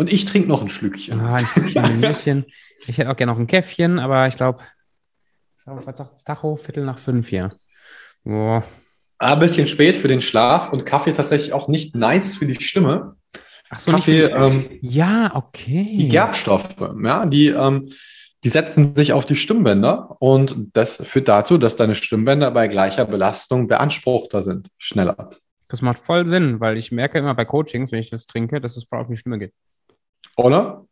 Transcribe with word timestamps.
Und 0.00 0.10
ich 0.10 0.24
trinke 0.24 0.48
noch 0.48 0.62
ein 0.62 0.70
Schlückchen. 0.70 1.20
Ah, 1.20 1.34
ein 1.34 1.46
Schlückchen, 1.46 1.84
ein 1.84 2.00
Nüsschen. 2.00 2.46
Ich 2.86 2.96
hätte 2.96 3.10
auch 3.10 3.16
gerne 3.16 3.32
noch 3.32 3.38
ein 3.38 3.46
Käffchen, 3.46 3.98
aber 3.98 4.26
ich 4.28 4.34
glaube, 4.34 4.60
was 5.66 5.84
sagt 5.84 6.14
das 6.14 6.24
Tacho? 6.24 6.56
Viertel 6.56 6.86
nach 6.86 6.98
fünf 6.98 7.28
hier. 7.28 7.52
Boah. 8.24 8.64
Ah, 9.18 9.34
ein 9.34 9.40
bisschen 9.40 9.68
spät 9.68 9.98
für 9.98 10.08
den 10.08 10.22
Schlaf 10.22 10.72
und 10.72 10.86
Kaffee 10.86 11.12
tatsächlich 11.12 11.52
auch 11.52 11.68
nicht 11.68 11.94
nice 11.96 12.34
für 12.34 12.46
die 12.46 12.54
Stimme. 12.54 13.16
Ach 13.68 13.78
so, 13.78 13.90
Kaffee, 13.90 14.22
ähm, 14.22 14.70
ja, 14.80 15.32
okay. 15.34 15.94
Die 15.98 16.08
Gerbstoffe, 16.08 16.76
ja, 17.04 17.26
die, 17.26 17.48
ähm, 17.48 17.92
die 18.42 18.48
setzen 18.48 18.96
sich 18.96 19.12
auf 19.12 19.26
die 19.26 19.36
Stimmbänder 19.36 20.16
und 20.18 20.70
das 20.72 21.04
führt 21.04 21.28
dazu, 21.28 21.58
dass 21.58 21.76
deine 21.76 21.94
Stimmbänder 21.94 22.50
bei 22.52 22.68
gleicher 22.68 23.04
Belastung 23.04 23.68
beanspruchter 23.68 24.42
sind, 24.42 24.70
schneller. 24.78 25.28
Das 25.68 25.82
macht 25.82 25.98
voll 25.98 26.26
Sinn, 26.26 26.58
weil 26.58 26.78
ich 26.78 26.90
merke 26.90 27.18
immer 27.18 27.34
bei 27.34 27.44
Coachings, 27.44 27.92
wenn 27.92 28.00
ich 28.00 28.08
das 28.08 28.24
trinke, 28.24 28.62
dass 28.62 28.78
es 28.78 28.84
voll 28.84 29.00
auf 29.00 29.08
die 29.08 29.18
Stimme 29.18 29.38
geht. 29.38 29.52
Oder? 30.40 30.86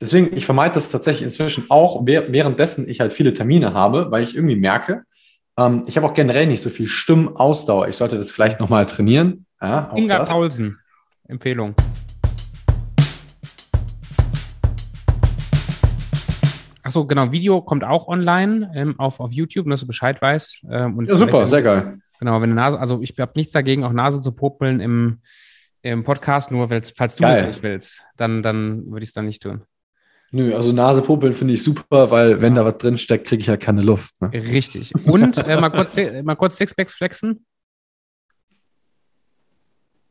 Deswegen, 0.00 0.36
ich 0.36 0.44
vermeide 0.44 0.74
das 0.74 0.90
tatsächlich 0.90 1.22
inzwischen 1.22 1.64
auch, 1.70 2.04
währenddessen 2.04 2.86
ich 2.88 3.00
halt 3.00 3.14
viele 3.14 3.32
Termine 3.32 3.72
habe, 3.72 4.10
weil 4.10 4.22
ich 4.22 4.34
irgendwie 4.34 4.56
merke, 4.56 5.04
ähm, 5.58 5.84
ich 5.86 5.96
habe 5.96 6.06
auch 6.06 6.12
generell 6.12 6.46
nicht 6.46 6.60
so 6.60 6.68
viel 6.68 6.86
Stimmausdauer. 6.86 7.88
Ich 7.88 7.96
sollte 7.96 8.18
das 8.18 8.30
vielleicht 8.30 8.60
nochmal 8.60 8.84
trainieren. 8.84 9.46
Ja, 9.62 9.90
Inga 9.96 10.18
das. 10.18 10.28
Paulsen, 10.28 10.78
Empfehlung. 11.26 11.74
Achso, 16.82 17.06
genau, 17.06 17.32
Video 17.32 17.62
kommt 17.62 17.82
auch 17.82 18.06
online 18.06 18.70
ähm, 18.74 19.00
auf, 19.00 19.18
auf 19.18 19.32
YouTube, 19.32 19.68
dass 19.70 19.80
du 19.80 19.86
Bescheid 19.86 20.20
weißt. 20.20 20.64
Ähm, 20.70 21.06
ja, 21.08 21.16
super, 21.16 21.46
sehr 21.46 21.62
geil. 21.62 21.98
Genau, 22.20 22.40
wenn 22.42 22.50
du 22.50 22.56
Nase, 22.56 22.78
also 22.78 23.00
ich 23.00 23.18
habe 23.18 23.32
nichts 23.34 23.52
dagegen, 23.52 23.82
auch 23.82 23.92
Nase 23.92 24.20
zu 24.20 24.32
popeln 24.32 24.80
im, 24.80 25.20
im 25.92 26.04
Podcast, 26.04 26.50
nur 26.50 26.68
falls 26.68 27.16
du 27.16 27.24
es 27.24 27.46
nicht 27.46 27.62
willst, 27.62 28.04
dann, 28.16 28.42
dann 28.42 28.86
würde 28.90 29.02
ich 29.02 29.10
es 29.10 29.14
dann 29.14 29.26
nicht 29.26 29.42
tun. 29.42 29.62
Nö, 30.32 30.54
also 30.54 30.72
Nase 30.72 31.02
popeln 31.02 31.34
finde 31.34 31.54
ich 31.54 31.62
super, 31.62 32.10
weil 32.10 32.42
wenn 32.42 32.54
da 32.54 32.64
was 32.64 32.78
drin 32.78 32.98
steckt, 32.98 33.26
kriege 33.28 33.40
ich 33.40 33.46
ja 33.46 33.56
keine 33.56 33.82
Luft. 33.82 34.20
Ne? 34.20 34.32
Richtig. 34.32 34.92
Und 35.06 35.38
äh, 35.46 35.60
mal 35.60 35.70
kurz, 35.70 35.96
mal 36.24 36.34
kurz 36.34 36.56
Sixpacks 36.56 36.94
flexen. 36.94 37.46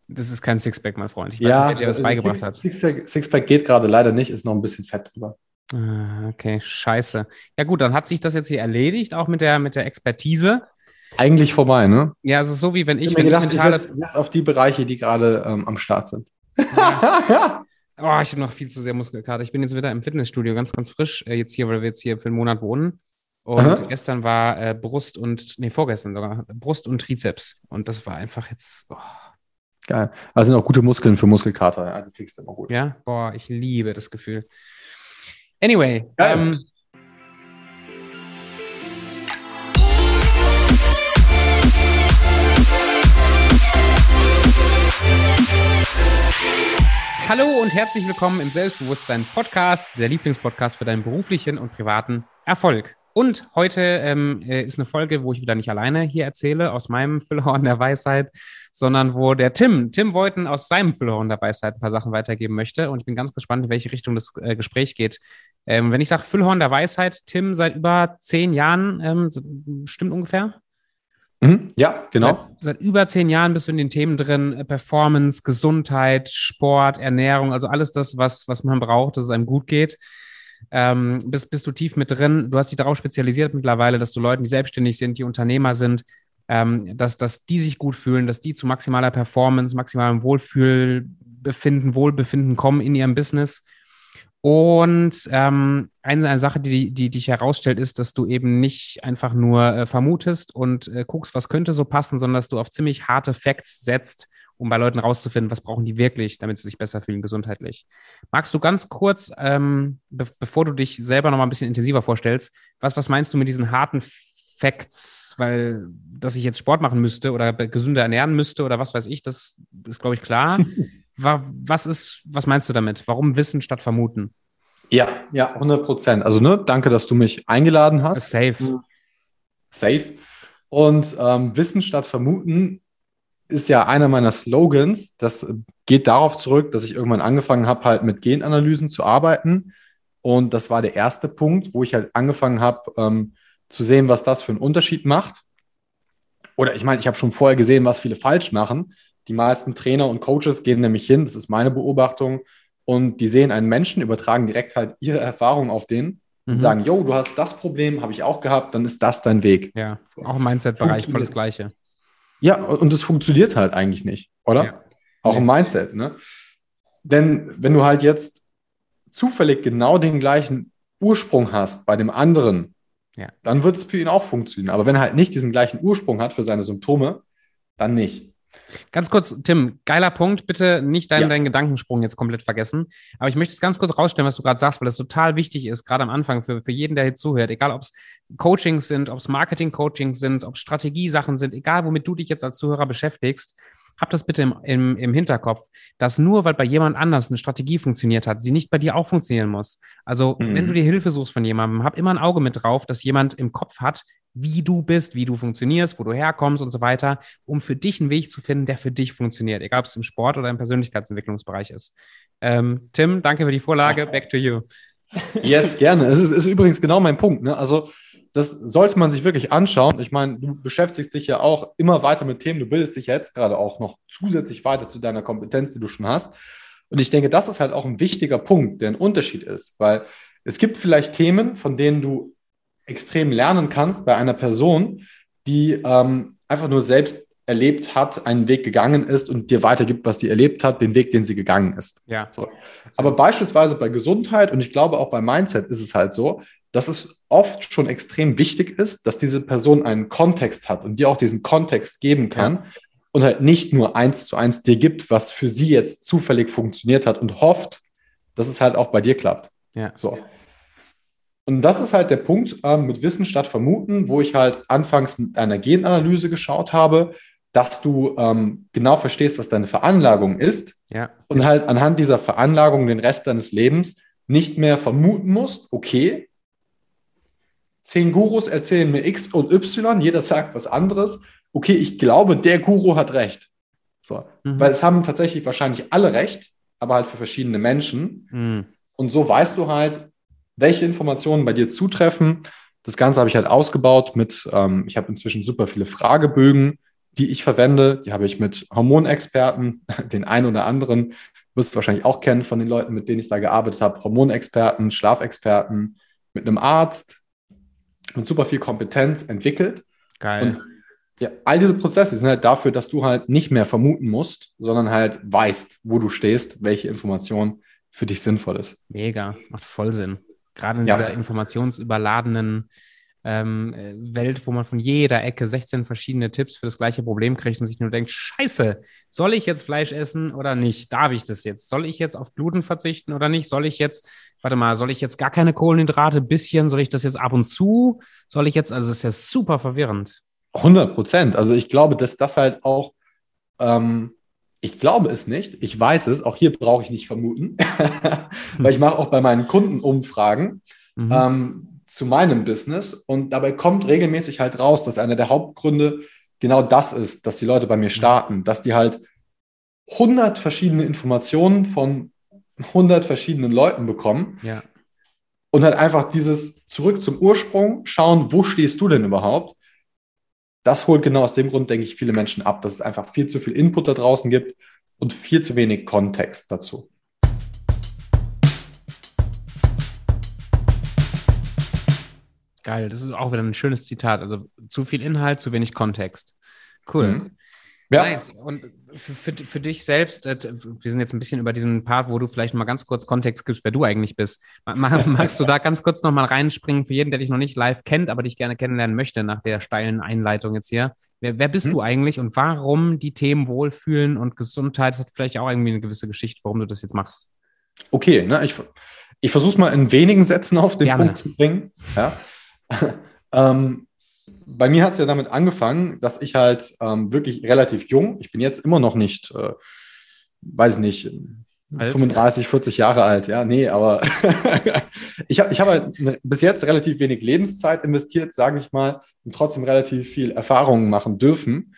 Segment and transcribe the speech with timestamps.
[0.08, 1.34] Das ist kein Sixpack, mein Freund.
[1.34, 2.56] Ich weiß ja, nicht, wer dir das beigebracht Six, hat.
[2.56, 5.38] Sixpack, Sixpack geht gerade leider nicht, ist noch ein bisschen fett drüber.
[5.74, 7.26] Ah, okay, scheiße.
[7.58, 10.62] Ja gut, dann hat sich das jetzt hier erledigt, auch mit der, mit der Expertise.
[11.18, 12.14] Eigentlich vorbei, ne?
[12.24, 13.76] Ja, es ist so, wie wenn ich, ich wenn gedacht, ich mentale...
[13.76, 16.30] Ich setze auf die Bereiche, die gerade ähm, am Start sind.
[16.58, 17.66] Ja.
[17.98, 19.42] oh, ich habe noch viel zu sehr Muskelkater.
[19.44, 22.02] Ich bin jetzt wieder im Fitnessstudio, ganz, ganz frisch, äh, jetzt hier, weil wir jetzt
[22.02, 23.00] hier für einen Monat wohnen.
[23.44, 23.86] Und Aha.
[23.88, 27.62] gestern war äh, Brust und, nee, vorgestern sogar, Brust und Trizeps.
[27.70, 28.98] Und das war einfach jetzt, oh.
[29.88, 30.12] Geil.
[30.34, 31.86] Also sind auch gute Muskeln für Muskelkater.
[31.86, 32.72] Ja, die kriegst du immer gut.
[32.72, 34.44] Ja, boah, ich liebe das Gefühl.
[35.62, 36.06] Anyway.
[36.18, 36.66] Ähm,
[47.28, 52.96] Hallo und herzlich willkommen im Selbstbewusstsein Podcast, der Lieblingspodcast für deinen beruflichen und privaten Erfolg.
[53.14, 56.88] Und heute ähm, äh, ist eine Folge, wo ich wieder nicht alleine hier erzähle, aus
[56.88, 58.30] meinem Füllhorn der Weisheit,
[58.72, 62.54] sondern wo der Tim, Tim Woiten aus seinem Füllhorn der Weisheit ein paar Sachen weitergeben
[62.54, 62.92] möchte.
[62.92, 65.18] Und ich bin ganz gespannt, in welche Richtung das äh, Gespräch geht.
[65.66, 70.62] Ähm, wenn ich sage Füllhorn der Weisheit, Tim, seit über zehn Jahren, ähm, stimmt ungefähr?
[71.48, 72.50] Mhm, ja, genau.
[72.60, 76.98] Seit, seit, über zehn Jahren bist du in den Themen drin, äh, Performance, Gesundheit, Sport,
[76.98, 79.98] Ernährung, also alles das, was, was man braucht, dass es einem gut geht
[80.72, 82.50] ähm, bist, bist du tief mit drin.
[82.50, 86.04] Du hast dich darauf spezialisiert mittlerweile, dass du Leuten, die selbstständig sind, die Unternehmer sind,
[86.48, 92.56] ähm, dass, dass die sich gut fühlen, dass die zu maximaler Performance, maximalem Wohlfühlbefinden, Wohlbefinden
[92.56, 93.64] kommen in ihrem Business.
[94.46, 99.34] Und ähm, eine, eine Sache, die, die, dich herausstellt, ist, dass du eben nicht einfach
[99.34, 103.08] nur äh, vermutest und äh, guckst, was könnte so passen, sondern dass du auf ziemlich
[103.08, 104.28] harte Facts setzt
[104.60, 107.88] um bei Leuten rauszufinden, was brauchen die wirklich, damit sie sich besser fühlen gesundheitlich.
[108.32, 112.04] Magst du ganz kurz, ähm, be bevor du dich selber noch mal ein bisschen intensiver
[112.04, 114.04] vorstellst, was, was meinst du mit diesen harten
[114.60, 115.88] Facts, weil,
[116.20, 119.60] dass ich jetzt Sport machen müsste oder gesünder ernähren müsste oder was weiß ich, das
[119.88, 120.60] ist, glaube ich, klar.
[121.18, 123.08] was ist, was meinst du damit?
[123.08, 124.34] Warum Wissen statt Vermuten?
[124.90, 126.24] Ja, ja, 100 Prozent.
[126.24, 128.30] Also, ne, danke, dass du mich eingeladen hast.
[128.30, 128.82] Safe.
[129.72, 130.14] Safe.
[130.70, 132.82] Und ähm, Wissen statt Vermuten
[133.48, 135.16] ist ja einer meiner Slogans.
[135.18, 135.46] Das
[135.86, 139.74] geht darauf zurück, dass ich irgendwann angefangen habe, halt mit Genanalysen zu arbeiten.
[140.22, 143.36] Und das war der erste Punkt, wo ich halt angefangen habe, ähm,
[143.70, 145.44] zu sehen, was das für einen Unterschied macht.
[146.56, 148.94] Oder ich meine, ich habe schon vorher gesehen, was viele falsch machen.
[149.28, 152.42] Die meisten Trainer und Coaches gehen nämlich hin, das ist meine Beobachtung,
[152.86, 156.58] und die sehen einen Menschen, übertragen direkt halt ihre Erfahrung auf den und mhm.
[156.58, 159.72] sagen, yo, du hast das Problem, habe ich auch gehabt, dann ist das dein Weg.
[159.76, 160.24] Ja, so.
[160.24, 161.72] auch im Mindset-Bereich voll das Gleiche.
[162.42, 164.66] Ja, und es funktioniert halt eigentlich nicht, oder?
[164.66, 164.82] Ja.
[165.24, 166.16] Auch im Mindset, ne?
[167.02, 168.44] Denn wenn du halt jetzt
[169.10, 172.76] zufällig genau den gleichen Ursprung hast bei dem anderen,
[173.16, 173.30] ja.
[173.42, 174.74] dann wird es für ihn auch funktionieren.
[174.74, 177.24] Aber wenn er halt nicht diesen gleichen Ursprung hat für seine Symptome,
[177.78, 178.35] dann nicht.
[178.92, 180.48] Ganz kurz, Tim, geiler Punkt.
[180.48, 181.28] Bitte nicht deinen, ja.
[181.28, 182.88] deinen Gedankensprung jetzt komplett vergessen.
[183.20, 185.66] Aber ich möchte es ganz kurz rausstellen, was du gerade sagst, weil das total wichtig
[185.66, 187.52] ist, gerade am Anfang für, für jeden, der hier zuhört.
[187.52, 187.92] Egal, ob es
[188.38, 192.44] Coachings sind, ob es Marketing-Coachings sind, ob es Strategiesachen sind, egal, womit du dich jetzt
[192.44, 193.56] als Zuhörer beschäftigst,
[194.00, 197.78] hab das bitte im, im, im Hinterkopf, dass nur weil bei jemand anders eine Strategie
[197.78, 199.80] funktioniert hat, sie nicht bei dir auch funktionieren muss.
[200.06, 200.56] Also, mhm.
[200.56, 203.34] wenn du dir Hilfe suchst von jemandem, hab immer ein Auge mit drauf, dass jemand
[203.36, 204.04] im Kopf hat,
[204.36, 208.02] wie du bist, wie du funktionierst, wo du herkommst und so weiter, um für dich
[208.02, 210.58] einen Weg zu finden, der für dich funktioniert, egal ob es im Sport oder im
[210.58, 211.96] Persönlichkeitsentwicklungsbereich ist.
[212.42, 214.06] Ähm, Tim, danke für die Vorlage.
[214.12, 214.62] Back to you.
[215.42, 216.06] Yes, gerne.
[216.06, 217.44] Es ist, ist übrigens genau mein Punkt.
[217.44, 217.56] Ne?
[217.56, 217.92] Also,
[218.36, 219.98] das sollte man sich wirklich anschauen.
[220.02, 222.60] Ich meine, du beschäftigst dich ja auch immer weiter mit Themen.
[222.60, 226.06] Du bildest dich jetzt gerade auch noch zusätzlich weiter zu deiner Kompetenz, die du schon
[226.06, 226.34] hast.
[226.90, 230.02] Und ich denke, das ist halt auch ein wichtiger Punkt, der ein Unterschied ist, weil
[230.44, 232.36] es gibt vielleicht Themen, von denen du
[232.84, 235.08] extrem lernen kannst bei einer Person,
[235.48, 240.20] die ähm, einfach nur selbst erlebt hat, einen Weg gegangen ist und dir weitergibt, was
[240.20, 242.02] sie erlebt hat, den Weg, den sie gegangen ist.
[242.06, 242.28] Ja.
[242.32, 242.50] So.
[242.98, 246.42] Aber beispielsweise bei Gesundheit und ich glaube auch bei Mindset ist es halt so,
[246.76, 251.08] dass es oft schon extrem wichtig ist, dass diese Person einen Kontext hat und dir
[251.08, 252.64] auch diesen Kontext geben kann ja.
[253.14, 257.08] und halt nicht nur eins zu eins dir gibt, was für sie jetzt zufällig funktioniert
[257.08, 257.80] hat und hofft,
[258.36, 259.50] dass es halt auch bei dir klappt.
[259.74, 259.94] Ja.
[259.96, 260.20] So.
[261.46, 265.18] Und das ist halt der Punkt ähm, mit Wissen statt Vermuten, wo ich halt anfangs
[265.18, 267.16] mit einer Genanalyse geschaut habe,
[267.54, 271.12] dass du ähm, genau verstehst, was deine Veranlagung ist ja.
[271.30, 273.96] und halt anhand dieser Veranlagung den Rest deines Lebens
[274.28, 276.28] nicht mehr vermuten musst, okay,
[277.86, 281.22] zehn Gurus erzählen mir X und Y, jeder sagt was anderes,
[281.54, 283.50] okay, ich glaube, der Guru hat recht.
[284.02, 284.26] So.
[284.44, 284.60] Mhm.
[284.60, 288.28] Weil es haben tatsächlich wahrscheinlich alle recht, aber halt für verschiedene Menschen.
[288.32, 288.66] Mhm.
[288.98, 290.10] Und so weißt du halt,
[290.58, 292.44] welche Informationen bei dir zutreffen.
[292.84, 296.80] Das Ganze habe ich halt ausgebaut mit, ähm, ich habe inzwischen super viele Fragebögen,
[297.14, 298.02] die ich verwende.
[298.06, 301.14] Die habe ich mit Hormonexperten, den einen oder anderen,
[301.56, 304.92] wirst du wahrscheinlich auch kennen von den Leuten, mit denen ich da gearbeitet habe, Hormonexperten,
[304.92, 305.98] Schlafexperten,
[306.34, 307.22] mit einem Arzt,
[308.18, 309.84] mit super viel Kompetenz entwickelt.
[310.20, 310.48] Geil.
[310.48, 310.62] Und
[311.20, 314.90] ja, all diese Prozesse sind halt dafür, dass du halt nicht mehr vermuten musst, sondern
[314.90, 318.78] halt weißt, wo du stehst, welche Information für dich sinnvoll ist.
[318.90, 320.18] Mega, macht voll Sinn.
[320.54, 320.98] Gerade in ja.
[320.98, 322.70] dieser informationsüberladenen
[323.24, 323.74] ähm,
[324.14, 327.66] Welt, wo man von jeder Ecke 16 verschiedene Tipps für das gleiche Problem kriegt und
[327.66, 330.94] sich nur denkt, scheiße, soll ich jetzt Fleisch essen oder nicht?
[330.94, 331.68] Darf ich das jetzt?
[331.68, 333.50] Soll ich jetzt auf Gluten verzichten oder nicht?
[333.50, 334.08] Soll ich jetzt,
[334.46, 336.70] warte mal, soll ich jetzt gar keine Kohlenhydrate, bisschen?
[336.70, 338.00] Soll ich das jetzt ab und zu?
[338.28, 340.22] Soll ich jetzt, also es ist ja super verwirrend.
[340.54, 341.36] 100 Prozent.
[341.36, 342.94] Also ich glaube, dass das halt auch
[343.58, 344.12] ähm,
[344.62, 345.64] ich glaube es nicht.
[345.64, 346.22] Ich weiß es.
[346.22, 347.58] Auch hier brauche ich nicht vermuten,
[348.60, 350.62] weil ich mache auch bei meinen Kunden Umfragen
[350.96, 351.12] mhm.
[351.12, 356.02] ähm, zu meinem Business und dabei kommt regelmäßig halt raus, dass einer der Hauptgründe
[356.40, 359.02] genau das ist, dass die Leute bei mir starten, dass die halt
[359.92, 362.12] 100 verschiedene Informationen von
[362.58, 364.40] 100 verschiedenen Leuten bekommen.
[364.44, 364.64] Ja.
[365.52, 369.56] Und halt einfach dieses zurück zum Ursprung schauen, wo stehst du denn überhaupt?
[370.66, 373.28] das holt genau aus dem Grund, denke ich, viele Menschen ab, dass es einfach viel
[373.28, 374.60] zu viel Input da draußen gibt
[374.98, 376.90] und viel zu wenig Kontext dazu.
[382.64, 384.22] Geil, das ist auch wieder ein schönes Zitat.
[384.22, 386.34] Also zu viel Inhalt, zu wenig Kontext.
[386.92, 387.10] Cool.
[387.10, 387.32] Mhm.
[387.92, 388.02] Ja.
[388.02, 388.32] Nice.
[388.32, 388.64] Und
[388.96, 392.20] für, für, für dich selbst, äh, wir sind jetzt ein bisschen über diesen Part, wo
[392.20, 394.42] du vielleicht mal ganz kurz Kontext gibst, wer du eigentlich bist.
[394.66, 398.10] Magst du da ganz kurz nochmal reinspringen für jeden, der dich noch nicht live kennt,
[398.10, 400.94] aber dich gerne kennenlernen möchte nach der steilen Einleitung jetzt hier?
[401.22, 401.74] Wer, wer bist hm.
[401.74, 404.94] du eigentlich und warum die Themen Wohlfühlen und Gesundheit?
[404.94, 407.30] Das hat vielleicht auch irgendwie eine gewisse Geschichte, warum du das jetzt machst.
[407.92, 408.56] Okay, ne, ich,
[409.22, 411.06] ich versuche es mal in wenigen Sätzen auf den gerne.
[411.06, 411.72] Punkt zu bringen.
[411.96, 412.18] Ja.
[413.32, 413.88] ähm,
[414.46, 418.32] bei mir hat es ja damit angefangen, dass ich halt ähm, wirklich relativ jung, ich
[418.32, 419.54] bin jetzt immer noch nicht, äh,
[420.42, 421.12] weiß nicht,
[421.76, 421.92] alt.
[421.92, 424.02] 35, 40 Jahre alt, ja, nee, aber
[425.28, 429.02] ich habe ich hab halt ne, bis jetzt relativ wenig Lebenszeit investiert, sage ich mal,
[429.24, 431.76] und trotzdem relativ viel Erfahrungen machen dürfen.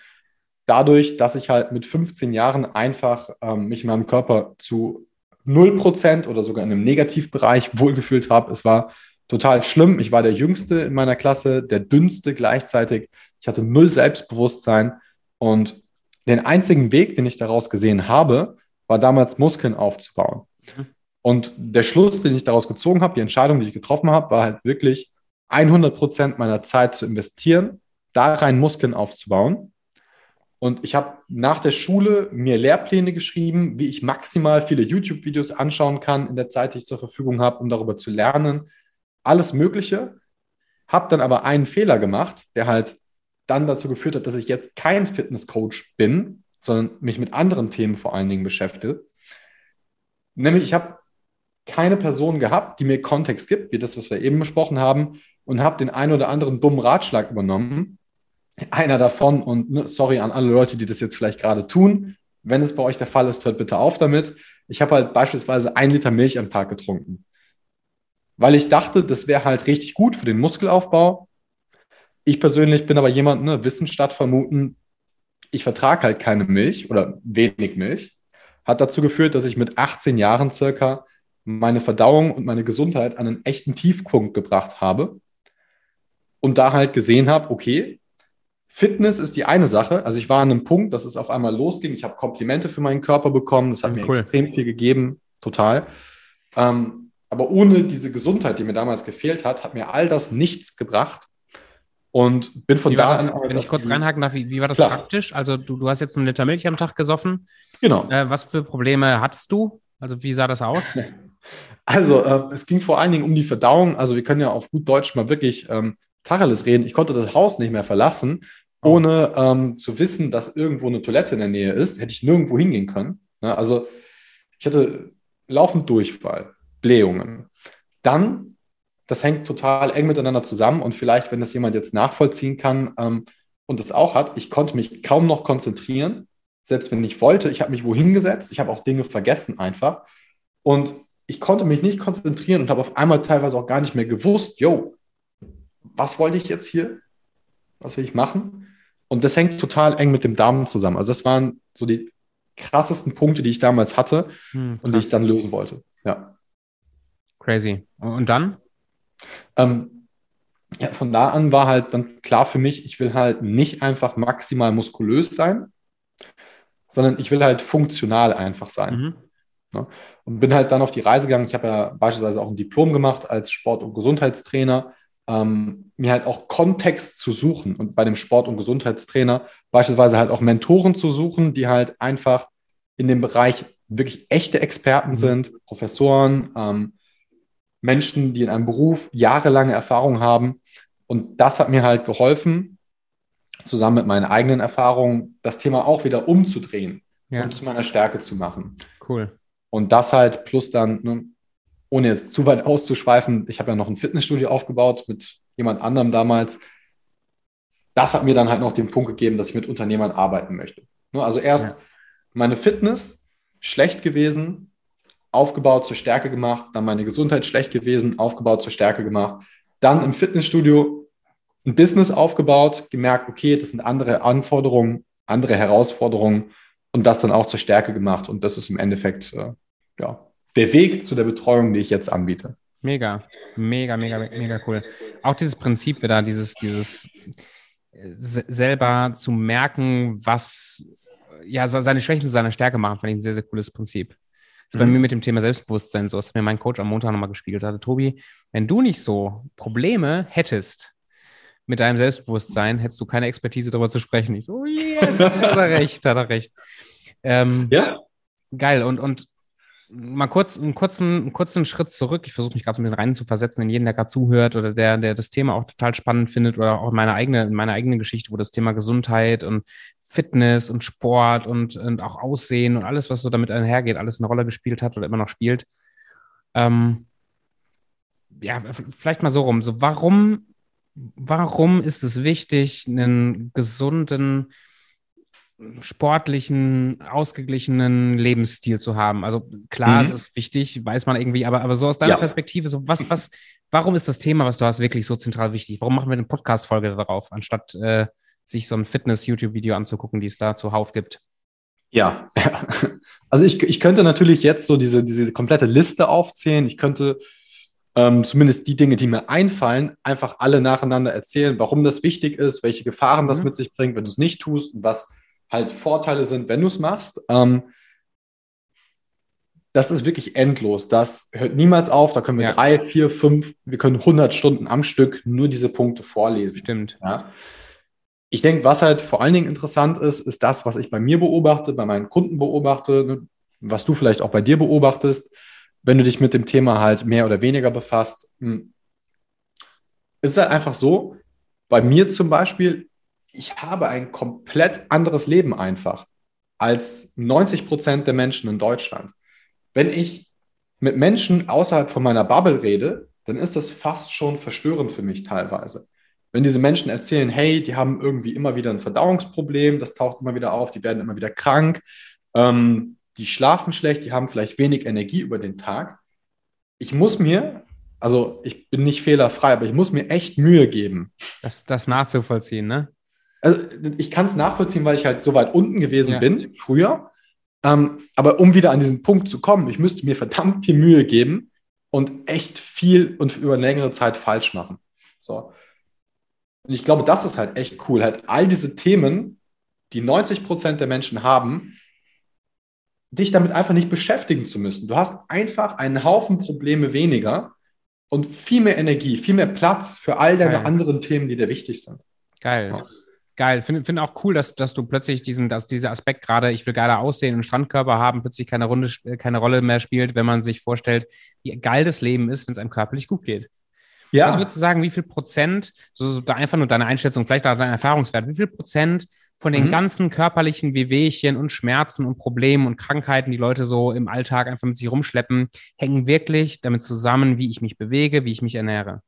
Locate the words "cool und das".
199.07-200.11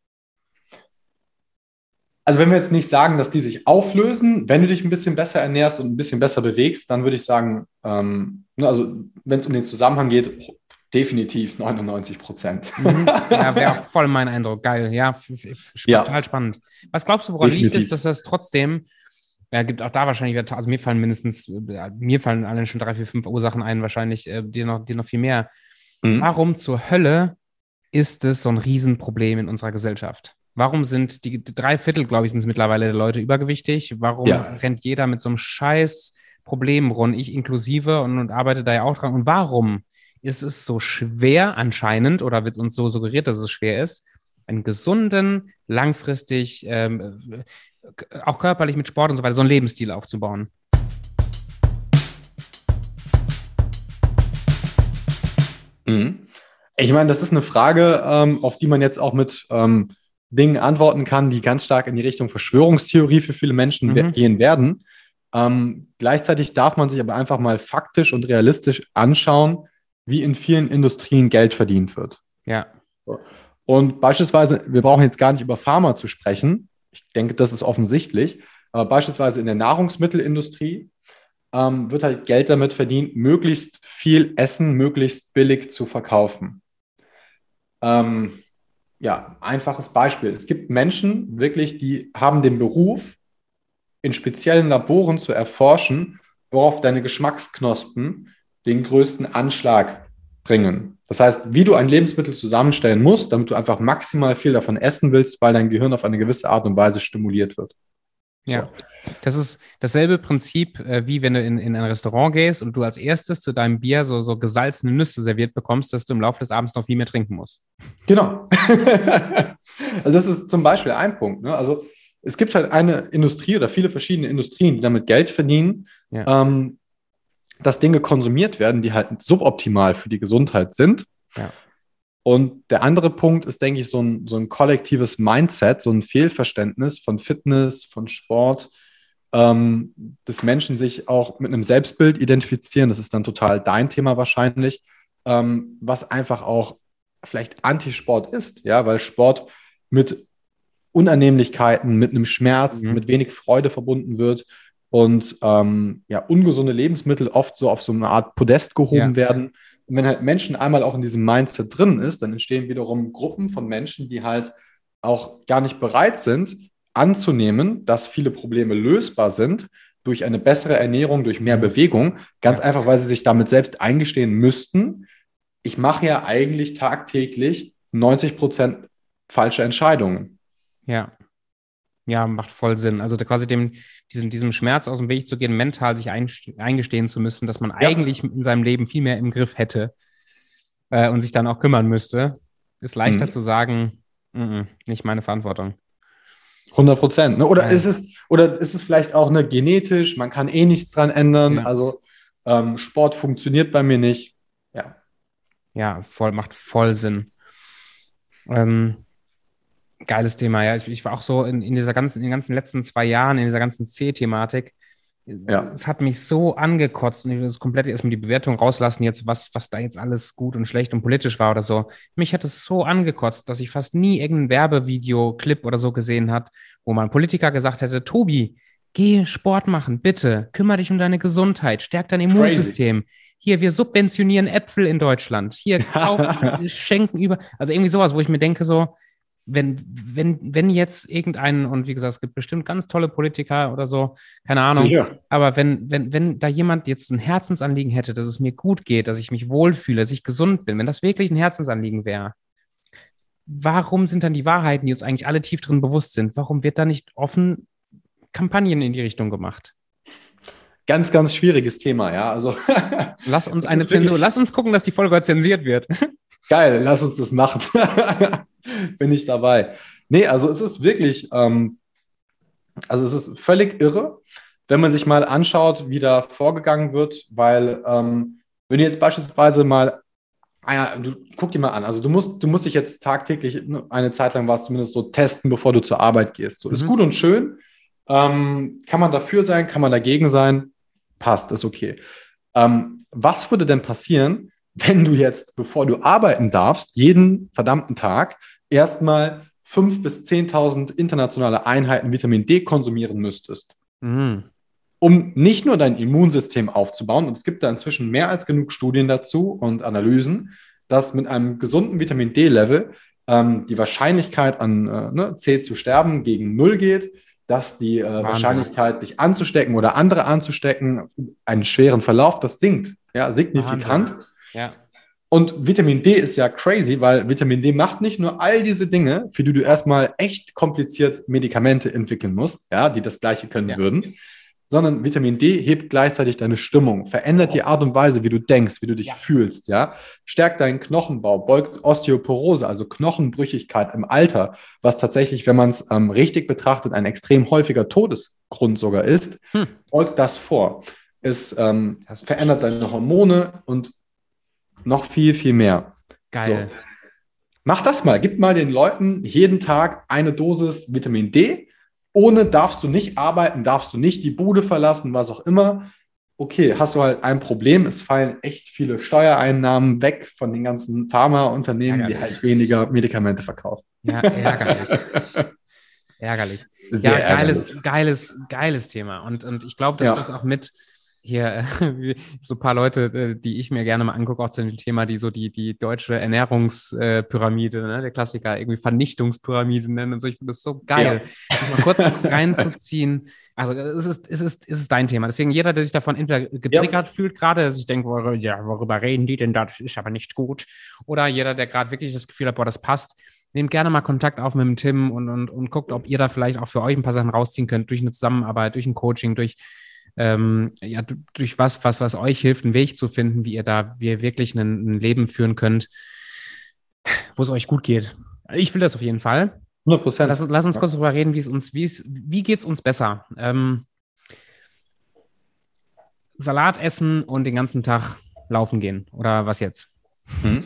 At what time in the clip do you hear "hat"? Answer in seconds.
215.86-216.02, 222.34-222.44, 226.32-226.50, 402.48-402.56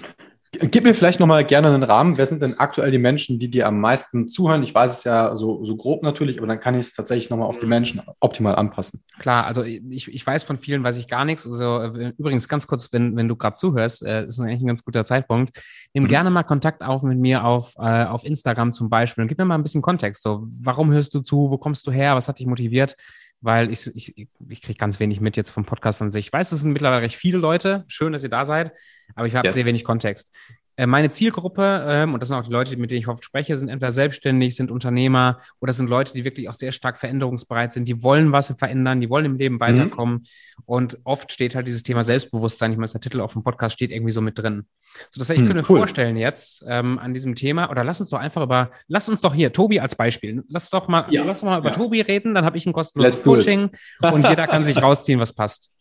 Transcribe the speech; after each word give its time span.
Gib 0.60 0.84
mir 0.84 0.94
vielleicht 0.94 1.20
nochmal 1.20 1.44
gerne 1.44 1.74
einen 1.74 1.82
Rahmen. 1.82 2.18
Wer 2.18 2.28
sind 2.28 2.44
denn 2.44 2.60
aktuell 2.60 2.92
die 2.92 3.00
Menschen, 3.00 3.40
die 3.40 3.50
dir 3.50 3.68
am 3.68 3.80
meisten 3.80 4.28
zuhören? 4.28 4.62
Ich 4.62 4.74
weiß 4.74 5.00
es 5.00 5.04
ja 5.04 5.36
so, 5.36 5.66
so 5.66 5.76
grob 5.76 6.04
natürlich, 6.04 6.38
aber 6.38 6.46
dann 6.46 6.60
kann 6.60 6.76
ich 6.76 6.88
es 6.88 6.94
tatsächlich 6.94 7.32
nochmal 7.32 7.48
auf 7.48 7.58
die 7.58 7.66
Menschen 7.66 8.02
optimal 8.20 8.56
anpassen. 8.56 9.04
Klar, 9.18 9.46
also 9.46 9.64
ich, 9.64 10.08
ich 10.08 10.26
weiß 10.26 10.44
von 10.44 10.58
vielen, 10.58 10.84
weiß 10.84 10.98
ich 10.98 11.08
gar 11.08 11.26
nichts. 11.26 11.48
Also 11.48 11.80
äh, 11.80 12.14
übrigens 12.20 12.48
ganz 12.48 12.68
kurz, 12.68 12.94
wenn, 12.94 13.16
wenn 13.16 13.28
du 13.28 13.36
gerade 13.36 13.56
zuhörst, 13.56 14.04
äh, 14.04 14.28
ist 14.28 14.40
eigentlich 14.40 14.62
ein 14.62 14.68
ganz 14.68 14.86
guter 14.86 15.04
Zeitpunkt. 15.06 15.60
Nimm 15.94 16.04
mhm. 16.04 16.10
gerne 16.10 16.30
mal 16.30 16.44
Kontakt 16.44 16.84
auf 16.84 17.02
mit 17.02 17.18
mir 17.18 17.44
auf, 17.44 17.74
äh, 17.78 18.06
auf 18.06 18.24
Instagram 18.24 18.72
zum 18.72 18.90
Beispiel 18.90 19.24
und 19.24 19.30
gib 19.30 19.40
mir 19.40 19.46
mal 19.46 19.56
ein 19.56 19.64
bisschen 19.64 19.82
Kontext. 19.82 20.22
So, 20.22 20.48
warum 20.60 20.92
hörst 20.92 21.16
du 21.16 21.22
zu? 21.22 21.50
Wo 21.50 21.58
kommst 21.58 21.88
du 21.88 21.92
her? 21.92 22.16
Was 22.16 22.28
hat 22.28 22.38
dich 22.38 22.46
motiviert? 22.46 22.96
Weil 23.44 23.72
ich, 23.72 23.88
ich, 23.94 24.18
ich 24.18 24.62
kriege 24.62 24.78
ganz 24.78 25.00
wenig 25.00 25.20
mit 25.20 25.36
jetzt 25.36 25.50
vom 25.50 25.66
Podcast 25.66 26.02
an 26.02 26.12
sich. 26.12 26.28
Ich 26.28 26.34
weiß, 26.34 26.52
es 26.54 26.62
sind 26.62 26.72
mittlerweile 26.72 27.02
recht 27.02 27.18
viele 27.18 27.38
Leute. 27.38 27.84
Schön, 27.88 28.14
dass 28.14 28.24
ihr 28.24 28.30
da 28.30 28.46
seid, 28.46 28.72
aber 29.16 29.28
ich 29.28 29.36
habe 29.36 29.48
yes. 29.48 29.56
sehr 29.56 29.66
wenig 29.66 29.84
Kontext. 29.84 30.32
Äh, 30.76 30.88
meine 30.88 31.12
Zielgruppe, 31.12 31.86
ähm, 31.88 32.14
und 32.16 32.20
das 32.20 32.30
sind 32.30 32.38
auch 32.38 32.44
die 32.44 32.52
Leute, 32.52 32.76
mit 32.78 32.90
denen 32.90 33.02
ich 33.02 33.08
oft 33.08 33.24
spreche, 33.24 33.56
sind 33.56 33.70
entweder 33.70 33.92
selbstständig, 33.92 34.56
sind 34.56 34.72
Unternehmer 34.72 35.40
oder 35.60 35.72
sind 35.72 35.88
Leute, 35.88 36.14
die 36.14 36.26
wirklich 36.26 36.50
auch 36.50 36.56
sehr 36.56 36.72
stark 36.72 36.98
veränderungsbereit 36.98 37.72
sind. 37.72 37.88
Die 37.88 38.02
wollen 38.02 38.32
was 38.32 38.52
verändern, 38.58 39.00
die 39.00 39.10
wollen 39.10 39.26
im 39.26 39.38
Leben 39.38 39.56
mhm. 39.56 39.60
weiterkommen. 39.60 40.16
Mhm. 40.16 40.64
Und 40.66 40.98
oft 41.04 41.32
steht 41.32 41.54
halt 41.54 41.68
dieses 41.68 41.84
Thema 41.84 42.04
Selbstbewusstsein, 42.04 42.72
ich 42.72 42.78
meine, 42.78 42.92
der 42.92 43.02
Titel 43.02 43.22
auf 43.22 43.34
dem 43.34 43.44
Podcast 43.44 43.76
steht 43.76 43.92
irgendwie 43.92 44.12
so 44.12 44.22
mit 44.22 44.40
drin. 44.40 44.66
So, 45.12 45.20
das 45.20 45.30
heißt, 45.30 45.38
ich 45.38 45.46
hm, 45.46 45.54
könnte 45.54 45.62
mir 45.62 45.78
vorstellen 45.78 46.18
jetzt 46.18 46.64
ähm, 46.68 46.98
an 46.98 47.14
diesem 47.14 47.36
Thema, 47.36 47.70
oder 47.70 47.84
lass 47.84 48.00
uns 48.00 48.10
doch 48.10 48.20
einfach 48.20 48.42
über, 48.44 48.72
lass 48.88 49.08
uns 49.08 49.22
doch 49.22 49.34
hier, 49.34 49.52
Tobi 49.52 49.80
als 49.80 49.96
Beispiel, 49.96 50.44
lass 50.50 50.70
doch 50.70 50.88
mal, 50.88 51.06
ja. 51.12 51.24
lass 51.24 51.42
doch 51.42 51.48
mal 51.48 51.60
über 51.60 51.70
ja. 51.70 51.76
Tobi 51.76 52.02
reden, 52.02 52.34
dann 52.34 52.46
habe 52.46 52.58
ich 52.58 52.66
ein 52.66 52.74
kostenloses 52.74 53.24
Coaching 53.24 53.70
und 54.02 54.28
jeder 54.28 54.48
kann 54.48 54.66
sich 54.66 54.78
rausziehen, 54.82 55.20
was 55.20 55.34
passt. 55.34 55.72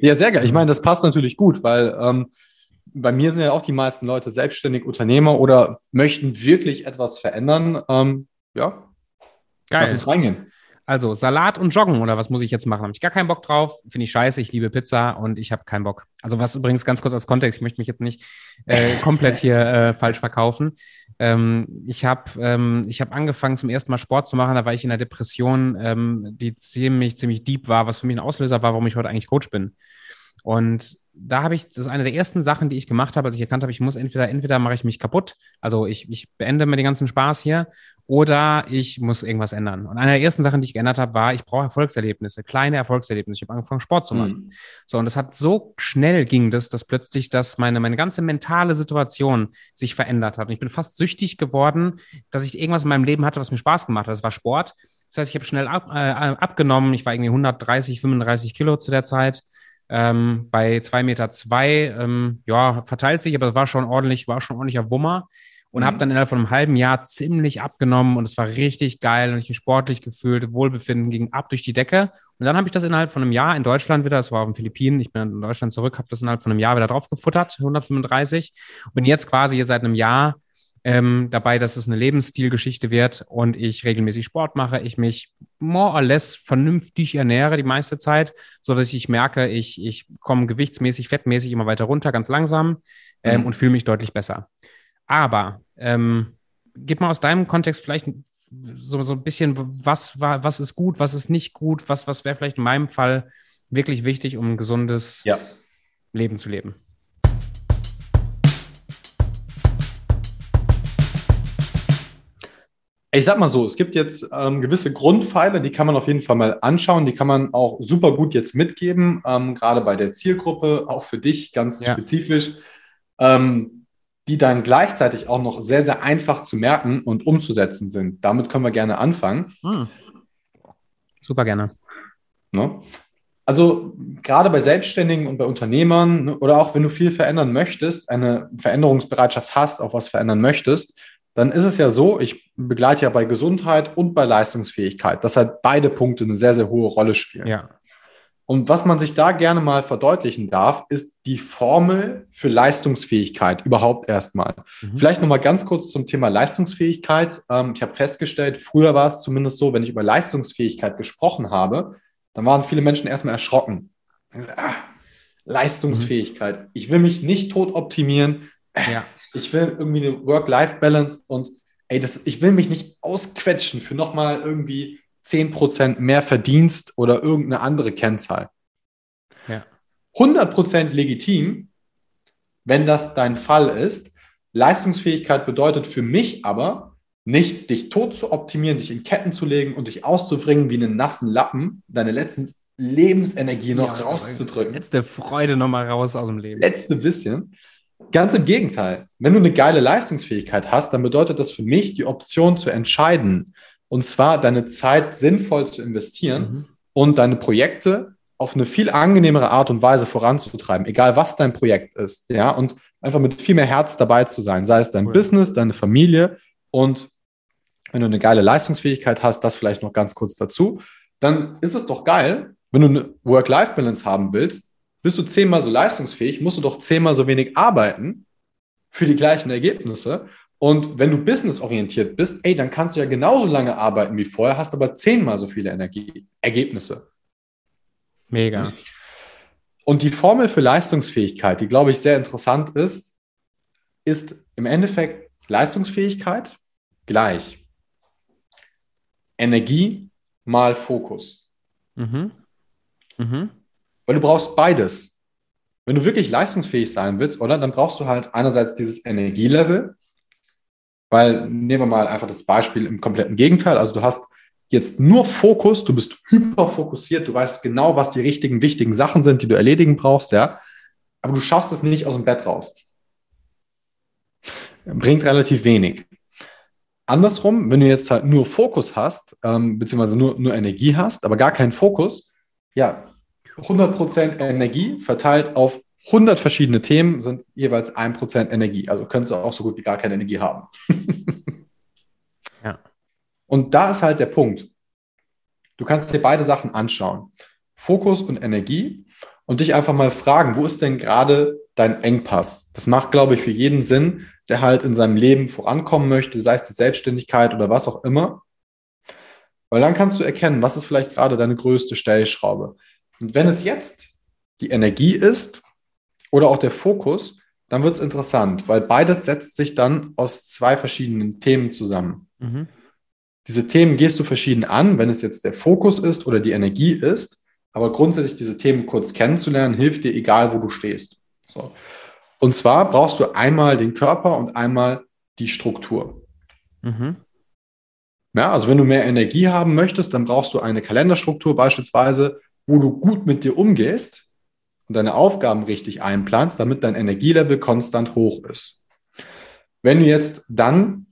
Ja, 0.00 0.14
sehr 0.14 0.32
geil. 0.32 0.44
Ich 0.44 0.52
meine, 0.52 0.66
das 0.66 0.82
passt 0.82 1.04
natürlich 1.04 1.36
gut, 1.36 1.62
weil 1.62 1.96
ähm, 2.00 2.30
bei 2.94 3.12
mir 3.12 3.32
sind 3.32 3.40
ja 3.40 3.52
auch 3.52 3.62
die 3.62 3.72
meisten 3.72 4.06
Leute 4.06 4.30
selbstständig 4.30 4.84
Unternehmer 4.84 5.38
oder 5.38 5.80
möchten 5.90 6.40
wirklich 6.40 6.86
etwas 6.86 7.18
verändern. 7.18 7.82
Ähm, 7.88 8.28
ja, 8.54 8.88
Geil. 9.68 9.82
lass 9.82 9.90
uns 9.90 10.06
reingehen. 10.06 10.46
Also 10.86 11.14
Salat 11.14 11.58
und 11.58 11.74
Joggen 11.74 12.02
oder 12.02 12.18
was 12.18 12.28
muss 12.28 12.42
ich 12.42 12.50
jetzt 12.50 12.66
machen? 12.66 12.82
Habe 12.82 12.92
ich 12.92 13.00
gar 13.00 13.10
keinen 13.10 13.26
Bock 13.26 13.42
drauf. 13.42 13.80
Finde 13.88 14.04
ich 14.04 14.10
scheiße. 14.10 14.40
Ich 14.40 14.52
liebe 14.52 14.68
Pizza 14.68 15.12
und 15.12 15.38
ich 15.38 15.50
habe 15.50 15.64
keinen 15.64 15.82
Bock. 15.82 16.04
Also 16.20 16.38
was 16.38 16.54
übrigens 16.54 16.84
ganz 16.84 17.00
kurz 17.00 17.14
als 17.14 17.26
Kontext. 17.26 17.56
Ich 17.56 17.62
möchte 17.62 17.80
mich 17.80 17.88
jetzt 17.88 18.02
nicht 18.02 18.22
äh, 18.66 18.96
komplett 19.02 19.38
hier 19.38 19.58
äh, 19.58 19.94
falsch 19.94 20.18
verkaufen. 20.18 20.72
Ähm, 21.18 21.84
ich 21.86 22.04
habe 22.04 22.30
ähm, 22.38 22.84
ich 22.86 23.00
hab 23.00 23.14
angefangen 23.14 23.56
zum 23.56 23.70
ersten 23.70 23.90
Mal 23.90 23.98
Sport 23.98 24.28
zu 24.28 24.36
machen. 24.36 24.54
Da 24.56 24.66
war 24.66 24.74
ich 24.74 24.84
in 24.84 24.90
einer 24.90 24.98
Depression, 24.98 25.76
ähm, 25.80 26.28
die 26.32 26.54
ziemlich 26.54 27.16
ziemlich 27.16 27.44
deep 27.44 27.66
war, 27.66 27.86
was 27.86 28.00
für 28.00 28.06
mich 28.06 28.16
ein 28.16 28.20
Auslöser 28.20 28.62
war, 28.62 28.72
warum 28.72 28.86
ich 28.86 28.96
heute 28.96 29.08
eigentlich 29.08 29.28
Coach 29.28 29.48
bin. 29.48 29.76
Und 30.42 30.98
da 31.16 31.42
habe 31.42 31.54
ich, 31.54 31.68
das 31.68 31.78
ist 31.78 31.88
eine 31.88 32.04
der 32.04 32.14
ersten 32.14 32.42
Sachen, 32.42 32.68
die 32.68 32.76
ich 32.76 32.86
gemacht 32.86 33.16
habe, 33.16 33.28
als 33.28 33.34
ich 33.34 33.40
erkannt 33.40 33.62
habe, 33.62 33.70
ich 33.70 33.80
muss 33.80 33.96
entweder, 33.96 34.28
entweder 34.28 34.58
mache 34.58 34.74
ich 34.74 34.84
mich 34.84 34.98
kaputt, 34.98 35.36
also 35.60 35.86
ich, 35.86 36.10
ich 36.10 36.28
beende 36.36 36.66
mir 36.66 36.76
den 36.76 36.84
ganzen 36.84 37.06
Spaß 37.06 37.40
hier, 37.40 37.68
oder 38.06 38.66
ich 38.68 39.00
muss 39.00 39.22
irgendwas 39.22 39.54
ändern. 39.54 39.86
Und 39.86 39.96
eine 39.96 40.12
der 40.12 40.20
ersten 40.20 40.42
Sachen, 40.42 40.60
die 40.60 40.66
ich 40.66 40.74
geändert 40.74 40.98
habe, 40.98 41.14
war, 41.14 41.32
ich 41.32 41.44
brauche 41.44 41.62
Erfolgserlebnisse, 41.62 42.42
kleine 42.42 42.76
Erfolgserlebnisse. 42.76 43.38
Ich 43.38 43.48
habe 43.48 43.56
angefangen, 43.56 43.80
Sport 43.80 44.04
zu 44.04 44.14
machen. 44.14 44.32
Mhm. 44.32 44.52
So, 44.84 44.98
und 44.98 45.06
das 45.06 45.16
hat 45.16 45.34
so 45.34 45.72
schnell 45.78 46.26
ging 46.26 46.50
das, 46.50 46.68
dass 46.68 46.84
plötzlich 46.84 47.30
das 47.30 47.56
meine, 47.56 47.80
meine 47.80 47.96
ganze 47.96 48.20
mentale 48.20 48.74
Situation 48.74 49.48
sich 49.74 49.94
verändert 49.94 50.36
hat. 50.36 50.48
Und 50.48 50.52
ich 50.52 50.60
bin 50.60 50.68
fast 50.68 50.98
süchtig 50.98 51.38
geworden, 51.38 51.94
dass 52.30 52.44
ich 52.44 52.58
irgendwas 52.58 52.82
in 52.82 52.90
meinem 52.90 53.04
Leben 53.04 53.24
hatte, 53.24 53.40
was 53.40 53.50
mir 53.50 53.56
Spaß 53.56 53.86
gemacht 53.86 54.06
hat. 54.06 54.12
Das 54.12 54.22
war 54.22 54.32
Sport. 54.32 54.74
Das 55.08 55.16
heißt, 55.16 55.30
ich 55.30 55.36
habe 55.36 55.46
schnell 55.46 55.66
ab, 55.66 55.88
äh, 55.88 55.94
abgenommen. 55.94 56.92
Ich 56.92 57.06
war 57.06 57.14
irgendwie 57.14 57.30
130, 57.30 58.02
35 58.02 58.52
Kilo 58.52 58.76
zu 58.76 58.90
der 58.90 59.04
Zeit 59.04 59.42
ähm, 59.88 60.48
bei 60.50 60.80
zwei 60.80 61.02
Meter, 61.02 61.30
zwei, 61.30 61.94
ähm, 61.98 62.42
ja, 62.46 62.82
verteilt 62.84 63.22
sich, 63.22 63.34
aber 63.34 63.46
das 63.46 63.54
war 63.54 63.66
schon 63.66 63.84
ordentlich, 63.84 64.28
war 64.28 64.40
schon 64.40 64.56
ordentlicher 64.56 64.90
Wummer. 64.90 65.28
und 65.70 65.82
mhm. 65.82 65.86
habe 65.86 65.98
dann 65.98 66.10
innerhalb 66.10 66.28
von 66.28 66.38
einem 66.38 66.50
halben 66.50 66.76
Jahr 66.76 67.02
ziemlich 67.02 67.60
abgenommen 67.60 68.16
und 68.16 68.24
es 68.24 68.36
war 68.38 68.46
richtig 68.46 69.00
geil 69.00 69.32
und 69.32 69.38
ich 69.38 69.48
mich 69.48 69.56
sportlich 69.56 70.00
gefühlt, 70.02 70.52
Wohlbefinden 70.52 71.10
ging 71.10 71.32
ab 71.32 71.48
durch 71.48 71.62
die 71.62 71.72
Decke. 71.72 72.12
Und 72.38 72.46
dann 72.46 72.56
habe 72.56 72.66
ich 72.66 72.72
das 72.72 72.84
innerhalb 72.84 73.12
von 73.12 73.22
einem 73.22 73.32
Jahr 73.32 73.56
in 73.56 73.62
Deutschland 73.62 74.04
wieder, 74.04 74.16
das 74.16 74.32
war 74.32 74.42
auf 74.42 74.48
den 74.48 74.54
Philippinen, 74.54 75.00
ich 75.00 75.12
bin 75.12 75.22
in 75.22 75.40
Deutschland 75.40 75.72
zurück, 75.72 75.98
habe 75.98 76.08
das 76.08 76.20
innerhalb 76.20 76.42
von 76.42 76.52
einem 76.52 76.58
Jahr 76.58 76.76
wieder 76.76 76.86
drauf 76.86 77.08
gefuttert, 77.08 77.56
135 77.58 78.52
und 78.86 78.94
bin 78.94 79.04
jetzt 79.04 79.28
quasi 79.28 79.56
hier 79.56 79.66
seit 79.66 79.84
einem 79.84 79.94
Jahr 79.94 80.36
ähm, 80.84 81.28
dabei, 81.30 81.58
dass 81.58 81.76
es 81.76 81.88
eine 81.88 81.96
Lebensstilgeschichte 81.96 82.90
wird 82.90 83.24
und 83.28 83.56
ich 83.56 83.84
regelmäßig 83.84 84.26
Sport 84.26 84.54
mache, 84.54 84.80
ich 84.80 84.98
mich 84.98 85.32
more 85.58 85.94
or 85.94 86.02
less 86.02 86.36
vernünftig 86.36 87.14
ernähre 87.14 87.56
die 87.56 87.62
meiste 87.62 87.96
Zeit, 87.96 88.34
so 88.60 88.74
dass 88.74 88.92
ich 88.92 89.08
merke, 89.08 89.48
ich, 89.48 89.82
ich 89.84 90.06
komme 90.20 90.46
gewichtsmäßig, 90.46 91.08
fettmäßig 91.08 91.52
immer 91.52 91.64
weiter 91.64 91.86
runter, 91.86 92.12
ganz 92.12 92.28
langsam 92.28 92.82
ähm, 93.22 93.40
mhm. 93.40 93.46
und 93.46 93.56
fühle 93.56 93.72
mich 93.72 93.84
deutlich 93.84 94.12
besser. 94.12 94.50
Aber 95.06 95.62
ähm, 95.76 96.36
gib 96.76 97.00
mal 97.00 97.10
aus 97.10 97.20
deinem 97.20 97.48
Kontext 97.48 97.82
vielleicht 97.82 98.10
so, 98.50 99.02
so 99.02 99.14
ein 99.14 99.22
bisschen, 99.22 99.54
was, 99.56 100.20
war, 100.20 100.44
was 100.44 100.60
ist 100.60 100.74
gut, 100.74 100.98
was 100.98 101.14
ist 101.14 101.30
nicht 101.30 101.54
gut, 101.54 101.88
was, 101.88 102.06
was 102.06 102.26
wäre 102.26 102.36
vielleicht 102.36 102.58
in 102.58 102.64
meinem 102.64 102.88
Fall 102.88 103.30
wirklich 103.70 104.04
wichtig, 104.04 104.36
um 104.36 104.52
ein 104.52 104.56
gesundes 104.58 105.24
ja. 105.24 105.36
Leben 106.12 106.36
zu 106.36 106.50
leben. 106.50 106.74
Ich 113.14 113.24
sag 113.24 113.38
mal 113.38 113.48
so, 113.48 113.64
es 113.64 113.76
gibt 113.76 113.94
jetzt 113.94 114.28
ähm, 114.32 114.60
gewisse 114.60 114.92
Grundpfeiler, 114.92 115.60
die 115.60 115.70
kann 115.70 115.86
man 115.86 115.94
auf 115.94 116.08
jeden 116.08 116.20
Fall 116.20 116.34
mal 116.34 116.58
anschauen, 116.62 117.06
die 117.06 117.14
kann 117.14 117.28
man 117.28 117.54
auch 117.54 117.78
super 117.80 118.16
gut 118.16 118.34
jetzt 118.34 118.56
mitgeben, 118.56 119.22
ähm, 119.24 119.54
gerade 119.54 119.82
bei 119.82 119.94
der 119.94 120.12
Zielgruppe, 120.12 120.86
auch 120.88 121.04
für 121.04 121.18
dich 121.18 121.52
ganz 121.52 121.84
ja. 121.84 121.92
spezifisch. 121.92 122.52
Ähm, 123.18 123.84
die 124.26 124.38
dann 124.38 124.62
gleichzeitig 124.62 125.28
auch 125.28 125.42
noch 125.42 125.60
sehr, 125.60 125.84
sehr 125.84 126.02
einfach 126.02 126.42
zu 126.42 126.56
merken 126.56 127.02
und 127.02 127.26
umzusetzen 127.26 127.90
sind. 127.90 128.24
Damit 128.24 128.48
können 128.48 128.64
wir 128.64 128.70
gerne 128.70 128.98
anfangen. 128.98 129.54
Hm. 129.62 129.86
Super 131.20 131.44
gerne. 131.44 131.72
Ne? 132.50 132.80
Also 133.44 133.94
gerade 134.22 134.48
bei 134.48 134.60
Selbstständigen 134.60 135.26
und 135.26 135.36
bei 135.36 135.44
Unternehmern 135.44 136.24
ne, 136.24 136.38
oder 136.38 136.58
auch 136.58 136.74
wenn 136.74 136.82
du 136.82 136.88
viel 136.88 137.10
verändern 137.10 137.52
möchtest, 137.52 138.08
eine 138.08 138.48
Veränderungsbereitschaft 138.56 139.54
hast, 139.54 139.82
auch 139.82 139.92
was 139.92 140.08
verändern 140.08 140.40
möchtest, 140.40 140.98
dann 141.34 141.52
ist 141.52 141.64
es 141.64 141.76
ja 141.76 141.90
so, 141.90 142.18
ich 142.18 142.43
begleite 142.56 143.02
ja 143.02 143.10
bei 143.10 143.24
Gesundheit 143.24 143.96
und 143.96 144.14
bei 144.14 144.24
Leistungsfähigkeit, 144.24 145.24
dass 145.24 145.36
halt 145.36 145.62
beide 145.62 145.90
Punkte 145.90 146.24
eine 146.24 146.36
sehr, 146.36 146.54
sehr 146.54 146.68
hohe 146.68 146.88
Rolle 146.88 147.14
spielen. 147.14 147.46
Ja. 147.46 147.68
Und 148.46 148.68
was 148.68 148.84
man 148.84 148.98
sich 148.98 149.14
da 149.14 149.32
gerne 149.32 149.62
mal 149.62 149.82
verdeutlichen 149.82 150.50
darf, 150.50 150.84
ist 150.90 151.18
die 151.24 151.38
Formel 151.38 152.28
für 152.30 152.48
Leistungsfähigkeit 152.48 153.64
überhaupt 153.64 154.08
erstmal. 154.08 154.54
Mhm. 154.82 154.98
Vielleicht 154.98 155.22
nochmal 155.22 155.40
ganz 155.40 155.64
kurz 155.64 155.90
zum 155.90 156.06
Thema 156.06 156.28
Leistungsfähigkeit. 156.28 157.40
Ähm, 157.48 157.72
ich 157.74 157.80
habe 157.80 157.94
festgestellt, 157.94 158.58
früher 158.58 158.94
war 158.94 159.06
es 159.06 159.22
zumindest 159.22 159.56
so, 159.56 159.72
wenn 159.72 159.82
ich 159.82 159.88
über 159.88 160.02
Leistungsfähigkeit 160.02 160.98
gesprochen 160.98 161.50
habe, 161.50 161.96
dann 162.34 162.44
waren 162.44 162.64
viele 162.64 162.82
Menschen 162.82 163.06
erstmal 163.06 163.34
erschrocken. 163.34 163.90
Ah, 164.56 164.74
Leistungsfähigkeit. 165.44 166.60
Mhm. 166.60 166.70
Ich 166.74 166.90
will 166.90 166.98
mich 166.98 167.22
nicht 167.22 167.52
tot 167.52 167.74
optimieren. 167.74 168.50
Ja. 168.76 169.04
Ich 169.32 169.52
will 169.52 169.74
irgendwie 169.78 170.06
eine 170.06 170.26
Work-Life-Balance 170.26 171.22
und 171.26 171.50
ey, 171.88 172.00
das, 172.00 172.22
ich 172.26 172.40
will 172.40 172.52
mich 172.52 172.68
nicht 172.68 172.96
ausquetschen 173.00 173.80
für 173.80 173.94
nochmal 173.94 174.40
irgendwie 174.40 175.00
10% 175.26 175.98
mehr 175.98 176.22
verdienst 176.22 176.92
oder 176.96 177.22
irgendeine 177.22 177.60
andere 177.60 177.92
Kennzahl. 177.92 178.50
Ja. 179.48 179.64
100% 180.16 180.90
legitim, 180.90 181.68
wenn 182.64 182.86
das 182.86 183.14
dein 183.14 183.36
Fall 183.36 183.68
ist. 183.68 184.12
Leistungsfähigkeit 184.52 185.46
bedeutet 185.46 185.86
für 185.86 186.02
mich 186.02 186.44
aber, 186.44 186.96
nicht 187.24 187.70
dich 187.70 187.88
tot 187.88 188.14
zu 188.14 188.32
optimieren, 188.32 188.78
dich 188.78 188.90
in 188.90 189.02
Ketten 189.02 189.32
zu 189.32 189.46
legen 189.46 189.74
und 189.74 189.88
dich 189.88 190.04
auszubringen 190.04 190.68
wie 190.68 190.74
einen 190.74 190.96
nassen 190.96 191.26
Lappen, 191.28 191.82
deine 191.88 192.10
letzten 192.10 192.54
Lebensenergie 192.76 193.74
noch 193.74 193.98
ja, 193.98 194.04
rauszudrücken. 194.04 194.74
Letzte 194.74 195.02
Freude 195.02 195.56
nochmal 195.56 195.88
raus 195.88 196.16
aus 196.16 196.28
dem 196.28 196.38
Leben. 196.38 196.60
Letzte 196.60 196.96
bisschen. 196.96 197.56
Ganz 198.12 198.34
im 198.34 198.44
Gegenteil. 198.44 199.08
Wenn 199.18 199.32
du 199.32 199.38
eine 199.38 199.52
geile 199.52 199.80
Leistungsfähigkeit 199.80 200.70
hast, 200.70 200.92
dann 200.92 201.02
bedeutet 201.02 201.38
das 201.38 201.50
für 201.50 201.62
mich 201.62 201.94
die 201.94 202.04
Option 202.04 202.58
zu 202.58 202.70
entscheiden, 202.70 203.54
und 203.88 204.04
zwar 204.04 204.40
deine 204.40 204.66
Zeit 204.66 205.14
sinnvoll 205.14 205.68
zu 205.68 205.82
investieren 205.82 206.42
mhm. 206.42 206.64
und 206.92 207.18
deine 207.18 207.36
Projekte 207.36 208.14
auf 208.38 208.54
eine 208.54 208.66
viel 208.66 208.90
angenehmere 208.90 209.50
Art 209.50 209.70
und 209.70 209.82
Weise 209.82 210.06
voranzutreiben, 210.06 210.86
egal 210.86 211.16
was 211.16 211.36
dein 211.36 211.52
Projekt 211.52 211.96
ist, 211.96 212.28
ja, 212.28 212.50
und 212.50 212.74
einfach 213.00 213.20
mit 213.20 213.40
viel 213.40 213.54
mehr 213.54 213.66
Herz 213.66 213.96
dabei 213.96 214.24
zu 214.24 214.42
sein, 214.42 214.66
sei 214.66 214.80
es 214.80 214.90
dein 214.90 215.06
cool. 215.06 215.12
Business, 215.12 215.52
deine 215.52 215.72
Familie 215.72 216.38
und 216.70 217.08
wenn 217.92 218.00
du 218.00 218.06
eine 218.06 218.18
geile 218.18 218.42
Leistungsfähigkeit 218.42 219.22
hast, 219.22 219.40
das 219.40 219.54
vielleicht 219.54 219.82
noch 219.82 219.92
ganz 219.92 220.16
kurz 220.16 220.34
dazu, 220.34 220.80
dann 221.20 221.58
ist 221.60 221.76
es 221.76 221.86
doch 221.86 222.02
geil, 222.02 222.56
wenn 222.72 222.82
du 222.82 222.88
eine 222.88 223.14
Work-Life-Balance 223.22 224.04
haben 224.04 224.32
willst, 224.32 224.73
bist 225.04 225.18
du 225.18 225.22
zehnmal 225.22 225.62
so 225.62 225.70
leistungsfähig, 225.70 226.40
musst 226.40 226.56
du 226.56 226.62
doch 226.62 226.80
zehnmal 226.80 227.14
so 227.14 227.26
wenig 227.26 227.56
arbeiten 227.56 228.26
für 228.90 229.04
die 229.04 229.14
gleichen 229.14 229.50
Ergebnisse 229.50 230.28
und 230.58 230.98
wenn 230.98 231.10
du 231.10 231.18
businessorientiert 231.18 232.16
bist, 232.16 232.40
ey, 232.42 232.54
dann 232.54 232.70
kannst 232.70 232.96
du 232.96 233.00
ja 233.00 233.04
genauso 233.04 233.46
lange 233.46 233.76
arbeiten 233.76 234.16
wie 234.16 234.24
vorher, 234.24 234.56
hast 234.56 234.72
aber 234.72 234.94
zehnmal 234.94 235.36
so 235.36 235.46
viele 235.46 235.70
Energie, 235.70 236.26
Ergebnisse. 236.40 237.10
Mega. 238.28 238.72
Und 239.84 240.00
die 240.00 240.08
Formel 240.08 240.48
für 240.48 240.62
Leistungsfähigkeit, 240.62 241.60
die 241.60 241.68
glaube 241.68 241.90
ich 241.90 241.98
sehr 241.98 242.16
interessant 242.16 242.74
ist, 242.76 243.20
ist 244.06 244.36
im 244.56 244.64
Endeffekt 244.64 245.30
Leistungsfähigkeit 245.48 246.56
gleich 247.04 247.66
Energie 249.36 250.08
mal 250.44 250.74
Fokus. 250.74 251.50
Mhm. 251.94 252.32
Mhm. 253.18 253.50
Weil 254.06 254.16
du 254.16 254.20
brauchst 254.20 254.56
beides. 254.56 255.18
Wenn 255.86 255.96
du 255.96 256.04
wirklich 256.04 256.30
leistungsfähig 256.30 256.92
sein 256.92 257.18
willst, 257.18 257.40
oder, 257.40 257.58
dann 257.58 257.72
brauchst 257.72 258.00
du 258.00 258.06
halt 258.06 258.34
einerseits 258.34 258.74
dieses 258.74 259.04
Energielevel, 259.04 259.96
weil 261.10 261.48
nehmen 261.48 261.82
wir 261.82 261.86
mal 261.86 262.06
einfach 262.06 262.26
das 262.26 262.44
Beispiel 262.44 262.86
im 262.86 263.00
kompletten 263.00 263.36
Gegenteil. 263.36 263.78
Also 263.78 263.92
du 263.92 264.02
hast 264.02 264.24
jetzt 264.70 264.98
nur 264.98 265.24
Fokus, 265.24 265.84
du 265.84 265.94
bist 265.94 266.16
hyperfokussiert, 266.28 267.28
du 267.28 267.34
weißt 267.34 267.62
genau, 267.62 267.96
was 267.96 268.10
die 268.10 268.20
richtigen, 268.20 268.62
wichtigen 268.62 268.92
Sachen 268.92 269.22
sind, 269.22 269.42
die 269.42 269.48
du 269.48 269.54
erledigen 269.54 269.96
brauchst, 269.96 270.32
ja. 270.32 270.58
Aber 271.22 271.34
du 271.34 271.40
schaffst 271.40 271.72
es 271.72 271.82
nicht 271.82 272.06
aus 272.06 272.16
dem 272.16 272.24
Bett 272.24 272.46
raus. 272.46 272.96
Bringt 274.84 275.24
relativ 275.24 275.64
wenig. 275.64 276.06
Andersrum, 277.06 277.70
wenn 277.70 277.80
du 277.80 277.86
jetzt 277.86 278.10
halt 278.10 278.24
nur 278.24 278.46
Fokus 278.46 278.96
hast, 278.96 279.36
ähm, 279.42 279.78
beziehungsweise 279.78 280.16
nur, 280.16 280.38
nur 280.38 280.54
Energie 280.54 280.96
hast, 280.96 281.24
aber 281.24 281.36
gar 281.36 281.52
keinen 281.52 281.72
Fokus, 281.72 282.32
ja, 282.74 283.13
100% 283.58 284.40
Energie 284.40 285.00
verteilt 285.00 285.56
auf 285.56 285.80
100 286.06 286.38
verschiedene 286.38 286.82
Themen 286.82 287.20
sind 287.20 287.44
jeweils 287.54 287.96
1% 287.96 288.50
Energie. 288.50 288.88
Also 288.88 289.06
könntest 289.06 289.32
du 289.32 289.36
auch 289.36 289.52
so 289.52 289.64
gut 289.64 289.78
wie 289.78 289.82
gar 289.82 289.96
keine 289.96 290.14
Energie 290.14 290.38
haben. 290.38 290.68
ja. 292.64 292.78
Und 293.46 293.72
da 293.72 293.90
ist 293.90 294.02
halt 294.02 294.20
der 294.20 294.26
Punkt. 294.26 294.68
Du 295.76 295.84
kannst 295.84 296.12
dir 296.12 296.20
beide 296.20 296.44
Sachen 296.44 296.74
anschauen. 296.74 297.32
Fokus 297.74 298.22
und 298.22 298.42
Energie 298.42 299.06
und 299.46 299.60
dich 299.60 299.74
einfach 299.74 299.94
mal 299.94 300.10
fragen, 300.10 300.56
wo 300.56 300.66
ist 300.66 300.82
denn 300.82 300.98
gerade 300.98 301.58
dein 301.74 302.02
Engpass? 302.02 302.70
Das 302.72 302.86
macht, 302.86 303.10
glaube 303.10 303.34
ich, 303.34 303.42
für 303.42 303.50
jeden 303.50 303.82
Sinn, 303.82 304.26
der 304.48 304.60
halt 304.60 304.84
in 304.84 304.94
seinem 304.94 305.16
Leben 305.16 305.48
vorankommen 305.48 306.08
möchte, 306.08 306.40
sei 306.40 306.54
es 306.54 306.66
die 306.66 306.74
Selbstständigkeit 306.74 307.54
oder 307.54 307.70
was 307.70 307.88
auch 307.88 308.04
immer. 308.04 308.42
Weil 309.70 309.80
dann 309.80 309.94
kannst 309.94 310.20
du 310.20 310.24
erkennen, 310.24 310.62
was 310.62 310.76
ist 310.76 310.84
vielleicht 310.84 311.14
gerade 311.14 311.36
deine 311.36 311.56
größte 311.56 311.96
Stellschraube. 311.96 312.76
Und 313.20 313.34
wenn 313.34 313.46
es 313.46 313.64
jetzt 313.64 314.08
die 314.60 314.70
Energie 314.70 315.14
ist, 315.14 315.62
oder 316.34 316.48
auch 316.48 316.58
der 316.58 316.72
Fokus, 316.72 317.38
dann 317.68 317.84
wird 317.84 317.94
es 317.94 318.00
interessant, 318.00 318.66
weil 318.66 318.80
beides 318.80 319.24
setzt 319.24 319.54
sich 319.54 319.76
dann 319.76 320.14
aus 320.16 320.48
zwei 320.48 320.76
verschiedenen 320.76 321.38
Themen 321.38 321.70
zusammen. 321.70 322.26
Mhm. 322.40 322.66
Diese 323.46 323.68
Themen 323.68 323.96
gehst 323.96 324.18
du 324.18 324.24
verschieden 324.24 324.64
an, 324.64 324.98
wenn 324.98 325.10
es 325.10 325.22
jetzt 325.22 325.44
der 325.44 325.52
Fokus 325.52 326.00
ist 326.00 326.26
oder 326.26 326.40
die 326.40 326.50
Energie 326.50 326.90
ist, 326.90 327.44
aber 327.72 327.92
grundsätzlich 327.92 328.36
diese 328.36 328.58
Themen 328.58 328.86
kurz 328.86 329.12
kennenzulernen, 329.12 329.76
hilft 329.76 330.02
dir, 330.02 330.12
egal 330.12 330.52
wo 330.52 330.58
du 330.58 330.70
stehst. 330.70 331.20
So. 331.46 331.70
Und 332.40 332.56
zwar 332.56 332.90
brauchst 332.90 333.20
du 333.20 333.30
einmal 333.30 333.76
den 333.76 333.94
Körper 333.94 334.36
und 334.36 334.56
einmal 334.56 335.04
die 335.38 335.46
Struktur. 335.46 336.26
Mhm. 336.82 337.14
Ja, 338.32 338.50
also 338.50 338.66
wenn 338.66 338.78
du 338.78 338.84
mehr 338.84 339.04
Energie 339.04 339.46
haben 339.46 339.76
möchtest, 339.76 340.14
dann 340.14 340.24
brauchst 340.24 340.52
du 340.52 340.58
eine 340.58 340.82
Kalenderstruktur 340.82 341.54
beispielsweise, 341.54 342.40
wo 342.66 342.78
du 342.78 342.98
gut 342.98 343.26
mit 343.26 343.44
dir 343.44 343.56
umgehst, 343.56 344.24
und 344.86 344.96
deine 344.96 345.14
Aufgaben 345.14 345.62
richtig 345.64 346.02
einplanst, 346.02 346.60
damit 346.60 346.84
dein 346.84 346.94
Energielevel 346.94 347.58
konstant 347.58 348.14
hoch 348.14 348.44
ist. 348.44 348.84
Wenn 349.82 350.00
du 350.00 350.06
jetzt 350.06 350.44
dann 350.48 351.06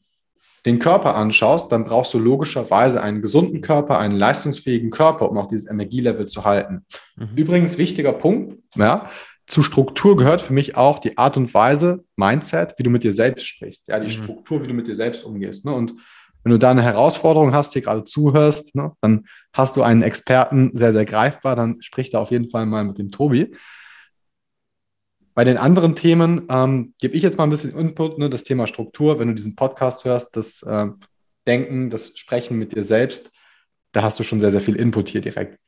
den 0.67 0.79
Körper 0.79 1.17
anschaust, 1.17 1.73
dann 1.73 1.85
brauchst 1.85 2.15
du 2.15 2.19
logischerweise 2.19 3.03
einen 3.03 3.23
gesunden 3.23 3.61
Körper, 3.63 3.99
einen 3.99 4.17
leistungsfähigen 4.17 4.91
Körper, 4.91 5.31
um 5.31 5.39
auch 5.39 5.49
dieses 5.49 5.69
Energielevel 5.69 6.27
zu 6.27 6.45
halten. 6.45 6.87
Mhm. 7.17 7.31
Übrigens 7.35 7.79
wichtiger 7.79 8.13
Punkt, 8.13 8.63
ja, 8.77 9.09
zu 9.47 9.63
Struktur 9.63 10.17
gehört 10.17 10.41
für 10.41 10.53
mich 10.53 10.77
auch 10.77 10.99
die 11.01 11.19
Art 11.19 11.37
und 11.37 11.53
Weise, 11.53 12.05
Mindset, 12.17 12.75
wie 12.79 12.85
du 12.85 12.91
mit 12.91 13.03
dir 13.03 13.13
selbst 13.13 13.47
sprichst. 13.47 13.89
Ja, 13.89 13.99
die 13.99 14.07
Mhm. 14.07 14.23
Struktur, 14.23 14.63
wie 14.63 14.69
du 14.69 14.75
mit 14.75 14.87
dir 14.87 14.95
selbst 14.95 15.25
umgehst. 15.25 15.65
Ne? 15.65 15.73
Und 15.73 15.95
wenn 16.43 16.53
du 16.53 16.59
da 16.59 16.71
eine 16.71 16.83
Herausforderung 16.83 17.55
hast, 17.55 17.73
hier 17.73 17.83
gerade 17.83 18.05
zuhörst, 18.05 18.75
ne, 18.75 18.93
dann 19.01 19.27
hast 19.53 19.77
du 19.77 19.83
einen 19.83 20.03
Experten 20.03 20.71
sehr, 20.75 20.93
sehr 20.93 21.05
greifbar, 21.05 21.57
dann 21.57 21.81
sprich 21.83 22.11
da 22.11 22.21
auf 22.21 22.31
jeden 22.31 22.51
Fall 22.51 22.67
mal 22.67 22.85
mit 22.85 22.99
dem 22.99 23.11
Tobi. 23.11 23.55
Bei 25.35 25.45
den 25.45 25.57
anderen 25.57 25.97
Themen 25.97 26.47
ähm, 26.51 26.95
gebe 27.01 27.15
ich 27.15 27.23
jetzt 27.23 27.39
mal 27.39 27.45
ein 27.45 27.51
bisschen 27.51 27.77
Input, 27.79 28.19
ne, 28.19 28.29
das 28.29 28.45
Thema 28.45 28.67
Struktur, 28.67 29.19
wenn 29.19 29.29
du 29.29 29.35
diesen 29.35 29.57
Podcast 29.57 30.05
hörst, 30.05 30.37
das 30.37 30.63
äh, 30.63 30.89
Denken, 31.47 31.91
das 31.91 32.17
Sprechen 32.19 32.59
mit 32.59 32.73
dir 32.73 32.85
selbst, 32.85 33.31
da 33.93 34.03
hast 34.03 34.19
du 34.19 34.23
schon 34.25 34.41
sehr, 34.41 34.51
sehr 34.51 34.61
viel 34.61 34.77
Input 34.77 35.09
hier 35.09 35.21
direkt. 35.21 35.59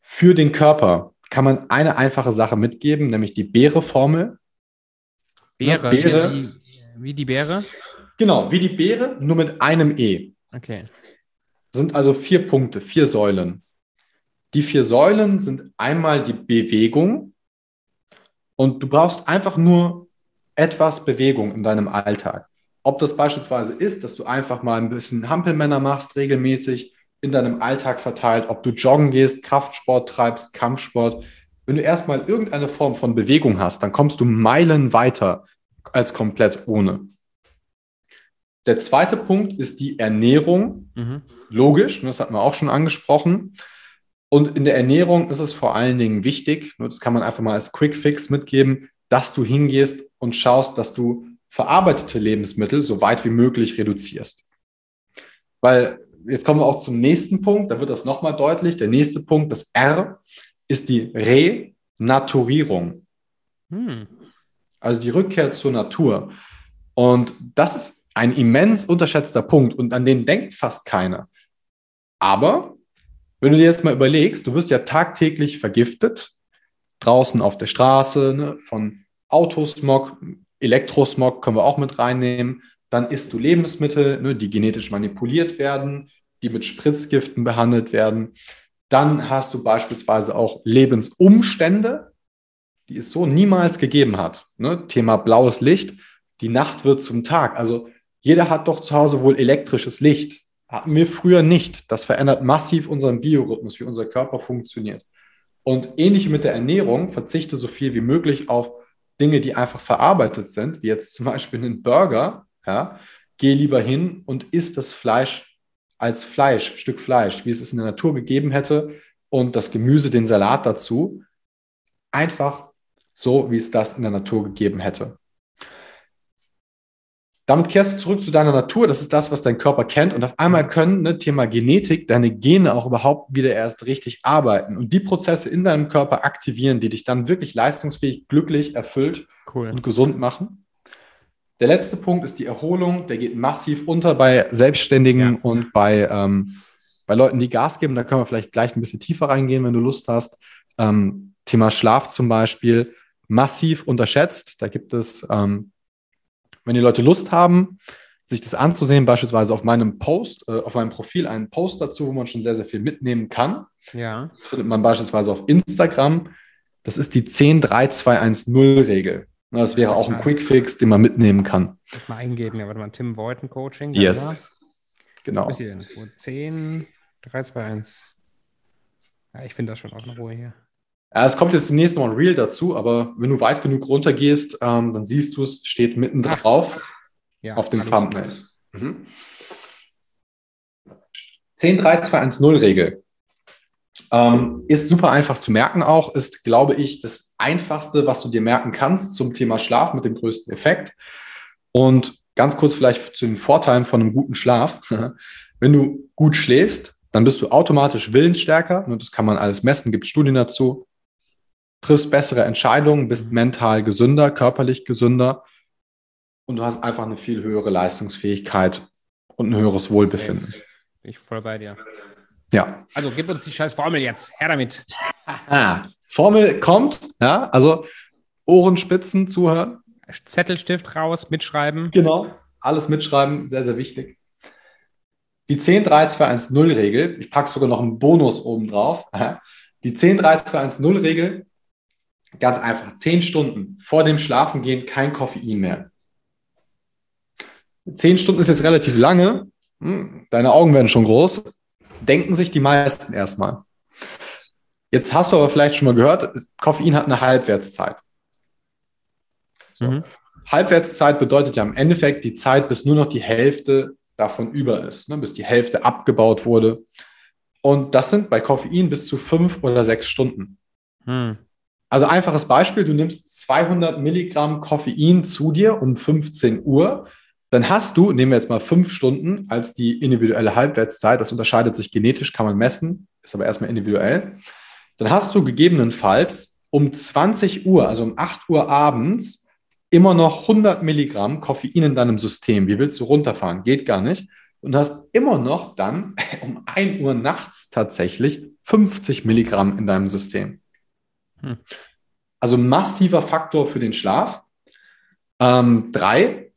Für 0.00 0.34
den 0.34 0.52
Körper 0.52 1.14
kann 1.30 1.44
man 1.44 1.70
eine 1.70 1.96
einfache 1.96 2.32
Sache 2.32 2.56
mitgeben, 2.56 3.08
nämlich 3.08 3.32
die 3.32 3.44
Beere-Formel. 3.44 4.38
Beere, 5.56 5.90
Beere. 5.90 6.32
Wie, 6.32 6.42
die, 6.42 6.61
wie 6.98 7.14
die 7.14 7.24
Beere? 7.24 7.64
Genau, 8.18 8.50
wie 8.50 8.60
die 8.60 8.68
Beere, 8.68 9.16
nur 9.20 9.36
mit 9.36 9.60
einem 9.60 9.96
E. 9.98 10.32
Okay. 10.54 10.84
Das 11.72 11.80
sind 11.80 11.94
also 11.94 12.12
vier 12.14 12.46
Punkte, 12.46 12.80
vier 12.80 13.06
Säulen. 13.06 13.62
Die 14.54 14.62
vier 14.62 14.84
Säulen 14.84 15.38
sind 15.38 15.72
einmal 15.78 16.22
die 16.22 16.34
Bewegung 16.34 17.32
und 18.56 18.82
du 18.82 18.88
brauchst 18.88 19.26
einfach 19.28 19.56
nur 19.56 20.08
etwas 20.54 21.04
Bewegung 21.04 21.54
in 21.54 21.62
deinem 21.62 21.88
Alltag. 21.88 22.48
Ob 22.82 22.98
das 22.98 23.16
beispielsweise 23.16 23.72
ist, 23.72 24.04
dass 24.04 24.14
du 24.16 24.24
einfach 24.24 24.62
mal 24.62 24.76
ein 24.78 24.90
bisschen 24.90 25.30
Hampelmänner 25.30 25.80
machst, 25.80 26.16
regelmäßig 26.16 26.94
in 27.22 27.32
deinem 27.32 27.62
Alltag 27.62 28.00
verteilt, 28.00 28.46
ob 28.48 28.62
du 28.62 28.70
joggen 28.70 29.10
gehst, 29.10 29.42
Kraftsport 29.42 30.08
treibst, 30.08 30.52
Kampfsport. 30.52 31.24
Wenn 31.64 31.76
du 31.76 31.82
erstmal 31.82 32.28
irgendeine 32.28 32.68
Form 32.68 32.96
von 32.96 33.14
Bewegung 33.14 33.58
hast, 33.60 33.82
dann 33.82 33.92
kommst 33.92 34.20
du 34.20 34.24
Meilen 34.24 34.92
weiter 34.92 35.44
als 35.92 36.14
komplett 36.14 36.66
ohne. 36.66 37.08
Der 38.66 38.78
zweite 38.78 39.16
Punkt 39.16 39.58
ist 39.58 39.80
die 39.80 39.98
Ernährung. 39.98 40.90
Mhm. 40.94 41.22
Logisch, 41.48 42.02
ne, 42.02 42.08
das 42.08 42.20
hatten 42.20 42.34
wir 42.34 42.40
auch 42.40 42.54
schon 42.54 42.70
angesprochen. 42.70 43.54
Und 44.28 44.56
in 44.56 44.64
der 44.64 44.76
Ernährung 44.76 45.28
ist 45.30 45.40
es 45.40 45.52
vor 45.52 45.74
allen 45.74 45.98
Dingen 45.98 46.24
wichtig, 46.24 46.74
nur 46.78 46.88
das 46.88 47.00
kann 47.00 47.12
man 47.12 47.22
einfach 47.22 47.42
mal 47.42 47.52
als 47.54 47.72
Quick 47.72 47.94
Fix 47.96 48.30
mitgeben, 48.30 48.88
dass 49.10 49.34
du 49.34 49.44
hingehst 49.44 50.08
und 50.18 50.34
schaust, 50.34 50.78
dass 50.78 50.94
du 50.94 51.26
verarbeitete 51.50 52.18
Lebensmittel 52.18 52.80
so 52.80 53.02
weit 53.02 53.26
wie 53.26 53.30
möglich 53.30 53.76
reduzierst. 53.76 54.46
Weil 55.60 55.98
jetzt 56.26 56.46
kommen 56.46 56.60
wir 56.60 56.66
auch 56.66 56.80
zum 56.80 56.98
nächsten 57.00 57.42
Punkt, 57.42 57.70
da 57.70 57.78
wird 57.78 57.90
das 57.90 58.06
nochmal 58.06 58.34
deutlich. 58.34 58.78
Der 58.78 58.88
nächste 58.88 59.20
Punkt, 59.20 59.52
das 59.52 59.68
R, 59.74 60.22
ist 60.66 60.88
die 60.88 61.12
Renaturierung, 62.00 63.02
Hm. 63.72 64.06
Also 64.82 65.00
die 65.00 65.10
Rückkehr 65.10 65.52
zur 65.52 65.72
Natur. 65.72 66.32
Und 66.94 67.34
das 67.54 67.76
ist 67.76 68.04
ein 68.14 68.34
immens 68.34 68.84
unterschätzter 68.84 69.42
Punkt 69.42 69.74
und 69.74 69.94
an 69.94 70.04
den 70.04 70.26
denkt 70.26 70.54
fast 70.54 70.84
keiner. 70.84 71.28
Aber 72.18 72.74
wenn 73.40 73.52
du 73.52 73.58
dir 73.58 73.64
jetzt 73.64 73.84
mal 73.84 73.94
überlegst, 73.94 74.46
du 74.46 74.54
wirst 74.54 74.70
ja 74.70 74.80
tagtäglich 74.80 75.58
vergiftet, 75.58 76.30
draußen 77.00 77.40
auf 77.40 77.58
der 77.58 77.66
Straße, 77.66 78.34
ne, 78.36 78.58
von 78.58 79.04
Autosmog, 79.28 80.16
Elektrosmog 80.60 81.42
können 81.42 81.56
wir 81.56 81.64
auch 81.64 81.78
mit 81.78 81.98
reinnehmen. 81.98 82.62
Dann 82.90 83.08
isst 83.10 83.32
du 83.32 83.38
Lebensmittel, 83.38 84.20
ne, 84.20 84.36
die 84.36 84.50
genetisch 84.50 84.90
manipuliert 84.90 85.58
werden, 85.58 86.10
die 86.42 86.50
mit 86.50 86.64
Spritzgiften 86.64 87.42
behandelt 87.42 87.92
werden. 87.92 88.34
Dann 88.88 89.28
hast 89.28 89.54
du 89.54 89.64
beispielsweise 89.64 90.36
auch 90.36 90.60
Lebensumstände, 90.64 92.11
die 92.92 92.98
es 92.98 93.10
so 93.10 93.26
niemals 93.26 93.78
gegeben 93.78 94.16
hat. 94.16 94.46
Ne? 94.58 94.86
Thema 94.86 95.16
blaues 95.16 95.60
Licht, 95.60 95.94
die 96.40 96.48
Nacht 96.48 96.84
wird 96.84 97.02
zum 97.02 97.24
Tag. 97.24 97.58
Also 97.58 97.88
jeder 98.20 98.50
hat 98.50 98.68
doch 98.68 98.80
zu 98.80 98.94
Hause 98.94 99.22
wohl 99.22 99.38
elektrisches 99.38 100.00
Licht. 100.00 100.42
Hatten 100.68 100.94
wir 100.94 101.06
früher 101.06 101.42
nicht. 101.42 101.90
Das 101.90 102.04
verändert 102.04 102.42
massiv 102.42 102.88
unseren 102.88 103.20
Biorhythmus, 103.20 103.78
wie 103.80 103.84
unser 103.84 104.06
Körper 104.06 104.38
funktioniert. 104.38 105.04
Und 105.62 105.90
ähnlich 105.96 106.28
mit 106.28 106.44
der 106.44 106.52
Ernährung, 106.52 107.12
verzichte 107.12 107.56
so 107.56 107.68
viel 107.68 107.94
wie 107.94 108.00
möglich 108.00 108.48
auf 108.48 108.72
Dinge, 109.20 109.40
die 109.40 109.54
einfach 109.54 109.80
verarbeitet 109.80 110.50
sind, 110.50 110.82
wie 110.82 110.88
jetzt 110.88 111.14
zum 111.14 111.26
Beispiel 111.26 111.60
einen 111.60 111.82
Burger. 111.82 112.46
Ja? 112.66 112.98
Geh 113.38 113.54
lieber 113.54 113.80
hin 113.80 114.22
und 114.26 114.44
isst 114.52 114.76
das 114.76 114.92
Fleisch 114.92 115.58
als 115.98 116.24
Fleisch, 116.24 116.76
Stück 116.76 116.98
Fleisch, 116.98 117.46
wie 117.46 117.50
es 117.50 117.60
es 117.60 117.72
in 117.72 117.78
der 117.78 117.86
Natur 117.86 118.14
gegeben 118.14 118.50
hätte 118.50 118.94
und 119.28 119.54
das 119.54 119.70
Gemüse, 119.70 120.10
den 120.10 120.26
Salat 120.26 120.66
dazu. 120.66 121.22
Einfach 122.10 122.71
so, 123.14 123.50
wie 123.50 123.56
es 123.56 123.70
das 123.70 123.96
in 123.96 124.02
der 124.02 124.10
Natur 124.10 124.44
gegeben 124.44 124.80
hätte. 124.80 125.18
Damit 127.46 127.68
kehrst 127.68 127.92
du 127.94 127.98
zurück 127.98 128.22
zu 128.22 128.30
deiner 128.30 128.52
Natur. 128.52 128.86
Das 128.86 129.00
ist 129.02 129.12
das, 129.12 129.32
was 129.32 129.42
dein 129.42 129.58
Körper 129.58 129.84
kennt. 129.84 130.14
Und 130.14 130.22
auf 130.24 130.38
einmal 130.38 130.68
können, 130.68 131.02
ne, 131.02 131.18
Thema 131.18 131.46
Genetik, 131.46 132.06
deine 132.06 132.30
Gene 132.30 132.72
auch 132.72 132.86
überhaupt 132.86 133.34
wieder 133.34 133.52
erst 133.52 133.84
richtig 133.84 134.20
arbeiten 134.22 134.76
und 134.76 134.92
die 134.92 135.00
Prozesse 135.00 135.48
in 135.48 135.64
deinem 135.64 135.88
Körper 135.88 136.24
aktivieren, 136.24 136.78
die 136.78 136.88
dich 136.88 137.04
dann 137.04 137.26
wirklich 137.28 137.54
leistungsfähig, 137.54 138.28
glücklich, 138.28 138.76
erfüllt 138.76 139.26
Cool. 139.52 139.70
und 139.70 139.82
gesund 139.82 140.18
machen. 140.18 140.64
Der 141.58 141.68
letzte 141.68 141.96
Punkt 141.96 142.24
ist 142.24 142.38
die 142.38 142.46
Erholung. 142.46 143.08
Der 143.08 143.18
geht 143.18 143.36
massiv 143.36 143.86
unter 143.86 144.14
bei 144.14 144.46
Selbstständigen 144.50 145.34
Ja. 145.34 145.38
und 145.42 145.72
bei, 145.72 146.08
ähm, 146.08 146.56
bei 147.06 147.14
Leuten, 147.16 147.40
die 147.40 147.50
Gas 147.50 147.80
geben. 147.80 147.96
Da 147.96 148.04
können 148.04 148.20
wir 148.20 148.26
vielleicht 148.26 148.52
gleich 148.52 148.76
ein 148.76 148.80
bisschen 148.80 149.00
tiefer 149.00 149.28
reingehen, 149.28 149.64
wenn 149.64 149.72
du 149.72 149.80
Lust 149.80 150.06
hast. 150.08 150.38
Ähm, 150.78 151.34
Thema 151.44 151.72
Schlaf 151.72 152.10
zum 152.12 152.28
Beispiel, 152.28 152.94
massiv 153.32 153.84
unterschätzt. 153.84 154.60
Da 154.60 154.68
gibt 154.68 154.92
es, 154.92 155.26
ähm, 155.30 155.72
wenn 156.64 156.74
die 156.74 156.80
Leute 156.80 157.02
Lust 157.02 157.32
haben, 157.32 157.78
sich 158.24 158.40
das 158.40 158.54
anzusehen, 158.54 159.04
beispielsweise 159.04 159.52
auf 159.52 159.64
meinem 159.64 159.98
Post, 159.98 160.44
äh, 160.46 160.60
auf 160.60 160.74
meinem 160.74 160.90
Profil 160.90 161.26
einen 161.26 161.50
Post 161.50 161.80
dazu, 161.80 162.06
wo 162.06 162.12
man 162.12 162.26
schon 162.26 162.42
sehr, 162.42 162.54
sehr 162.54 162.66
viel 162.66 162.80
mitnehmen 162.80 163.28
kann. 163.28 163.66
Ja. 163.92 164.30
Das 164.36 164.46
findet 164.46 164.68
man 164.68 164.82
beispielsweise 164.82 165.32
auf 165.32 165.44
Instagram. 165.48 166.28
Das 166.84 166.98
ist 166.98 167.14
die 167.14 167.22
10-3-2-1-0-Regel. 167.22 169.26
Na, 169.50 169.60
Das 169.60 169.76
wäre 169.76 169.94
auch 169.94 170.08
ein 170.08 170.20
Quick-Fix, 170.20 170.78
den 170.78 170.88
man 170.88 171.00
mitnehmen 171.00 171.42
kann. 171.42 171.78
Muss 171.92 172.08
mal 172.08 172.16
eingeben. 172.16 172.60
Ja, 172.60 172.66
warte 172.66 172.80
mal. 172.80 172.90
Tim 172.90 173.16
Voiten 173.16 173.50
Coaching. 173.50 173.94
Yes. 173.94 174.48
Genau. 175.24 175.48
Denn? 175.50 175.84
So 175.84 176.06
10, 176.16 176.86
3, 177.22 177.42
2, 177.42 177.64
1. 177.64 178.04
Ja, 179.34 179.44
ich 179.44 179.54
finde 179.54 179.72
das 179.72 179.78
schon 179.78 179.92
auch 179.92 180.06
in 180.06 180.12
Ruhe 180.12 180.34
hier. 180.34 180.54
Ja, 181.14 181.26
es 181.26 181.36
kommt 181.36 181.52
jetzt 181.52 181.68
demnächst 181.68 181.96
noch 181.96 182.04
ein 182.04 182.12
Reel 182.12 182.34
dazu, 182.34 182.76
aber 182.76 183.12
wenn 183.18 183.30
du 183.30 183.40
weit 183.40 183.62
genug 183.62 183.86
runter 183.86 184.12
gehst, 184.12 184.58
ähm, 184.62 184.94
dann 184.94 185.04
siehst 185.04 185.36
du 185.36 185.42
es, 185.42 185.60
steht 185.64 185.96
mitten 185.96 186.22
drauf 186.22 186.80
Ja, 187.42 187.56
auf 187.56 187.68
dem 187.68 187.84
Thumbnail. 187.84 188.36
Mhm. 188.72 189.06
10-3-2-1-0-Regel. 191.60 193.02
Ähm, 194.10 194.64
ist 194.68 194.88
super 194.88 195.10
einfach 195.10 195.38
zu 195.38 195.52
merken 195.52 195.82
auch, 195.82 196.14
ist, 196.14 196.44
glaube 196.44 196.74
ich, 196.74 197.00
das 197.00 197.34
einfachste, 197.38 198.06
was 198.06 198.22
du 198.22 198.28
dir 198.28 198.40
merken 198.40 198.72
kannst 198.72 199.14
zum 199.14 199.34
Thema 199.34 199.58
Schlaf 199.58 199.94
mit 199.94 200.04
dem 200.04 200.14
größten 200.14 200.52
Effekt. 200.52 200.94
Und 201.72 202.18
ganz 202.34 202.56
kurz 202.56 202.74
vielleicht 202.74 203.16
zu 203.16 203.26
den 203.26 203.36
Vorteilen 203.36 203.84
von 203.84 204.00
einem 204.00 204.14
guten 204.14 204.34
Schlaf. 204.34 204.80
Wenn 205.60 205.72
du 205.72 206.10
gut 206.16 206.36
schläfst, 206.36 206.94
dann 207.12 207.24
bist 207.24 207.42
du 207.42 207.50
automatisch 207.50 208.12
willensstärker. 208.12 208.86
Und 208.86 209.00
das 209.00 209.12
kann 209.12 209.26
man 209.26 209.38
alles 209.38 209.62
messen, 209.62 209.92
gibt 209.92 210.06
Studien 210.06 210.34
dazu. 210.34 210.86
Triffst 211.82 212.10
bessere 212.10 212.44
Entscheidungen, 212.44 213.08
bist 213.08 213.32
mental 213.32 213.82
gesünder, 213.82 214.30
körperlich 214.30 214.86
gesünder. 214.86 215.44
Und 216.46 216.56
du 216.56 216.64
hast 216.64 216.82
einfach 216.82 217.04
eine 217.04 217.16
viel 217.16 217.42
höhere 217.42 217.70
Leistungsfähigkeit 217.70 218.82
und 219.26 219.50
ein 219.50 219.56
höheres 219.56 219.90
Wohlbefinden. 219.90 220.54
Bin 221.02 221.10
ich 221.10 221.18
voll 221.18 221.42
bei 221.42 221.58
dir. 221.58 221.76
Ja. 222.52 222.86
Also 222.94 223.10
gib 223.14 223.28
uns 223.28 223.44
die 223.44 223.50
scheiß 223.50 223.74
Formel 223.74 224.00
jetzt. 224.00 224.32
Her 224.38 224.48
damit. 224.48 224.84
Ah, 225.26 225.88
Formel 226.08 226.60
kommt, 226.60 227.00
ja, 227.20 227.50
also 227.50 227.84
Ohrenspitzen 228.46 229.26
zuhören. 229.28 229.78
Zettelstift 230.24 230.94
raus, 230.94 231.30
mitschreiben. 231.30 231.90
Genau. 231.90 232.34
Alles 232.60 232.88
mitschreiben, 232.88 233.48
sehr, 233.48 233.64
sehr 233.64 233.76
wichtig. 233.76 234.18
Die 235.48 235.58
10-3-2-1-0-Regel, 235.58 237.20
ich 237.20 237.30
packe 237.30 237.50
sogar 237.50 237.68
noch 237.68 237.80
einen 237.80 237.98
Bonus 237.98 238.44
oben 238.44 238.68
drauf. 238.68 239.06
Die 239.82 239.96
10-3-2-1-0-Regel, 239.96 241.46
ganz 242.38 242.58
einfach, 242.58 242.94
10 242.96 243.22
Stunden 243.22 243.78
vor 243.80 244.04
dem 244.04 244.18
Schlafengehen 244.18 244.86
kein 244.86 245.12
Koffein 245.12 245.58
mehr. 245.58 245.90
10 247.92 248.18
Stunden 248.18 248.40
ist 248.40 248.48
jetzt 248.48 248.62
relativ 248.62 248.96
lange. 248.96 249.50
Hm, 249.80 250.26
Deine 250.30 250.52
Augen 250.52 250.72
werden 250.74 250.88
schon 250.88 251.04
groß. 251.04 251.42
Denken 252.00 252.34
sich 252.34 252.50
die 252.50 252.60
meisten 252.60 253.12
erstmal. 253.12 253.62
Jetzt 254.90 255.14
hast 255.14 255.32
du 255.32 255.36
aber 255.36 255.48
vielleicht 255.48 255.76
schon 255.76 255.86
mal 255.86 255.94
gehört, 255.94 256.36
Koffein 256.60 256.94
hat 256.94 257.06
eine 257.06 257.20
Halbwertszeit. 257.20 257.96
So. 259.74 259.86
Mhm. 259.86 260.04
Halbwertszeit 260.46 261.18
bedeutet 261.18 261.56
ja 261.56 261.62
im 261.62 261.74
Endeffekt 261.74 262.24
die 262.24 262.34
Zeit, 262.34 262.68
bis 262.68 262.84
nur 262.84 262.94
noch 262.94 263.06
die 263.06 263.22
Hälfte 263.22 263.96
davon 264.16 264.52
über 264.52 264.84
ist, 264.84 265.08
ne, 265.08 265.16
bis 265.16 265.34
die 265.34 265.44
Hälfte 265.44 265.84
abgebaut 265.84 266.44
wurde. 266.44 266.84
Und 267.62 267.94
das 267.94 268.10
sind 268.10 268.28
bei 268.28 268.40
Koffein 268.40 268.90
bis 268.90 269.06
zu 269.06 269.16
fünf 269.16 269.62
oder 269.62 269.84
sechs 269.84 270.08
Stunden. 270.08 270.58
Hm. 271.04 271.38
Also 271.92 272.06
einfaches 272.06 272.46
Beispiel, 272.46 272.84
du 272.84 272.94
nimmst 272.94 273.42
200 273.42 274.00
Milligramm 274.00 274.62
Koffein 274.62 275.24
zu 275.24 275.52
dir 275.52 275.82
um 275.82 275.94
15 275.94 276.62
Uhr, 276.64 277.06
dann 277.50 277.68
hast 277.68 277.98
du, 277.98 278.12
nehmen 278.12 278.32
wir 278.32 278.38
jetzt 278.38 278.48
mal 278.48 278.60
fünf 278.60 278.90
Stunden 278.90 279.44
als 279.50 279.74
die 279.74 280.00
individuelle 280.00 280.56
Halbwertszeit, 280.56 281.20
das 281.20 281.32
unterscheidet 281.32 281.76
sich 281.76 281.90
genetisch, 281.90 282.32
kann 282.32 282.46
man 282.46 282.56
messen, 282.56 283.08
ist 283.22 283.34
aber 283.34 283.44
erstmal 283.44 283.68
individuell, 283.68 284.38
dann 284.96 285.10
hast 285.10 285.34
du 285.34 285.44
gegebenenfalls 285.44 286.62
um 286.70 286.94
20 286.94 287.66
Uhr, 287.66 287.86
also 287.86 288.04
um 288.04 288.14
8 288.16 288.48
Uhr 288.48 288.70
abends, 288.70 289.46
immer 289.90 290.14
noch 290.14 290.48
100 290.48 290.82
Milligramm 290.82 291.42
Koffein 291.42 291.82
in 291.82 291.94
deinem 291.94 292.16
System. 292.16 292.68
Wie 292.68 292.78
willst 292.78 292.98
du 293.00 293.04
runterfahren? 293.04 293.64
Geht 293.64 293.84
gar 293.84 294.00
nicht. 294.00 294.30
Und 294.62 294.74
hast 294.74 295.08
immer 295.12 295.36
noch 295.36 295.76
dann 295.76 296.16
um 296.40 296.62
1 296.64 297.02
Uhr 297.02 297.12
nachts 297.12 297.68
tatsächlich 297.68 298.46
50 298.62 299.26
Milligramm 299.26 299.76
in 299.76 299.86
deinem 299.86 300.08
System. 300.08 300.61
Hm. 301.42 301.58
Also 302.40 302.56
massiver 302.58 303.22
Faktor 303.22 303.66
für 303.66 303.78
den 303.78 303.92
Schlaf. 303.92 304.42
Ähm, 305.38 305.90
drei, 305.92 306.52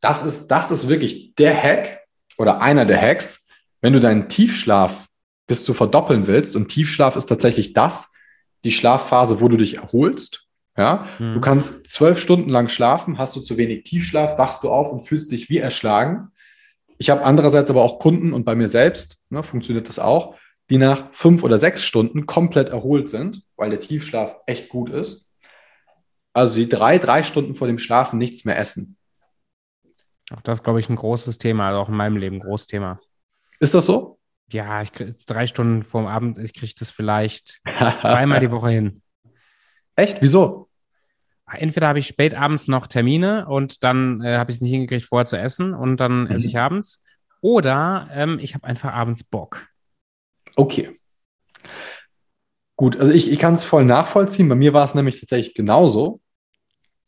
das 0.00 0.24
ist, 0.24 0.48
das 0.48 0.70
ist 0.70 0.88
wirklich 0.88 1.34
der 1.34 1.54
Hack 1.56 2.00
oder 2.38 2.60
einer 2.60 2.84
der 2.84 3.00
Hacks, 3.00 3.48
wenn 3.80 3.92
du 3.92 4.00
deinen 4.00 4.28
Tiefschlaf 4.28 5.06
bis 5.46 5.64
zu 5.64 5.74
verdoppeln 5.74 6.26
willst. 6.26 6.56
Und 6.56 6.68
Tiefschlaf 6.68 7.16
ist 7.16 7.26
tatsächlich 7.26 7.72
das, 7.72 8.12
die 8.64 8.72
Schlafphase, 8.72 9.40
wo 9.40 9.48
du 9.48 9.56
dich 9.56 9.76
erholst. 9.76 10.46
Ja, 10.76 11.06
mhm. 11.18 11.34
du 11.34 11.40
kannst 11.40 11.88
zwölf 11.88 12.18
Stunden 12.18 12.48
lang 12.48 12.68
schlafen, 12.68 13.18
hast 13.18 13.36
du 13.36 13.40
zu 13.40 13.56
wenig 13.56 13.84
Tiefschlaf, 13.84 14.38
wachst 14.38 14.62
du 14.62 14.70
auf 14.70 14.92
und 14.92 15.00
fühlst 15.00 15.32
dich 15.32 15.50
wie 15.50 15.58
erschlagen. 15.58 16.30
Ich 16.96 17.10
habe 17.10 17.24
andererseits 17.24 17.70
aber 17.70 17.82
auch 17.82 17.98
Kunden 17.98 18.32
und 18.32 18.44
bei 18.44 18.54
mir 18.54 18.68
selbst 18.68 19.20
ne, 19.30 19.42
funktioniert 19.42 19.88
das 19.88 19.98
auch, 19.98 20.36
die 20.70 20.78
nach 20.78 21.12
fünf 21.12 21.42
oder 21.42 21.58
sechs 21.58 21.84
Stunden 21.84 22.26
komplett 22.26 22.68
erholt 22.68 23.08
sind, 23.08 23.42
weil 23.56 23.70
der 23.70 23.80
Tiefschlaf 23.80 24.36
echt 24.46 24.68
gut 24.68 24.88
ist. 24.88 25.34
Also 26.32 26.54
die 26.54 26.68
drei, 26.68 26.98
drei 26.98 27.24
Stunden 27.24 27.56
vor 27.56 27.66
dem 27.66 27.78
Schlafen 27.78 28.18
nichts 28.18 28.44
mehr 28.44 28.58
essen. 28.58 28.96
Auch 30.32 30.40
das, 30.42 30.62
glaube 30.62 30.78
ich, 30.78 30.88
ein 30.88 30.96
großes 30.96 31.38
Thema, 31.38 31.68
also 31.68 31.80
auch 31.80 31.88
in 31.88 31.96
meinem 31.96 32.16
Leben 32.16 32.36
ein 32.36 32.42
großes 32.42 32.68
Thema. 32.68 33.00
Ist 33.58 33.74
das 33.74 33.86
so? 33.86 34.20
Ja, 34.52 34.80
ich 34.82 34.92
drei 35.26 35.48
Stunden 35.48 35.82
vorm 35.82 36.06
Abend, 36.06 36.38
ich 36.38 36.54
kriege 36.54 36.72
das 36.78 36.90
vielleicht 36.90 37.60
dreimal 37.64 38.38
die 38.38 38.52
Woche 38.52 38.70
hin. 38.70 39.02
Echt? 39.96 40.18
Wieso? 40.22 40.68
Entweder 41.52 41.88
habe 41.88 41.98
ich 41.98 42.06
spät 42.06 42.34
abends 42.34 42.68
noch 42.68 42.86
Termine 42.86 43.48
und 43.48 43.82
dann 43.82 44.22
äh, 44.22 44.36
habe 44.36 44.52
ich 44.52 44.58
es 44.58 44.60
nicht 44.60 44.70
hingekriegt, 44.70 45.04
vorher 45.04 45.26
zu 45.26 45.36
essen 45.36 45.74
und 45.74 45.96
dann 45.96 46.24
mhm. 46.24 46.30
esse 46.30 46.46
ich 46.46 46.56
abends. 46.56 47.02
Oder 47.40 48.08
ähm, 48.12 48.38
ich 48.40 48.54
habe 48.54 48.66
einfach 48.66 48.92
abends 48.92 49.24
Bock. 49.24 49.66
Okay. 50.60 50.90
Gut, 52.76 53.00
also 53.00 53.14
ich, 53.14 53.32
ich 53.32 53.38
kann 53.38 53.54
es 53.54 53.64
voll 53.64 53.86
nachvollziehen. 53.86 54.46
Bei 54.46 54.54
mir 54.54 54.74
war 54.74 54.84
es 54.84 54.94
nämlich 54.94 55.18
tatsächlich 55.18 55.54
genauso. 55.54 56.20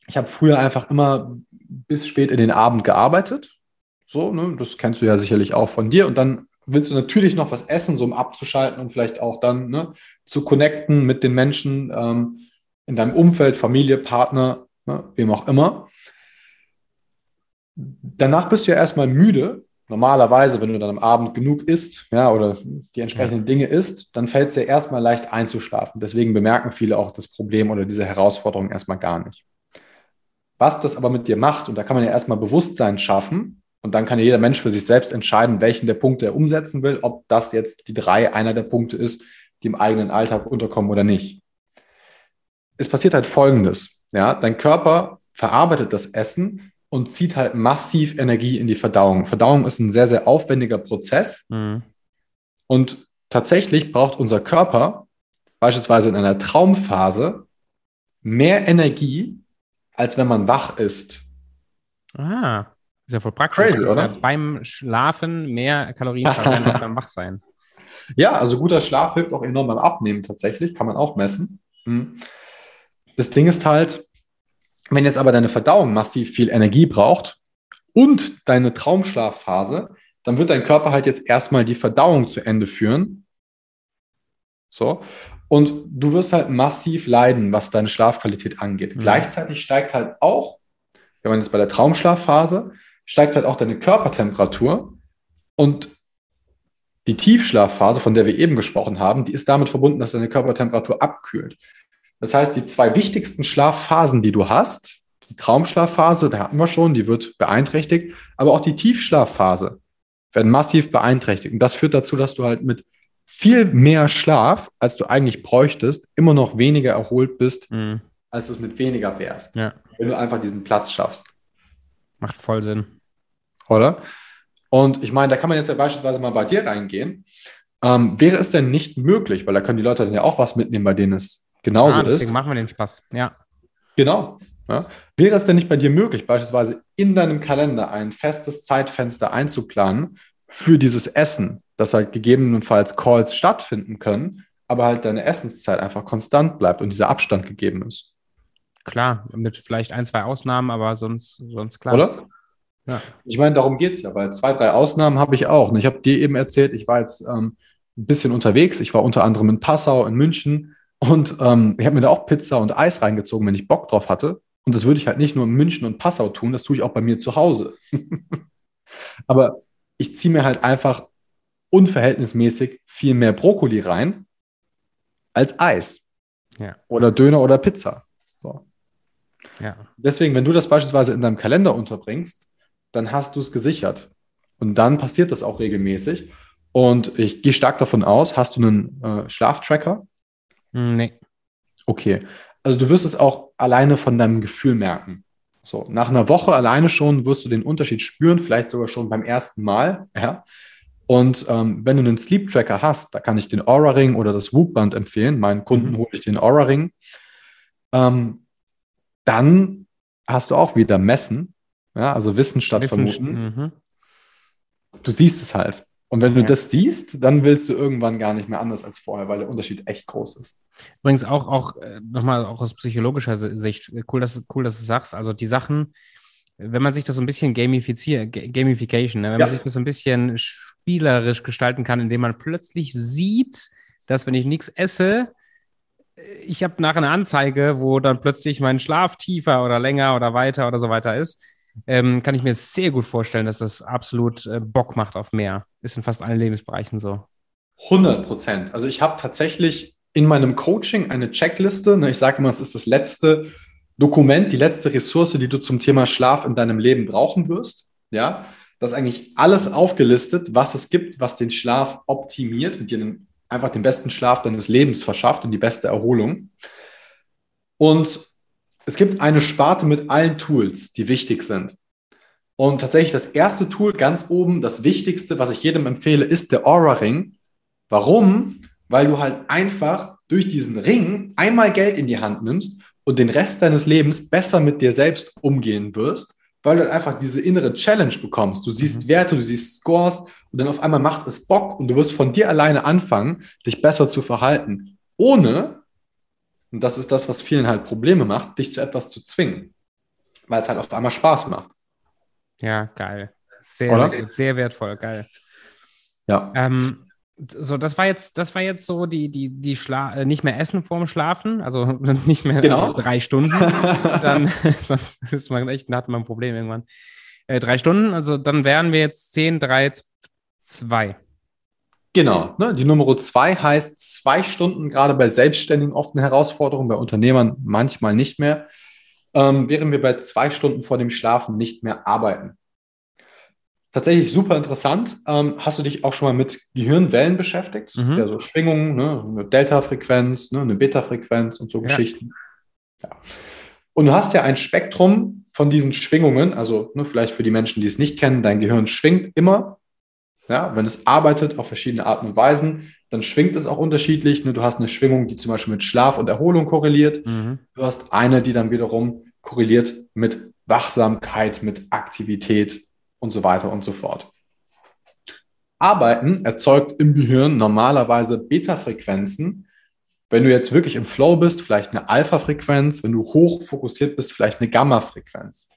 Ich 0.07 0.16
habe 0.16 0.26
früher 0.26 0.59
einfach 0.59 0.88
immer 0.88 1.36
bis 1.50 2.07
spät 2.07 2.30
in 2.30 2.38
den 2.38 2.50
Abend 2.50 2.82
gearbeitet. 2.82 3.59
So, 4.07 4.32
ne? 4.32 4.57
das 4.59 4.78
kennst 4.78 5.03
du 5.03 5.05
ja 5.05 5.18
sicherlich 5.18 5.53
auch 5.53 5.68
von 5.68 5.90
dir. 5.90 6.07
Und 6.07 6.16
dann 6.16 6.46
willst 6.64 6.90
du 6.90 6.94
natürlich 6.94 7.34
noch 7.34 7.50
was 7.50 7.66
essen, 7.66 7.98
so 7.98 8.07
um 8.07 8.14
abzuschalten 8.14 8.80
und 8.80 8.90
vielleicht 8.90 9.20
auch 9.20 9.38
dann 9.38 9.68
ne, 9.68 9.92
zu 10.24 10.46
connecten 10.46 11.05
mit 11.05 11.22
den 11.22 11.34
Menschen 11.34 11.92
ähm, 11.94 12.38
in 12.86 12.96
deinem 12.96 13.14
Umfeld, 13.14 13.59
Familie, 13.59 13.98
Partner, 13.98 14.66
ne, 14.86 15.05
wem 15.14 15.30
auch 15.30 15.46
immer. 15.46 15.90
Danach 17.74 18.48
bist 18.48 18.66
du 18.66 18.70
ja 18.70 18.78
erstmal 18.78 19.09
müde. 19.09 19.66
Normalerweise, 19.93 20.59
wenn 20.59 20.72
du 20.72 20.78
dann 20.78 20.88
am 20.88 20.99
Abend 20.99 21.34
genug 21.34 21.64
isst, 21.68 22.07
ja, 22.11 22.32
oder 22.32 22.57
die 22.97 23.01
entsprechenden. 23.03 23.45
Dinge 23.45 23.66
isst, 23.66 24.16
dann 24.16 24.26
fällt 24.26 24.49
es 24.49 24.55
dir 24.55 24.66
erstmal 24.66 25.03
leicht 25.03 25.30
einzuschlafen. 25.30 26.01
Deswegen 26.01 26.32
bemerken 26.32 26.70
viele 26.70 26.97
auch 26.97 27.11
das 27.11 27.28
Problem 27.28 27.70
oder 27.70 27.84
diese 27.84 28.07
Herausforderung 28.07 28.70
erstmal 28.70 28.97
gar 28.97 29.22
nicht. 29.22 29.45
Was 30.57 30.80
das 30.80 30.97
aber 30.97 31.11
mit 31.11 31.28
dir 31.28 31.36
macht, 31.36 31.68
und 31.68 31.76
da 31.76 31.82
kann 31.82 31.95
man 31.95 32.07
ja 32.07 32.11
erstmal 32.11 32.38
Bewusstsein 32.38 32.99
schaffen, 32.99 33.62
und 33.82 33.95
dann 33.95 34.07
kann 34.07 34.18
ja 34.18 34.24
jeder 34.24 34.38
Mensch 34.38 34.62
für 34.62 34.70
sich 34.70 34.86
selbst 34.86 35.12
entscheiden, 35.12 35.61
welchen 35.61 35.86
der 35.86 35.95
Punkte 35.95 36.24
er 36.24 36.36
umsetzen 36.36 36.82
will, 36.82 37.01
ob 37.03 37.28
das 37.28 37.53
jetzt 37.53 37.86
die 37.86 37.93
drei 37.93 38.32
einer 38.32 38.55
der 38.55 38.62
Punkte 38.62 38.97
ist, 38.97 39.22
die 39.62 39.66
im 39.66 39.74
eigenen 39.74 40.11
Alltag 40.11 40.47
unterkommen 40.47 40.90
oder 40.90 41.05
nicht. 41.05 41.43
Es 42.78 42.88
passiert 42.88 43.12
halt 43.12 43.26
Folgendes. 43.26 44.01
Ja, 44.12 44.32
dein 44.32 44.57
Körper 44.57 45.20
verarbeitet 45.34 45.93
das 45.93 46.07
Essen 46.07 46.71
und 46.93 47.11
zieht 47.11 47.36
halt 47.36 47.55
massiv 47.55 48.18
Energie 48.18 48.59
in 48.59 48.66
die 48.66 48.74
Verdauung. 48.74 49.24
Verdauung 49.24 49.64
ist 49.64 49.78
ein 49.78 49.90
sehr, 49.90 50.07
sehr 50.07 50.28
aufwendiger 50.28 50.76
Prozess. 50.76 51.47
Mhm. 51.49 51.82
Und 52.66 53.09
tatsächlich 53.30 53.93
braucht 53.93 54.20
unser 54.20 54.40
Körper 54.40 55.07
beispielsweise 55.59 56.11
in 56.11 56.16
einer 56.16 56.38
Traumphase 56.38 57.47
mehr 58.20 58.68
Energie, 58.68 59.40
als 59.95 60.18
wenn 60.18 60.26
man 60.26 60.47
wach 60.47 60.76
ist. 60.76 61.22
Ah, 62.14 62.66
ist 63.07 63.14
ja 63.14 63.20
voll 63.20 63.32
praktisch. 63.32 63.64
Crazy, 63.64 63.84
oder? 63.84 64.03
Ja 64.03 64.18
beim 64.20 64.62
Schlafen 64.62 65.51
mehr 65.55 65.95
Kalorien 65.95 66.30
verbrennen 66.30 66.64
als 66.64 66.80
beim 66.80 66.95
Wachsein. 66.95 67.43
Ja, 68.16 68.32
also 68.32 68.59
guter 68.59 68.80
Schlaf 68.80 69.14
hilft 69.14 69.34
auch 69.34 69.43
enorm 69.43 69.66
beim 69.66 69.76
Abnehmen 69.78 70.22
tatsächlich, 70.22 70.74
kann 70.74 70.86
man 70.86 70.97
auch 70.97 71.14
messen. 71.14 71.61
Hm. 71.84 72.16
Das 73.16 73.28
Ding 73.28 73.49
ist 73.49 73.66
halt, 73.66 74.09
wenn 74.95 75.05
jetzt 75.05 75.18
aber 75.18 75.32
deine 75.32 75.49
Verdauung 75.49 75.93
massiv 75.93 76.30
viel 76.30 76.51
Energie 76.51 76.86
braucht 76.86 77.38
und 77.95 78.49
deine 78.49 78.74
Traumschlafphase, 78.74 79.95
dann 80.22 80.38
wird 80.38 80.51
dein 80.51 80.64
Körper 80.64 80.93
halt 80.93 81.07
jetzt 81.07 81.28
erstmal 81.28 81.64
die 81.64 81.74
Verdauung 81.74 82.26
zu 82.26 82.40
Ende 82.40 82.66
führen. 82.66 83.26
So. 84.70 85.03
Und 85.49 85.84
du 85.90 86.12
wirst 86.12 86.32
halt 86.32 86.49
massiv 86.49 87.07
leiden, 87.07 87.53
was 87.53 87.70
deine 87.70 87.88
Schlafqualität 87.88 88.61
angeht. 88.61 88.97
Mhm. 88.97 89.01
Gleichzeitig 89.01 89.62
steigt 89.62 89.93
halt 89.95 90.16
auch, 90.20 90.59
wenn 91.22 91.30
man 91.30 91.40
jetzt 91.40 91.53
bei 91.53 91.59
der 91.59 91.68
Traumschlafphase, 91.68 92.72
steigt 93.05 93.34
halt 93.34 93.45
auch 93.45 93.57
deine 93.57 93.78
Körpertemperatur 93.78 94.97
und 95.57 95.90
die 97.07 97.16
Tiefschlafphase, 97.16 98.01
von 98.01 98.14
der 98.14 98.26
wir 98.26 98.38
eben 98.38 98.57
gesprochen 98.57 98.99
haben, 98.99 99.24
die 99.24 99.32
ist 99.32 99.49
damit 99.49 99.68
verbunden, 99.68 99.99
dass 99.99 100.12
deine 100.12 100.28
Körpertemperatur 100.28 101.03
abkühlt. 101.03 101.59
Das 102.22 102.34
heißt, 102.34 102.54
die 102.54 102.64
zwei 102.64 102.94
wichtigsten 102.94 103.42
Schlafphasen, 103.42 104.22
die 104.22 104.30
du 104.30 104.48
hast, 104.48 105.00
die 105.28 105.34
Traumschlafphase, 105.34 106.30
da 106.30 106.38
hatten 106.38 106.56
wir 106.56 106.68
schon, 106.68 106.94
die 106.94 107.08
wird 107.08 107.36
beeinträchtigt, 107.36 108.14
aber 108.36 108.52
auch 108.52 108.60
die 108.60 108.76
Tiefschlafphase 108.76 109.80
werden 110.32 110.52
massiv 110.52 110.92
beeinträchtigt. 110.92 111.52
Und 111.52 111.58
das 111.58 111.74
führt 111.74 111.94
dazu, 111.94 112.14
dass 112.14 112.34
du 112.34 112.44
halt 112.44 112.62
mit 112.62 112.84
viel 113.24 113.64
mehr 113.64 114.08
Schlaf, 114.08 114.70
als 114.78 114.94
du 114.94 115.06
eigentlich 115.06 115.42
bräuchtest, 115.42 116.06
immer 116.14 116.32
noch 116.32 116.56
weniger 116.56 116.92
erholt 116.92 117.38
bist, 117.38 117.68
mhm. 117.72 118.00
als 118.30 118.46
du 118.46 118.52
es 118.52 118.60
mit 118.60 118.78
weniger 118.78 119.18
wärst. 119.18 119.56
Ja. 119.56 119.74
Wenn 119.98 120.06
du 120.06 120.16
einfach 120.16 120.40
diesen 120.40 120.62
Platz 120.62 120.92
schaffst. 120.92 121.26
Macht 122.20 122.40
voll 122.40 122.62
Sinn. 122.62 123.00
Oder? 123.68 124.00
Und 124.70 125.02
ich 125.02 125.10
meine, 125.10 125.28
da 125.28 125.36
kann 125.36 125.48
man 125.48 125.58
jetzt 125.58 125.68
ja 125.68 125.74
beispielsweise 125.74 126.20
mal 126.20 126.30
bei 126.30 126.44
dir 126.44 126.64
reingehen. 126.64 127.24
Ähm, 127.82 128.20
wäre 128.20 128.36
es 128.36 128.52
denn 128.52 128.70
nicht 128.70 128.96
möglich, 128.96 129.44
weil 129.44 129.54
da 129.54 129.60
können 129.60 129.78
die 129.78 129.82
Leute 129.82 130.04
dann 130.04 130.14
ja 130.14 130.22
auch 130.22 130.38
was 130.38 130.54
mitnehmen, 130.54 130.84
bei 130.84 130.94
denen 130.94 131.14
es 131.14 131.41
genauso 131.62 132.02
ja, 132.02 132.08
ist. 132.08 132.30
machen 132.30 132.50
wir 132.50 132.54
den 132.54 132.68
Spaß, 132.68 133.02
ja. 133.12 133.32
Genau. 133.96 134.38
Ja. 134.68 134.86
Wäre 135.16 135.36
es 135.36 135.44
denn 135.44 135.56
nicht 135.56 135.68
bei 135.68 135.76
dir 135.76 135.90
möglich, 135.90 136.26
beispielsweise 136.26 136.82
in 136.96 137.14
deinem 137.14 137.40
Kalender 137.40 137.90
ein 137.90 138.12
festes 138.12 138.64
Zeitfenster 138.64 139.32
einzuplanen 139.32 140.18
für 140.48 140.78
dieses 140.78 141.06
Essen, 141.06 141.62
dass 141.76 141.94
halt 141.94 142.12
gegebenenfalls 142.12 142.96
Calls 142.96 143.34
stattfinden 143.34 143.98
können, 143.98 144.44
aber 144.68 144.86
halt 144.86 145.04
deine 145.04 145.24
Essenszeit 145.24 145.80
einfach 145.80 146.04
konstant 146.04 146.58
bleibt 146.58 146.80
und 146.80 146.90
dieser 146.90 147.10
Abstand 147.10 147.46
gegeben 147.46 147.86
ist? 147.86 148.12
Klar, 148.84 149.28
mit 149.32 149.56
vielleicht 149.56 149.92
ein, 149.92 150.06
zwei 150.06 150.24
Ausnahmen, 150.24 150.70
aber 150.70 150.96
sonst, 150.96 151.42
sonst 151.48 151.78
klar. 151.78 151.94
Oder? 151.94 152.26
Ja. 152.86 153.00
Ich 153.24 153.38
meine, 153.38 153.54
darum 153.54 153.78
geht 153.78 153.94
es 153.94 154.02
ja, 154.02 154.14
weil 154.14 154.32
zwei, 154.32 154.52
drei 154.52 154.72
Ausnahmen 154.72 155.18
habe 155.18 155.34
ich 155.34 155.46
auch. 155.46 155.74
Ich 155.76 155.86
habe 155.86 156.00
dir 156.00 156.18
eben 156.18 156.34
erzählt, 156.34 156.72
ich 156.72 156.88
war 156.88 157.00
jetzt 157.00 157.20
ähm, 157.20 157.56
ein 157.96 158.06
bisschen 158.06 158.32
unterwegs. 158.32 158.80
Ich 158.80 158.92
war 158.92 159.04
unter 159.04 159.22
anderem 159.22 159.48
in 159.50 159.60
Passau, 159.60 160.06
in 160.06 160.14
München 160.14 160.74
und 161.03 161.36
ähm, 161.40 161.74
ich 161.80 161.86
habe 161.86 161.96
mir 161.96 162.00
da 162.03 162.11
auch 162.11 162.26
Pizza 162.26 162.59
und 162.59 162.78
Eis 162.78 163.03
reingezogen, 163.03 163.44
wenn 163.44 163.57
ich 163.57 163.66
Bock 163.66 163.88
drauf 163.88 164.09
hatte. 164.09 164.40
Und 164.64 164.76
das 164.76 164.84
würde 164.84 165.00
ich 165.00 165.09
halt 165.09 165.18
nicht 165.18 165.34
nur 165.34 165.46
in 165.46 165.50
München 165.50 165.84
und 165.84 165.98
Passau 165.98 166.28
tun, 166.28 166.53
das 166.53 166.62
tue 166.62 166.76
ich 166.76 166.82
auch 166.82 166.92
bei 166.92 167.00
mir 167.00 167.18
zu 167.18 167.34
Hause. 167.34 167.74
Aber 169.26 169.62
ich 169.98 170.16
ziehe 170.16 170.32
mir 170.32 170.44
halt 170.44 170.62
einfach 170.62 171.09
unverhältnismäßig 171.70 172.80
viel 172.86 173.14
mehr 173.14 173.32
Brokkoli 173.32 173.80
rein 173.80 174.26
als 175.32 175.59
Eis. 175.59 176.07
Ja. 176.59 176.76
Oder 176.86 177.11
Döner 177.11 177.40
oder 177.40 177.59
Pizza. 177.59 178.05
So. 178.40 178.68
Ja. 179.59 179.76
Deswegen, 179.96 180.36
wenn 180.36 180.44
du 180.44 180.53
das 180.53 180.68
beispielsweise 180.68 181.14
in 181.14 181.20
deinem 181.20 181.36
Kalender 181.36 181.74
unterbringst, 181.74 182.48
dann 182.92 183.11
hast 183.11 183.34
du 183.34 183.40
es 183.40 183.50
gesichert. 183.50 184.09
Und 184.61 184.76
dann 184.76 184.98
passiert 184.98 185.32
das 185.32 185.42
auch 185.42 185.59
regelmäßig. 185.59 186.30
Und 186.70 187.18
ich 187.18 187.42
gehe 187.42 187.53
stark 187.53 187.78
davon 187.78 188.05
aus, 188.05 188.36
hast 188.36 188.55
du 188.55 188.61
einen 188.61 189.03
äh, 189.03 189.28
Schlaftracker? 189.28 190.07
Hm, 190.72 190.94
nee. 190.94 191.12
Okay. 191.86 192.20
Also 192.62 192.78
du 192.78 192.88
wirst 192.88 193.04
es 193.04 193.16
auch 193.16 193.50
alleine 193.56 193.96
von 193.96 194.18
deinem 194.18 194.40
Gefühl 194.40 194.74
merken. 194.74 195.24
So, 195.64 195.86
nach 195.88 196.08
einer 196.08 196.28
Woche 196.28 196.52
alleine 196.52 196.88
schon 196.88 197.24
wirst 197.24 197.44
du 197.44 197.48
den 197.48 197.62
Unterschied 197.62 198.02
spüren, 198.02 198.40
vielleicht 198.40 198.70
sogar 198.70 198.88
schon 198.88 199.08
beim 199.08 199.22
ersten 199.22 199.62
Mal. 199.62 200.08
Ja? 200.16 200.44
Und 201.06 201.46
ähm, 201.48 201.84
wenn 201.84 201.96
du 201.96 202.02
einen 202.02 202.18
Sleep 202.18 202.50
Tracker 202.50 202.82
hast, 202.82 203.14
da 203.14 203.20
kann 203.20 203.38
ich 203.38 203.48
den 203.48 203.66
Aura 203.66 203.90
Ring 203.90 204.16
oder 204.16 204.32
das 204.32 204.52
Whoop 204.52 204.74
Band 204.74 204.94
empfehlen. 204.94 205.38
Meinen 205.38 205.64
Kunden 205.64 205.92
mhm. 205.92 205.98
hole 205.98 206.08
ich 206.12 206.22
den 206.22 206.38
Aura 206.38 206.64
Ring. 206.64 206.92
Ähm, 207.92 208.46
dann 209.24 209.86
hast 210.26 210.50
du 210.50 210.56
auch 210.56 210.74
wieder 210.74 210.98
Messen, 210.98 211.54
ja, 211.94 212.12
also 212.12 212.36
Wissen 212.36 212.60
statt 212.60 212.82
Wissen, 212.82 213.06
Vermuten. 213.08 213.44
Mhm. 213.44 213.72
Du 215.02 215.10
siehst 215.10 215.42
es 215.42 215.54
halt. 215.54 215.86
Und 216.08 216.20
wenn 216.20 216.34
du 216.34 216.40
ja. 216.40 216.46
das 216.46 216.70
siehst, 216.70 217.22
dann 217.22 217.44
willst 217.44 217.68
du 217.68 217.74
irgendwann 217.74 218.18
gar 218.18 218.34
nicht 218.34 218.48
mehr 218.48 218.60
anders 218.60 218.84
als 218.84 218.98
vorher, 218.98 219.28
weil 219.28 219.40
der 219.40 219.48
Unterschied 219.48 219.86
echt 219.86 220.06
groß 220.06 220.36
ist. 220.36 220.58
Übrigens 221.02 221.24
auch, 221.24 221.46
auch 221.46 221.76
äh, 221.76 222.00
nochmal 222.00 222.44
auch 222.44 222.60
aus 222.60 222.74
psychologischer 222.74 223.36
Sicht, 223.36 223.92
cool, 224.12 224.20
dass, 224.20 224.42
cool, 224.54 224.64
dass 224.64 224.78
du 224.78 224.84
sagst. 224.84 225.14
Also 225.14 225.32
die 225.32 225.46
Sachen, 225.46 225.94
wenn 226.58 226.82
man 226.82 226.92
sich 226.92 227.04
das 227.04 227.16
so 227.16 227.22
ein 227.22 227.26
bisschen 227.26 227.54
gamifiziert, 227.54 228.32
Gamification, 228.32 229.22
ne? 229.22 229.32
wenn 229.32 229.40
ja. 229.40 229.46
man 229.46 229.50
sich 229.50 229.60
das 229.60 229.72
so 229.72 229.80
ein 229.80 229.84
bisschen 229.84 230.38
spielerisch 230.38 231.42
gestalten 231.42 231.84
kann, 231.84 232.00
indem 232.00 232.20
man 232.20 232.38
plötzlich 232.38 232.92
sieht, 232.92 233.70
dass 234.06 234.26
wenn 234.26 234.34
ich 234.34 234.46
nichts 234.46 234.68
esse, 234.68 235.32
ich 236.44 236.62
habe 236.62 236.80
nachher 236.80 236.98
eine 236.98 237.10
Anzeige, 237.10 237.80
wo 237.80 238.00
dann 238.00 238.20
plötzlich 238.20 238.60
mein 238.60 238.80
Schlaf 238.80 239.16
tiefer 239.16 239.64
oder 239.64 239.78
länger 239.78 240.14
oder 240.14 240.34
weiter 240.34 240.68
oder 240.68 240.78
so 240.78 240.88
weiter 240.88 241.16
ist, 241.16 241.42
ähm, 241.86 242.22
kann 242.22 242.34
ich 242.34 242.42
mir 242.42 242.54
sehr 242.54 242.90
gut 242.90 243.04
vorstellen, 243.04 243.46
dass 243.46 243.58
das 243.58 243.82
absolut 243.82 244.46
äh, 244.46 244.60
Bock 244.60 244.94
macht 244.96 245.16
auf 245.16 245.32
mehr. 245.32 245.66
Ist 245.80 245.96
in 245.96 246.02
fast 246.02 246.22
allen 246.22 246.38
Lebensbereichen 246.38 246.98
so. 246.98 247.26
100 247.84 248.26
Prozent. 248.26 248.74
Also 248.74 248.86
ich 248.86 249.02
habe 249.02 249.20
tatsächlich 249.20 249.94
in 250.14 250.26
meinem 250.26 250.56
Coaching 250.56 251.10
eine 251.10 251.30
Checkliste. 251.30 251.96
Ne, 251.96 252.10
ich 252.10 252.18
sage 252.18 252.38
immer, 252.38 252.50
es 252.50 252.60
ist 252.60 252.74
das 252.74 252.86
letzte 252.86 253.52
Dokument, 253.98 254.52
die 254.52 254.56
letzte 254.56 254.92
Ressource, 254.92 255.32
die 255.32 255.48
du 255.48 255.58
zum 255.58 255.80
Thema 255.80 256.06
Schlaf 256.06 256.44
in 256.44 256.54
deinem 256.54 256.78
Leben 256.78 257.06
brauchen 257.06 257.48
wirst. 257.48 257.88
Ja, 258.10 258.46
das 258.78 258.90
ist 258.90 258.96
eigentlich 258.96 259.32
alles 259.36 259.70
aufgelistet, 259.70 260.48
was 260.54 260.74
es 260.74 260.90
gibt, 260.90 261.20
was 261.20 261.36
den 261.36 261.50
Schlaf 261.50 262.00
optimiert 262.06 262.80
und 262.80 262.90
dir 262.90 262.98
einen, 262.98 263.28
einfach 263.48 263.70
den 263.70 263.82
besten 263.82 264.10
Schlaf 264.10 264.42
deines 264.42 264.68
Lebens 264.68 265.04
verschafft 265.04 265.44
und 265.44 265.52
die 265.52 265.58
beste 265.58 265.88
Erholung. 265.88 266.50
Und 267.78 268.20
es 268.84 268.96
gibt 268.96 269.20
eine 269.20 269.40
Sparte 269.40 269.86
mit 269.86 270.10
allen 270.10 270.36
Tools, 270.36 270.92
die 270.92 271.08
wichtig 271.08 271.42
sind. 271.44 271.76
Und 272.56 272.80
tatsächlich 272.80 273.12
das 273.12 273.26
erste 273.26 273.68
Tool 273.68 273.92
ganz 273.92 274.26
oben, 274.28 274.60
das 274.60 274.82
wichtigste, 274.82 275.38
was 275.38 275.50
ich 275.50 275.62
jedem 275.62 275.86
empfehle, 275.86 276.24
ist 276.24 276.52
der 276.52 276.66
Aura 276.66 276.94
Ring. 276.94 277.36
Warum? 277.88 278.62
Weil 278.93 279.07
du 279.07 279.18
halt 279.18 279.49
einfach 279.49 280.18
durch 280.28 280.49
diesen 280.49 280.78
Ring 280.78 281.32
einmal 281.36 281.72
Geld 281.72 281.97
in 281.97 282.07
die 282.07 282.18
Hand 282.18 282.43
nimmst 282.43 282.82
und 283.05 283.18
den 283.18 283.30
Rest 283.30 283.62
deines 283.62 283.86
Lebens 283.86 284.28
besser 284.28 284.61
mit 284.61 284.82
dir 284.82 284.93
selbst 284.93 285.34
umgehen 285.40 285.97
wirst, 285.97 286.38
weil 286.62 286.76
du 286.76 286.82
halt 286.82 286.93
einfach 286.93 287.18
diese 287.18 287.40
innere 287.40 287.72
Challenge 287.72 288.14
bekommst. 288.18 288.66
Du 288.66 288.70
siehst 288.70 289.05
mhm. 289.05 289.09
Werte, 289.09 289.34
du 289.34 289.43
siehst 289.43 289.76
Scores 289.76 290.18
und 290.51 290.61
dann 290.61 290.68
auf 290.68 290.80
einmal 290.82 291.01
macht 291.01 291.26
es 291.26 291.47
Bock 291.47 291.80
und 291.80 291.88
du 291.88 291.97
wirst 291.97 292.12
von 292.12 292.34
dir 292.34 292.51
alleine 292.51 292.84
anfangen, 292.84 293.45
dich 293.66 293.80
besser 293.80 294.09
zu 294.09 294.20
verhalten, 294.20 294.99
ohne, 295.16 295.82
und 296.70 296.84
das 296.84 296.99
ist 296.99 297.11
das, 297.12 297.28
was 297.28 297.40
vielen 297.40 297.66
halt 297.66 297.84
Probleme 297.84 298.26
macht, 298.26 298.59
dich 298.59 298.72
zu 298.74 298.82
etwas 298.82 299.09
zu 299.09 299.22
zwingen, 299.24 299.72
weil 300.49 300.61
es 300.61 300.68
halt 300.68 300.78
auf 300.78 300.93
einmal 300.93 301.11
Spaß 301.11 301.49
macht. 301.49 301.70
Ja, 302.61 302.84
geil. 302.95 303.32
Sehr, 303.62 304.09
sehr, 304.09 304.28
sehr, 304.30 304.57
wertvoll, 304.57 304.97
geil. 304.97 305.28
Ja. 306.26 306.53
Ähm, 306.55 307.01
so, 307.36 307.76
das 307.76 307.98
war 307.98 308.06
jetzt, 308.06 308.38
das 308.38 308.54
war 308.54 308.62
jetzt 308.62 308.86
so 308.86 309.06
die, 309.06 309.28
die, 309.30 309.48
die 309.48 309.76
Schla 309.76 310.14
äh, 310.14 310.24
nicht 310.24 310.44
mehr 310.44 310.58
essen 310.58 310.82
vorm 310.82 311.06
Schlafen, 311.06 311.60
also 311.60 311.84
nicht 312.26 312.44
mehr 312.44 312.60
genau. 312.60 312.92
drei 312.92 313.20
Stunden. 313.20 313.50
dann, 314.22 314.52
sonst 314.78 315.20
ist 315.32 315.50
man 315.50 315.68
echt, 315.68 315.90
hat 315.90 316.08
man 316.08 316.22
ein 316.22 316.26
Problem 316.26 316.54
irgendwann. 316.54 316.84
Äh, 317.46 317.60
drei 317.60 317.78
Stunden, 317.78 318.12
also 318.12 318.36
dann 318.36 318.64
wären 318.64 318.92
wir 318.92 319.00
jetzt 319.00 319.32
10, 319.32 319.60
3, 319.60 319.92
2. 320.60 321.16
Genau, 322.14 322.54
ne? 322.58 322.74
die 322.74 322.84
Nummer 322.84 323.16
zwei 323.16 323.54
heißt 323.54 324.20
zwei 324.20 324.42
Stunden, 324.42 324.90
gerade 324.90 325.14
bei 325.14 325.28
Selbstständigen 325.28 325.94
oft 325.94 326.14
eine 326.14 326.20
Herausforderung, 326.22 326.86
bei 326.86 326.94
Unternehmern 326.94 327.56
manchmal 327.64 328.14
nicht 328.14 328.38
mehr, 328.38 328.68
ähm, 329.32 329.70
während 329.70 329.92
wir 329.92 330.02
bei 330.02 330.18
zwei 330.18 330.50
Stunden 330.50 330.82
vor 330.82 330.98
dem 330.98 331.08
Schlafen 331.08 331.56
nicht 331.56 331.82
mehr 331.82 332.06
arbeiten. 332.06 332.58
Tatsächlich 333.93 334.32
super 334.32 334.57
interessant. 334.57 335.18
Ähm, 335.26 335.57
hast 335.59 335.78
du 335.78 335.82
dich 335.82 336.03
auch 336.03 336.14
schon 336.14 336.28
mal 336.28 336.34
mit 336.34 336.61
Gehirnwellen 336.74 337.36
beschäftigt? 337.36 337.95
Mhm. 337.97 338.18
Ja, 338.18 338.26
so 338.26 338.38
Schwingungen, 338.38 338.97
ne? 338.97 339.22
eine 339.22 339.45
Delta-Frequenz, 339.45 340.51
ne? 340.51 340.62
eine 340.62 340.74
Beta-Frequenz 340.74 341.61
und 341.61 341.70
so 341.70 341.78
ja. 341.78 341.88
Geschichten. 341.88 342.32
Ja. 343.03 343.11
Und 343.93 344.07
du 344.07 344.12
hast 344.12 344.32
ja 344.32 344.43
ein 344.43 344.57
Spektrum 344.57 345.45
von 345.53 345.68
diesen 345.68 345.93
Schwingungen, 345.93 346.55
also 346.55 346.90
ne, 346.95 347.05
vielleicht 347.05 347.34
für 347.34 347.43
die 347.43 347.51
Menschen, 347.51 347.82
die 347.82 347.86
es 347.86 347.99
nicht 347.99 348.18
kennen, 348.18 348.43
dein 348.43 348.61
Gehirn 348.61 348.86
schwingt 348.86 349.32
immer. 349.34 349.78
Ja, 350.49 350.74
wenn 350.74 350.86
es 350.86 351.07
arbeitet 351.07 351.59
auf 351.59 351.68
verschiedene 351.68 352.07
Arten 352.07 352.28
und 352.28 352.36
Weisen, 352.36 352.95
dann 353.11 353.22
schwingt 353.22 353.55
es 353.57 353.66
auch 353.66 353.76
unterschiedlich. 353.76 354.45
Ne? 354.45 354.55
Du 354.55 354.62
hast 354.62 354.78
eine 354.78 354.88
Schwingung, 354.88 355.28
die 355.28 355.36
zum 355.36 355.51
Beispiel 355.51 355.72
mit 355.72 355.82
Schlaf 355.82 356.16
und 356.16 356.28
Erholung 356.28 356.64
korreliert. 356.64 357.26
Mhm. 357.26 357.59
Du 357.74 357.82
hast 357.82 358.12
eine, 358.12 358.40
die 358.40 358.55
dann 358.55 358.70
wiederum 358.70 359.24
korreliert 359.43 359.95
mit 360.14 360.51
Wachsamkeit, 360.66 361.62
mit 361.62 361.86
Aktivität 361.90 362.86
und 363.22 363.30
so 363.30 363.44
weiter 363.44 363.70
und 363.70 363.84
so 363.84 363.92
fort. 363.92 364.30
Arbeiten 365.78 366.44
erzeugt 366.44 367.00
im 367.00 367.14
Gehirn 367.14 367.56
normalerweise 367.56 368.38
Beta-Frequenzen. 368.38 369.68
Wenn 370.28 370.44
du 370.44 370.50
jetzt 370.50 370.72
wirklich 370.72 370.96
im 370.96 371.04
Flow 371.04 371.36
bist, 371.36 371.62
vielleicht 371.62 371.92
eine 371.92 372.08
Alpha-Frequenz. 372.08 373.02
Wenn 373.02 373.12
du 373.12 373.22
hoch 373.22 373.62
fokussiert 373.62 374.16
bist, 374.16 374.32
vielleicht 374.32 374.60
eine 374.60 374.70
Gamma-Frequenz. 374.70 375.70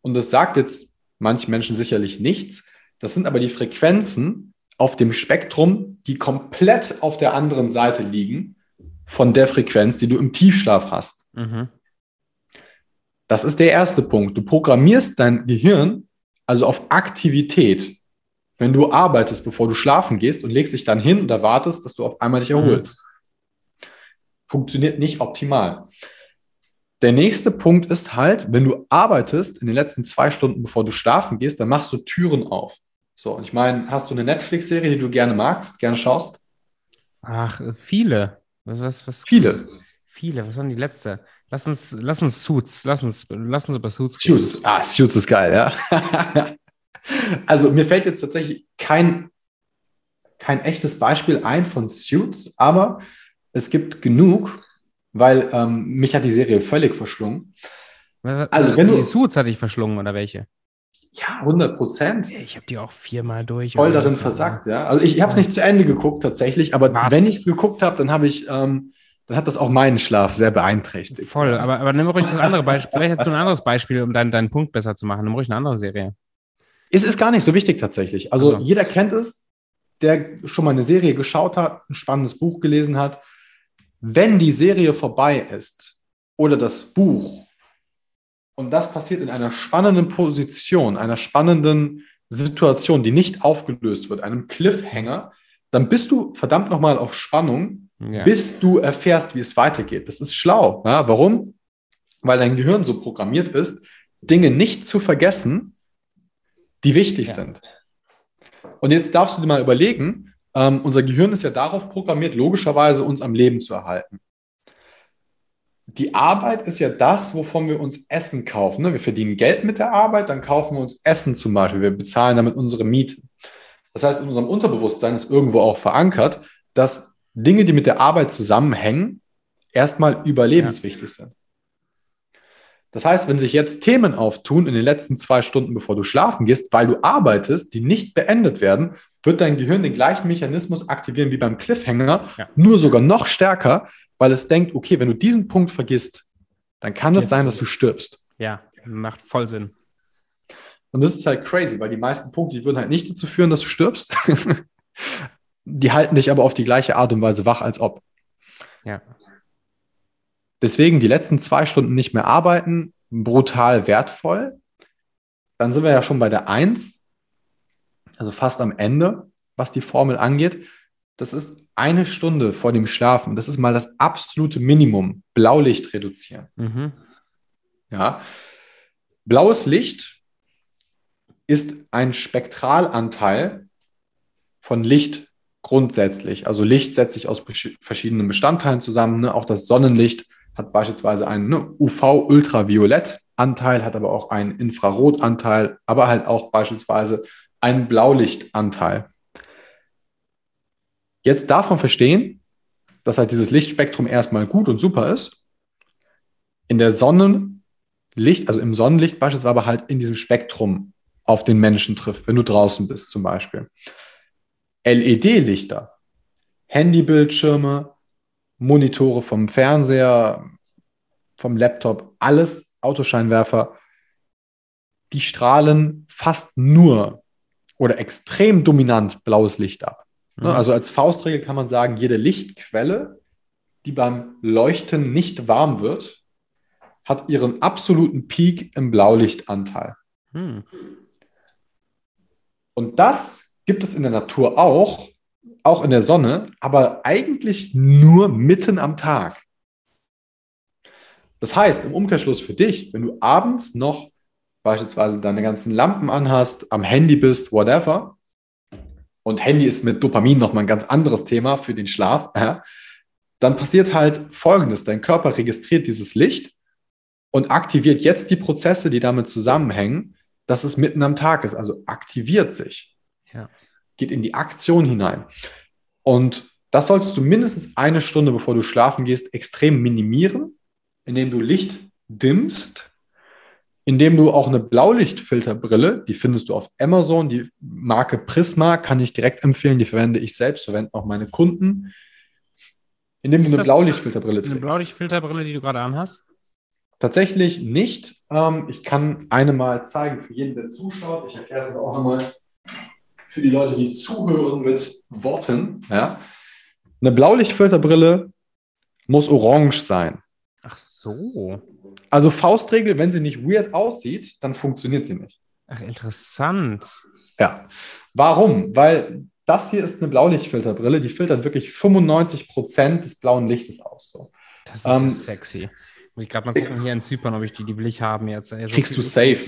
Und 0.00 0.14
das 0.14 0.30
sagt 0.30 0.56
jetzt 0.56 0.92
manchen 1.20 1.52
Menschen 1.52 1.76
sicherlich 1.76 2.18
nichts. 2.18 2.68
Das 2.98 3.14
sind 3.14 3.26
aber 3.26 3.38
die 3.38 3.48
Frequenzen 3.48 4.52
auf 4.76 4.96
dem 4.96 5.12
Spektrum, 5.12 6.00
die 6.06 6.18
komplett 6.18 6.96
auf 7.00 7.16
der 7.16 7.34
anderen 7.34 7.70
Seite 7.70 8.02
liegen 8.02 8.56
von 9.06 9.32
der 9.32 9.46
Frequenz, 9.46 9.98
die 9.98 10.08
du 10.08 10.18
im 10.18 10.32
Tiefschlaf 10.32 10.90
hast. 10.90 11.26
Mhm. 11.32 11.68
Das 13.28 13.44
ist 13.44 13.60
der 13.60 13.70
erste 13.70 14.02
Punkt. 14.02 14.36
Du 14.36 14.42
programmierst 14.42 15.18
dein 15.20 15.46
Gehirn 15.46 16.08
also 16.46 16.66
auf 16.66 16.90
Aktivität. 16.90 17.98
Wenn 18.58 18.72
du 18.72 18.92
arbeitest, 18.92 19.44
bevor 19.44 19.68
du 19.68 19.74
schlafen 19.74 20.18
gehst 20.18 20.44
und 20.44 20.50
legst 20.50 20.72
dich 20.72 20.84
dann 20.84 21.00
hin 21.00 21.18
und 21.18 21.30
erwartest, 21.30 21.84
dass 21.84 21.94
du 21.94 22.04
auf 22.04 22.20
einmal 22.20 22.40
dich 22.40 22.50
mhm. 22.50 22.56
erholst. 22.56 23.02
Mhm. 23.02 23.86
Funktioniert 24.46 24.98
nicht 24.98 25.20
optimal. 25.20 25.86
Der 27.00 27.12
nächste 27.12 27.50
Punkt 27.50 27.86
ist 27.86 28.14
halt, 28.14 28.52
wenn 28.52 28.64
du 28.64 28.86
arbeitest 28.88 29.58
in 29.58 29.66
den 29.66 29.74
letzten 29.74 30.04
zwei 30.04 30.30
Stunden, 30.30 30.62
bevor 30.62 30.84
du 30.84 30.92
schlafen 30.92 31.40
gehst, 31.40 31.58
dann 31.58 31.68
machst 31.68 31.92
du 31.92 31.96
Türen 31.96 32.46
auf. 32.46 32.76
So, 33.16 33.36
und 33.36 33.42
ich 33.42 33.52
meine, 33.52 33.90
hast 33.90 34.10
du 34.10 34.14
eine 34.14 34.24
Netflix-Serie, 34.24 34.90
die 34.90 34.98
du 34.98 35.10
gerne 35.10 35.34
magst, 35.34 35.80
gerne 35.80 35.96
schaust? 35.96 36.44
Ach, 37.22 37.60
viele. 37.74 38.40
Was, 38.64 38.80
was, 38.80 39.06
was, 39.08 39.24
viele. 39.26 39.81
Viele. 40.14 40.46
Was 40.46 40.58
war 40.58 40.64
die 40.64 40.74
letzte? 40.74 41.20
Lass 41.48 41.66
uns, 41.66 41.96
lass 41.98 42.20
uns 42.20 42.44
Suits, 42.44 42.84
lass 42.84 43.02
uns, 43.02 43.26
lass 43.30 43.66
uns 43.66 43.76
über 43.78 43.88
Suits 43.88 44.20
Suits, 44.20 44.62
ah, 44.62 44.82
Suits 44.82 45.16
ist 45.16 45.26
geil, 45.26 45.54
ja. 45.54 45.72
also 47.46 47.70
mir 47.70 47.86
fällt 47.86 48.04
jetzt 48.04 48.20
tatsächlich 48.20 48.66
kein, 48.76 49.30
kein 50.38 50.60
echtes 50.60 50.98
Beispiel 50.98 51.42
ein 51.44 51.64
von 51.64 51.88
Suits, 51.88 52.52
aber 52.58 53.00
es 53.52 53.70
gibt 53.70 54.02
genug, 54.02 54.62
weil 55.14 55.48
ähm, 55.50 55.86
mich 55.86 56.14
hat 56.14 56.24
die 56.24 56.32
Serie 56.32 56.60
völlig 56.60 56.94
verschlungen. 56.94 57.54
Also 58.22 58.76
wenn 58.76 58.88
die 58.88 58.96
du 58.96 59.02
Suits 59.04 59.38
hatte 59.38 59.48
ich 59.48 59.56
verschlungen 59.56 59.96
oder 59.96 60.12
welche? 60.12 60.46
Ja, 61.12 61.38
100 61.40 61.74
Prozent. 61.74 62.30
Ich 62.30 62.56
habe 62.56 62.66
die 62.66 62.76
auch 62.76 62.92
viermal 62.92 63.46
durch. 63.46 63.72
Voll 63.72 63.92
darin 63.92 64.18
versagt, 64.18 64.66
ja. 64.66 64.84
Also 64.84 65.02
ich, 65.02 65.16
ich 65.16 65.22
habe 65.22 65.32
es 65.32 65.38
nicht 65.38 65.54
zu 65.54 65.62
Ende 65.62 65.86
geguckt 65.86 66.22
tatsächlich, 66.22 66.74
aber 66.74 66.92
Was? 66.92 67.10
wenn 67.10 67.26
ich 67.26 67.36
es 67.36 67.44
geguckt 67.46 67.80
habe, 67.80 67.96
dann 67.96 68.10
habe 68.10 68.26
ich 68.26 68.46
ähm, 68.50 68.92
dann 69.26 69.36
hat 69.36 69.46
das 69.46 69.56
auch 69.56 69.68
meinen 69.68 69.98
Schlaf 69.98 70.34
sehr 70.34 70.50
beeinträchtigt. 70.50 71.30
Voll, 71.30 71.56
aber, 71.56 71.78
aber 71.80 71.92
nimm 71.92 72.08
ruhig 72.08 72.26
das 72.26 72.38
andere 72.38 72.62
Beispiel. 72.62 72.90
Vielleicht 72.92 73.18
hast 73.18 73.26
du 73.26 73.30
ein 73.30 73.36
anderes 73.36 73.62
Beispiel, 73.62 74.02
um 74.02 74.12
deinen, 74.12 74.30
deinen 74.30 74.50
Punkt 74.50 74.72
besser 74.72 74.96
zu 74.96 75.06
machen. 75.06 75.24
Nimm 75.24 75.34
ruhig 75.34 75.48
eine 75.48 75.56
andere 75.56 75.76
Serie. 75.76 76.14
Es 76.90 77.04
ist 77.04 77.16
gar 77.16 77.30
nicht 77.30 77.44
so 77.44 77.54
wichtig 77.54 77.78
tatsächlich. 77.78 78.32
Also, 78.32 78.54
also 78.54 78.64
jeder 78.64 78.84
kennt 78.84 79.12
es, 79.12 79.46
der 80.02 80.38
schon 80.44 80.64
mal 80.64 80.72
eine 80.72 80.84
Serie 80.84 81.14
geschaut 81.14 81.56
hat, 81.56 81.88
ein 81.88 81.94
spannendes 81.94 82.38
Buch 82.38 82.60
gelesen 82.60 82.96
hat. 82.96 83.22
Wenn 84.00 84.38
die 84.38 84.50
Serie 84.50 84.92
vorbei 84.92 85.38
ist 85.38 85.96
oder 86.36 86.56
das 86.56 86.92
Buch 86.92 87.46
und 88.56 88.70
das 88.70 88.92
passiert 88.92 89.22
in 89.22 89.30
einer 89.30 89.52
spannenden 89.52 90.08
Position, 90.08 90.96
einer 90.96 91.16
spannenden 91.16 92.04
Situation, 92.28 93.02
die 93.02 93.12
nicht 93.12 93.42
aufgelöst 93.42 94.10
wird, 94.10 94.22
einem 94.22 94.48
Cliffhanger, 94.48 95.32
dann 95.70 95.88
bist 95.88 96.10
du 96.10 96.34
verdammt 96.34 96.70
nochmal 96.70 96.98
auf 96.98 97.14
Spannung 97.14 97.88
ja. 98.10 98.24
bis 98.24 98.58
du 98.58 98.78
erfährst, 98.78 99.34
wie 99.34 99.40
es 99.40 99.56
weitergeht. 99.56 100.08
Das 100.08 100.20
ist 100.20 100.34
schlau. 100.34 100.82
Ja, 100.86 101.06
warum? 101.08 101.54
Weil 102.20 102.38
dein 102.38 102.56
Gehirn 102.56 102.84
so 102.84 103.00
programmiert 103.00 103.48
ist, 103.48 103.86
Dinge 104.20 104.50
nicht 104.50 104.86
zu 104.86 105.00
vergessen, 105.00 105.76
die 106.84 106.94
wichtig 106.94 107.28
ja. 107.28 107.34
sind. 107.34 107.60
Und 108.80 108.90
jetzt 108.90 109.14
darfst 109.14 109.36
du 109.36 109.42
dir 109.42 109.48
mal 109.48 109.60
überlegen, 109.60 110.32
ähm, 110.54 110.80
unser 110.82 111.02
Gehirn 111.02 111.32
ist 111.32 111.42
ja 111.42 111.50
darauf 111.50 111.90
programmiert, 111.90 112.34
logischerweise 112.34 113.04
uns 113.04 113.22
am 113.22 113.34
Leben 113.34 113.60
zu 113.60 113.74
erhalten. 113.74 114.20
Die 115.86 116.14
Arbeit 116.14 116.62
ist 116.62 116.78
ja 116.78 116.88
das, 116.88 117.34
wovon 117.34 117.68
wir 117.68 117.80
uns 117.80 118.04
Essen 118.08 118.44
kaufen. 118.44 118.82
Ne? 118.82 118.92
Wir 118.92 119.00
verdienen 119.00 119.36
Geld 119.36 119.64
mit 119.64 119.78
der 119.78 119.92
Arbeit, 119.92 120.30
dann 120.30 120.40
kaufen 120.40 120.76
wir 120.76 120.80
uns 120.80 121.00
Essen 121.04 121.34
zum 121.34 121.52
Beispiel. 121.54 121.82
Wir 121.82 121.90
bezahlen 121.90 122.36
damit 122.36 122.56
unsere 122.56 122.84
Miete. 122.84 123.20
Das 123.92 124.04
heißt, 124.04 124.22
in 124.22 124.28
unserem 124.28 124.48
Unterbewusstsein 124.48 125.14
ist 125.14 125.30
irgendwo 125.30 125.60
auch 125.60 125.76
verankert, 125.76 126.40
dass 126.72 127.11
Dinge, 127.34 127.64
die 127.64 127.72
mit 127.72 127.86
der 127.86 128.00
Arbeit 128.00 128.32
zusammenhängen, 128.32 129.20
erstmal 129.72 130.22
überlebenswichtig 130.24 131.10
ja. 131.10 131.24
sind. 131.26 131.32
Das 132.90 133.06
heißt, 133.06 133.26
wenn 133.26 133.38
sich 133.38 133.54
jetzt 133.54 133.82
Themen 133.82 134.14
auftun 134.14 134.66
in 134.66 134.74
den 134.74 134.84
letzten 134.84 135.16
zwei 135.16 135.40
Stunden, 135.40 135.72
bevor 135.72 135.96
du 135.96 136.02
schlafen 136.02 136.44
gehst, 136.44 136.72
weil 136.72 136.86
du 136.86 136.98
arbeitest, 137.02 137.72
die 137.72 137.80
nicht 137.80 138.14
beendet 138.14 138.60
werden, 138.60 138.96
wird 139.22 139.40
dein 139.40 139.56
Gehirn 139.56 139.82
den 139.82 139.94
gleichen 139.94 140.28
Mechanismus 140.28 140.90
aktivieren 140.90 141.30
wie 141.30 141.38
beim 141.38 141.56
Cliffhanger, 141.56 142.28
ja. 142.36 142.48
nur 142.54 142.78
sogar 142.78 143.00
noch 143.00 143.26
stärker, 143.26 143.88
weil 144.18 144.30
es 144.30 144.46
denkt, 144.46 144.74
okay, 144.74 145.00
wenn 145.00 145.08
du 145.08 145.14
diesen 145.14 145.48
Punkt 145.48 145.70
vergisst, 145.70 146.24
dann 146.80 146.92
kann 146.92 147.16
es 147.16 147.30
sein, 147.30 147.46
dass 147.46 147.56
du 147.56 147.64
stirbst. 147.64 148.22
Ja, 148.38 148.62
macht 148.84 149.22
voll 149.22 149.48
Sinn. 149.48 149.74
Und 150.90 151.02
das 151.02 151.14
ist 151.14 151.24
halt 151.24 151.46
crazy, 151.46 151.80
weil 151.80 151.88
die 151.88 151.96
meisten 151.96 152.30
Punkte, 152.32 152.58
die 152.58 152.64
würden 152.64 152.76
halt 152.76 152.90
nicht 152.90 153.08
dazu 153.08 153.26
führen, 153.26 153.48
dass 153.48 153.60
du 153.60 153.68
stirbst. 153.68 154.14
die 155.64 155.92
halten 155.92 156.14
dich 156.14 156.30
aber 156.30 156.44
auf 156.44 156.54
die 156.54 156.64
gleiche 156.64 156.96
Art 156.96 157.12
und 157.12 157.22
Weise 157.22 157.46
wach, 157.46 157.62
als 157.62 157.80
ob. 157.80 158.02
Ja. 158.84 159.00
Deswegen 160.60 161.00
die 161.00 161.08
letzten 161.08 161.38
zwei 161.38 161.66
Stunden 161.66 161.94
nicht 161.94 162.14
mehr 162.14 162.26
arbeiten, 162.26 162.94
brutal 163.10 163.86
wertvoll. 163.86 164.60
Dann 165.58 165.72
sind 165.72 165.84
wir 165.84 165.90
ja 165.90 166.02
schon 166.02 166.18
bei 166.18 166.28
der 166.28 166.48
Eins, 166.48 167.04
also 168.16 168.32
fast 168.32 168.60
am 168.60 168.76
Ende, 168.78 169.30
was 169.56 169.72
die 169.72 169.80
Formel 169.80 170.16
angeht. 170.16 170.66
Das 171.16 171.32
ist 171.32 171.64
eine 171.74 172.06
Stunde 172.06 172.52
vor 172.52 172.72
dem 172.72 172.86
Schlafen. 172.86 173.36
Das 173.36 173.48
ist 173.48 173.58
mal 173.58 173.72
das 173.72 173.98
absolute 173.98 174.60
Minimum. 174.60 175.22
Blaulicht 175.34 175.92
reduzieren. 175.94 176.48
Mhm. 176.56 176.92
Ja. 177.90 178.20
Blaues 179.24 179.66
Licht 179.66 180.22
ist 181.46 181.84
ein 181.90 182.14
Spektralanteil 182.14 183.68
von 184.60 184.84
Licht 184.84 185.31
grundsätzlich. 185.62 186.46
Also 186.46 186.64
Licht 186.64 186.94
setzt 186.94 187.14
sich 187.14 187.28
aus 187.28 187.42
verschiedenen 187.80 188.28
Bestandteilen 188.28 188.80
zusammen. 188.80 189.20
Ne? 189.20 189.34
Auch 189.34 189.44
das 189.44 189.66
Sonnenlicht 189.66 190.26
hat 190.54 190.72
beispielsweise 190.72 191.26
einen 191.26 191.48
ne, 191.48 191.74
UV-Ultraviolettanteil, 191.78 193.84
hat 193.84 193.96
aber 193.96 194.10
auch 194.10 194.30
einen 194.30 194.58
Infrarotanteil, 194.58 195.78
aber 195.86 196.08
halt 196.08 196.26
auch 196.26 196.50
beispielsweise 196.50 197.24
einen 197.60 197.88
Blaulichtanteil. 197.88 199.08
Jetzt 201.24 201.50
davon 201.50 201.78
verstehen, 201.78 202.40
dass 203.04 203.18
halt 203.18 203.30
dieses 203.30 203.50
Lichtspektrum 203.50 204.06
erstmal 204.06 204.46
gut 204.46 204.68
und 204.68 204.78
super 204.78 205.12
ist. 205.12 205.46
In 206.68 206.78
der 206.78 206.92
Sonnenlicht, 206.92 208.48
also 208.48 208.60
im 208.60 208.74
Sonnenlicht 208.74 209.18
beispielsweise 209.18 209.50
aber 209.50 209.66
halt 209.66 209.84
in 209.88 210.00
diesem 210.00 210.16
Spektrum 210.16 210.92
auf 211.24 211.44
den 211.44 211.58
Menschen 211.58 211.94
trifft, 211.94 212.26
wenn 212.26 212.36
du 212.36 212.42
draußen 212.42 212.88
bist 212.88 213.10
zum 213.10 213.22
Beispiel. 213.22 213.68
LED-Lichter, 214.84 215.94
Handybildschirme, 216.66 217.94
Monitore 218.58 219.22
vom 219.22 219.48
Fernseher, 219.48 220.48
vom 221.36 221.56
Laptop, 221.56 222.14
alles 222.18 222.72
Autoscheinwerfer, 222.80 223.76
die 225.12 225.20
strahlen 225.20 226.06
fast 226.08 226.56
nur 226.56 227.22
oder 227.78 227.98
extrem 227.98 228.64
dominant 228.64 229.24
blaues 229.24 229.58
Licht 229.58 229.84
ab. 229.84 230.04
Ne, 230.36 230.48
mhm. 230.48 230.54
Also 230.54 230.72
als 230.72 230.90
Faustregel 230.90 231.40
kann 231.40 231.56
man 231.56 231.68
sagen, 231.68 231.96
jede 231.96 232.16
Lichtquelle, 232.16 233.20
die 233.84 233.92
beim 233.92 234.36
Leuchten 234.40 235.12
nicht 235.12 235.48
warm 235.48 235.80
wird, 235.80 236.22
hat 237.04 237.28
ihren 237.28 237.60
absoluten 237.62 238.28
Peak 238.28 238.76
im 238.76 238.90
Blaulichtanteil. 238.90 239.96
Mhm. 240.32 240.64
Und 242.74 242.98
das 242.98 243.51
gibt 243.66 243.84
es 243.84 243.94
in 243.94 244.02
der 244.02 244.10
Natur 244.10 244.58
auch, 244.58 245.08
auch 245.62 245.84
in 245.84 245.90
der 245.90 246.02
Sonne, 246.02 246.50
aber 246.60 247.04
eigentlich 247.04 247.74
nur 247.74 248.28
mitten 248.28 248.78
am 248.78 248.96
Tag. 248.96 249.42
Das 251.40 251.56
heißt, 251.56 251.84
im 251.84 251.94
Umkehrschluss 251.94 252.40
für 252.40 252.54
dich, 252.54 252.92
wenn 252.92 253.02
du 253.02 253.18
abends 253.20 253.74
noch 253.74 254.10
beispielsweise 254.62 255.20
deine 255.20 255.42
ganzen 255.42 255.72
Lampen 255.72 256.08
anhast, 256.08 256.70
am 256.70 256.82
Handy 256.82 257.16
bist, 257.16 257.52
whatever, 257.52 258.16
und 259.24 259.44
Handy 259.44 259.66
ist 259.66 259.84
mit 259.84 260.02
Dopamin 260.02 260.38
nochmal 260.38 260.64
ein 260.64 260.68
ganz 260.68 260.84
anderes 260.84 261.24
Thema 261.24 261.56
für 261.56 261.74
den 261.74 261.86
Schlaf, 261.86 262.30
ja, 262.36 262.62
dann 263.38 263.56
passiert 263.56 263.92
halt 263.92 264.20
Folgendes. 264.30 264.84
Dein 264.84 265.00
Körper 265.00 265.36
registriert 265.36 265.86
dieses 265.86 266.14
Licht 266.14 266.54
und 267.30 267.50
aktiviert 267.50 268.02
jetzt 268.02 268.30
die 268.30 268.36
Prozesse, 268.36 268.90
die 268.90 269.00
damit 269.00 269.28
zusammenhängen, 269.28 270.16
dass 270.46 270.64
es 270.64 270.76
mitten 270.76 271.02
am 271.02 271.16
Tag 271.16 271.44
ist, 271.44 271.54
also 271.54 271.82
aktiviert 271.86 272.54
sich. 272.54 272.91
Ja 273.32 273.48
geht 273.96 274.10
in 274.10 274.22
die 274.22 274.34
Aktion 274.34 274.84
hinein. 274.84 275.24
Und 276.02 276.50
das 276.70 276.88
solltest 276.88 277.16
du 277.16 277.20
mindestens 277.20 277.76
eine 277.76 278.00
Stunde, 278.00 278.32
bevor 278.32 278.54
du 278.54 278.62
schlafen 278.62 279.04
gehst, 279.04 279.32
extrem 279.34 279.80
minimieren, 279.80 280.58
indem 281.04 281.30
du 281.30 281.40
Licht 281.40 281.78
dimmst, 282.08 282.90
indem 283.84 284.16
du 284.16 284.30
auch 284.30 284.48
eine 284.48 284.60
Blaulichtfilterbrille, 284.60 286.04
die 286.06 286.14
findest 286.14 286.48
du 286.48 286.54
auf 286.54 286.68
Amazon, 286.78 287.28
die 287.28 287.48
Marke 287.60 288.18
Prisma, 288.18 288.76
kann 288.76 289.00
ich 289.00 289.12
direkt 289.12 289.44
empfehlen, 289.44 289.78
die 289.78 289.84
verwende 289.84 290.20
ich 290.20 290.36
selbst, 290.36 290.64
verwenden 290.64 290.90
auch 290.94 291.04
meine 291.04 291.28
Kunden, 291.28 291.92
indem 293.22 293.44
du 293.44 293.52
eine 293.52 293.62
Blaulichtfilterbrille 293.62 294.42
trägst. 294.42 294.52
Eine 294.52 294.60
Blaulichtfilterbrille, 294.60 295.44
die 295.44 295.52
du 295.52 295.60
gerade 295.60 295.80
anhast? 295.80 296.24
Tatsächlich 296.98 297.60
nicht. 297.60 298.16
Ähm, 298.30 298.68
ich 298.68 298.84
kann 298.84 299.26
eine 299.30 299.52
mal 299.52 299.84
zeigen 299.84 300.22
für 300.22 300.32
jeden, 300.32 300.54
der 300.54 300.70
zuschaut. 300.70 301.30
Ich 301.30 301.36
erkläre 301.36 301.66
es 301.66 301.70
aber 301.72 301.82
auch 301.82 301.96
nochmal 301.96 302.20
für 303.32 303.40
die 303.40 303.48
Leute, 303.48 303.76
die 303.76 303.92
zuhören 303.92 304.60
mit 304.60 304.94
Worten. 305.08 305.80
Ja? 305.88 306.20
Eine 307.00 307.12
Blaulichtfilterbrille 307.12 308.30
muss 309.06 309.30
orange 309.30 309.80
sein. 309.80 310.22
Ach 310.60 310.76
so. 310.76 311.62
Also 312.10 312.28
Faustregel, 312.28 312.98
wenn 312.98 313.10
sie 313.10 313.20
nicht 313.20 313.42
weird 313.42 313.72
aussieht, 313.72 314.36
dann 314.42 314.54
funktioniert 314.54 315.06
sie 315.06 315.14
nicht. 315.14 315.40
Ach, 315.66 315.80
interessant. 315.80 316.84
Ja. 317.40 317.68
Warum? 318.12 318.76
Weil 318.76 319.24
das 319.46 319.70
hier 319.70 319.82
ist 319.82 320.02
eine 320.02 320.10
Blaulichtfilterbrille, 320.10 321.00
die 321.00 321.08
filtert 321.08 321.42
wirklich 321.42 321.72
95 321.72 322.48
Prozent 322.48 323.06
des 323.06 323.18
blauen 323.18 323.48
Lichtes 323.48 323.80
aus. 323.80 324.10
So. 324.10 324.30
Das 324.66 324.84
ist 324.84 324.86
ähm, 324.86 325.08
sexy. 325.08 325.70
Muss 326.14 326.24
ich 326.24 326.28
gerade 326.28 326.46
mal 326.46 326.52
gucken 326.52 326.82
hier 326.82 326.92
in 326.92 327.00
Zypern, 327.00 327.34
ob 327.34 327.42
ich 327.44 327.54
die, 327.54 327.64
die 327.64 327.78
will 327.78 327.86
ich 327.86 328.02
haben 328.02 328.28
jetzt. 328.28 328.52
Also 328.52 328.74
kriegst 328.74 328.94
du 328.94 329.00
safe. 329.00 329.38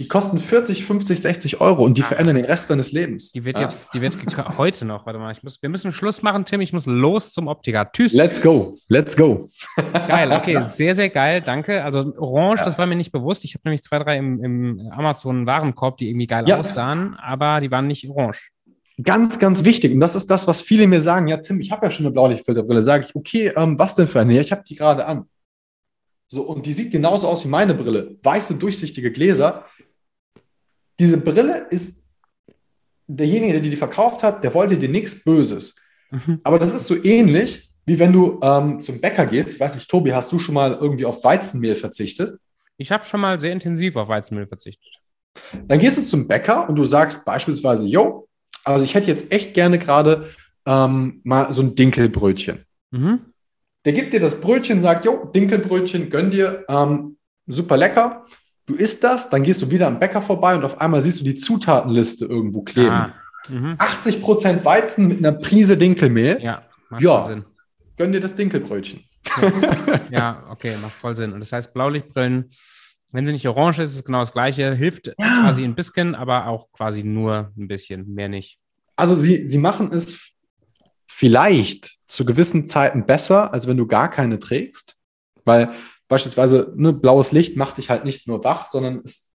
Die 0.00 0.08
kosten 0.08 0.40
40, 0.40 0.86
50, 0.86 1.20
60 1.20 1.60
Euro 1.60 1.84
und 1.84 1.98
die 1.98 2.02
ah, 2.02 2.06
verändern 2.06 2.36
den 2.36 2.46
Rest 2.46 2.70
deines 2.70 2.90
Lebens. 2.90 3.32
Die 3.32 3.44
wird 3.44 3.58
ja. 3.58 3.66
jetzt, 3.66 3.92
die 3.92 4.00
wird 4.00 4.16
heute 4.56 4.86
noch, 4.86 5.04
warte 5.04 5.18
mal, 5.18 5.30
ich 5.30 5.42
muss, 5.42 5.60
wir 5.60 5.68
müssen 5.68 5.92
Schluss 5.92 6.22
machen, 6.22 6.46
Tim, 6.46 6.62
ich 6.62 6.72
muss 6.72 6.86
los 6.86 7.34
zum 7.34 7.48
Optiker. 7.48 7.86
Tschüss. 7.92 8.14
Let's 8.14 8.40
go, 8.40 8.78
let's 8.88 9.14
go. 9.14 9.50
Geil, 9.76 10.32
okay, 10.32 10.62
sehr, 10.62 10.94
sehr 10.94 11.10
geil, 11.10 11.42
danke. 11.42 11.84
Also 11.84 12.14
orange, 12.16 12.60
ja. 12.60 12.64
das 12.64 12.78
war 12.78 12.86
mir 12.86 12.96
nicht 12.96 13.12
bewusst. 13.12 13.44
Ich 13.44 13.52
habe 13.52 13.60
nämlich 13.66 13.82
zwei, 13.82 13.98
drei 13.98 14.16
im, 14.16 14.42
im 14.42 14.90
Amazon-Warenkorb, 14.90 15.98
die 15.98 16.08
irgendwie 16.08 16.26
geil 16.26 16.44
ja. 16.48 16.58
aussahen, 16.58 17.14
aber 17.16 17.60
die 17.60 17.70
waren 17.70 17.86
nicht 17.86 18.08
orange. 18.08 18.52
Ganz, 19.02 19.38
ganz 19.38 19.64
wichtig. 19.66 19.92
Und 19.92 20.00
das 20.00 20.16
ist 20.16 20.30
das, 20.30 20.46
was 20.46 20.62
viele 20.62 20.86
mir 20.86 21.02
sagen. 21.02 21.28
Ja, 21.28 21.36
Tim, 21.36 21.60
ich 21.60 21.72
habe 21.72 21.84
ja 21.84 21.90
schon 21.90 22.06
eine 22.06 22.14
Blaulichtfilterbrille. 22.14 22.82
Sage 22.82 23.04
ich, 23.06 23.14
okay, 23.14 23.52
ähm, 23.54 23.78
was 23.78 23.96
denn 23.96 24.08
für 24.08 24.20
eine? 24.20 24.32
Ja, 24.32 24.40
ich 24.40 24.50
habe 24.50 24.62
die 24.66 24.76
gerade 24.76 25.04
an. 25.04 25.26
So, 26.26 26.44
und 26.44 26.64
die 26.64 26.72
sieht 26.72 26.90
genauso 26.90 27.28
aus 27.28 27.44
wie 27.44 27.48
meine 27.48 27.74
Brille. 27.74 28.16
Weiße, 28.22 28.54
durchsichtige 28.54 29.12
Gläser 29.12 29.66
diese 31.00 31.18
Brille 31.18 31.66
ist 31.70 32.04
derjenige, 33.06 33.54
der 33.54 33.62
die 33.62 33.76
verkauft 33.76 34.22
hat, 34.22 34.44
der 34.44 34.54
wollte 34.54 34.76
dir 34.76 34.88
nichts 34.88 35.24
Böses. 35.24 35.74
Mhm. 36.10 36.40
Aber 36.44 36.58
das 36.58 36.74
ist 36.74 36.86
so 36.86 37.02
ähnlich, 37.02 37.70
wie 37.86 37.98
wenn 37.98 38.12
du 38.12 38.38
ähm, 38.42 38.80
zum 38.80 39.00
Bäcker 39.00 39.26
gehst. 39.26 39.54
Ich 39.54 39.58
weiß 39.58 39.74
nicht, 39.74 39.88
Tobi, 39.88 40.12
hast 40.12 40.30
du 40.30 40.38
schon 40.38 40.54
mal 40.54 40.74
irgendwie 40.74 41.06
auf 41.06 41.24
Weizenmehl 41.24 41.74
verzichtet? 41.74 42.38
Ich 42.76 42.92
habe 42.92 43.04
schon 43.04 43.20
mal 43.20 43.40
sehr 43.40 43.52
intensiv 43.52 43.96
auf 43.96 44.08
Weizenmehl 44.08 44.46
verzichtet. 44.46 44.92
Dann 45.66 45.78
gehst 45.78 45.96
du 45.96 46.02
zum 46.02 46.28
Bäcker 46.28 46.68
und 46.68 46.76
du 46.76 46.84
sagst 46.84 47.24
beispielsweise, 47.24 47.86
yo, 47.86 48.28
also 48.64 48.84
ich 48.84 48.94
hätte 48.94 49.08
jetzt 49.08 49.32
echt 49.32 49.54
gerne 49.54 49.78
gerade 49.78 50.28
ähm, 50.66 51.20
mal 51.24 51.50
so 51.52 51.62
ein 51.62 51.74
Dinkelbrötchen. 51.74 52.64
Mhm. 52.90 53.20
Der 53.86 53.94
gibt 53.94 54.12
dir 54.12 54.20
das 54.20 54.40
Brötchen, 54.40 54.82
sagt, 54.82 55.06
jo, 55.06 55.30
Dinkelbrötchen, 55.34 56.10
gönn 56.10 56.30
dir, 56.30 56.64
ähm, 56.68 57.16
super 57.46 57.78
lecker. 57.78 58.26
Du 58.70 58.76
isst 58.76 59.02
das, 59.02 59.28
dann 59.30 59.42
gehst 59.42 59.60
du 59.62 59.70
wieder 59.70 59.88
am 59.88 59.98
Bäcker 59.98 60.22
vorbei 60.22 60.54
und 60.54 60.64
auf 60.64 60.80
einmal 60.80 61.02
siehst 61.02 61.20
du 61.20 61.24
die 61.24 61.34
Zutatenliste 61.34 62.24
irgendwo 62.24 62.62
kleben. 62.62 62.90
Ah, 62.90 63.14
mhm. 63.48 63.74
80% 63.74 64.64
Weizen 64.64 65.08
mit 65.08 65.18
einer 65.18 65.32
Prise 65.32 65.76
Dinkelmehl. 65.76 66.38
Ja, 66.40 66.62
ja 67.00 67.42
gönn 67.96 68.12
dir 68.12 68.20
das 68.20 68.36
Dinkelbrötchen. 68.36 69.02
Ja. 69.42 70.00
ja, 70.10 70.44
okay, 70.50 70.76
macht 70.80 70.94
voll 70.94 71.16
Sinn. 71.16 71.32
Und 71.32 71.40
das 71.40 71.50
heißt, 71.50 71.74
Blaulichtbrillen, 71.74 72.48
wenn 73.10 73.26
sie 73.26 73.32
nicht 73.32 73.48
orange 73.48 73.82
ist, 73.82 73.90
ist 73.90 73.96
es 73.96 74.04
genau 74.04 74.20
das 74.20 74.32
Gleiche. 74.32 74.72
Hilft 74.72 75.08
ja. 75.08 75.14
quasi 75.18 75.64
ein 75.64 75.74
bisschen, 75.74 76.14
aber 76.14 76.46
auch 76.46 76.70
quasi 76.70 77.02
nur 77.02 77.52
ein 77.58 77.66
bisschen, 77.66 78.14
mehr 78.14 78.28
nicht. 78.28 78.60
Also 78.94 79.16
sie, 79.16 79.48
sie 79.48 79.58
machen 79.58 79.90
es 79.92 80.32
vielleicht 81.08 81.98
zu 82.06 82.24
gewissen 82.24 82.66
Zeiten 82.66 83.04
besser, 83.04 83.52
als 83.52 83.66
wenn 83.66 83.76
du 83.76 83.88
gar 83.88 84.08
keine 84.08 84.38
trägst. 84.38 84.96
Weil 85.44 85.72
beispielsweise 86.10 86.72
ne, 86.76 86.92
blaues 86.92 87.32
Licht 87.32 87.56
macht 87.56 87.78
dich 87.78 87.88
halt 87.88 88.04
nicht 88.04 88.26
nur 88.28 88.44
wach, 88.44 88.70
sondern 88.70 89.00
es, 89.04 89.32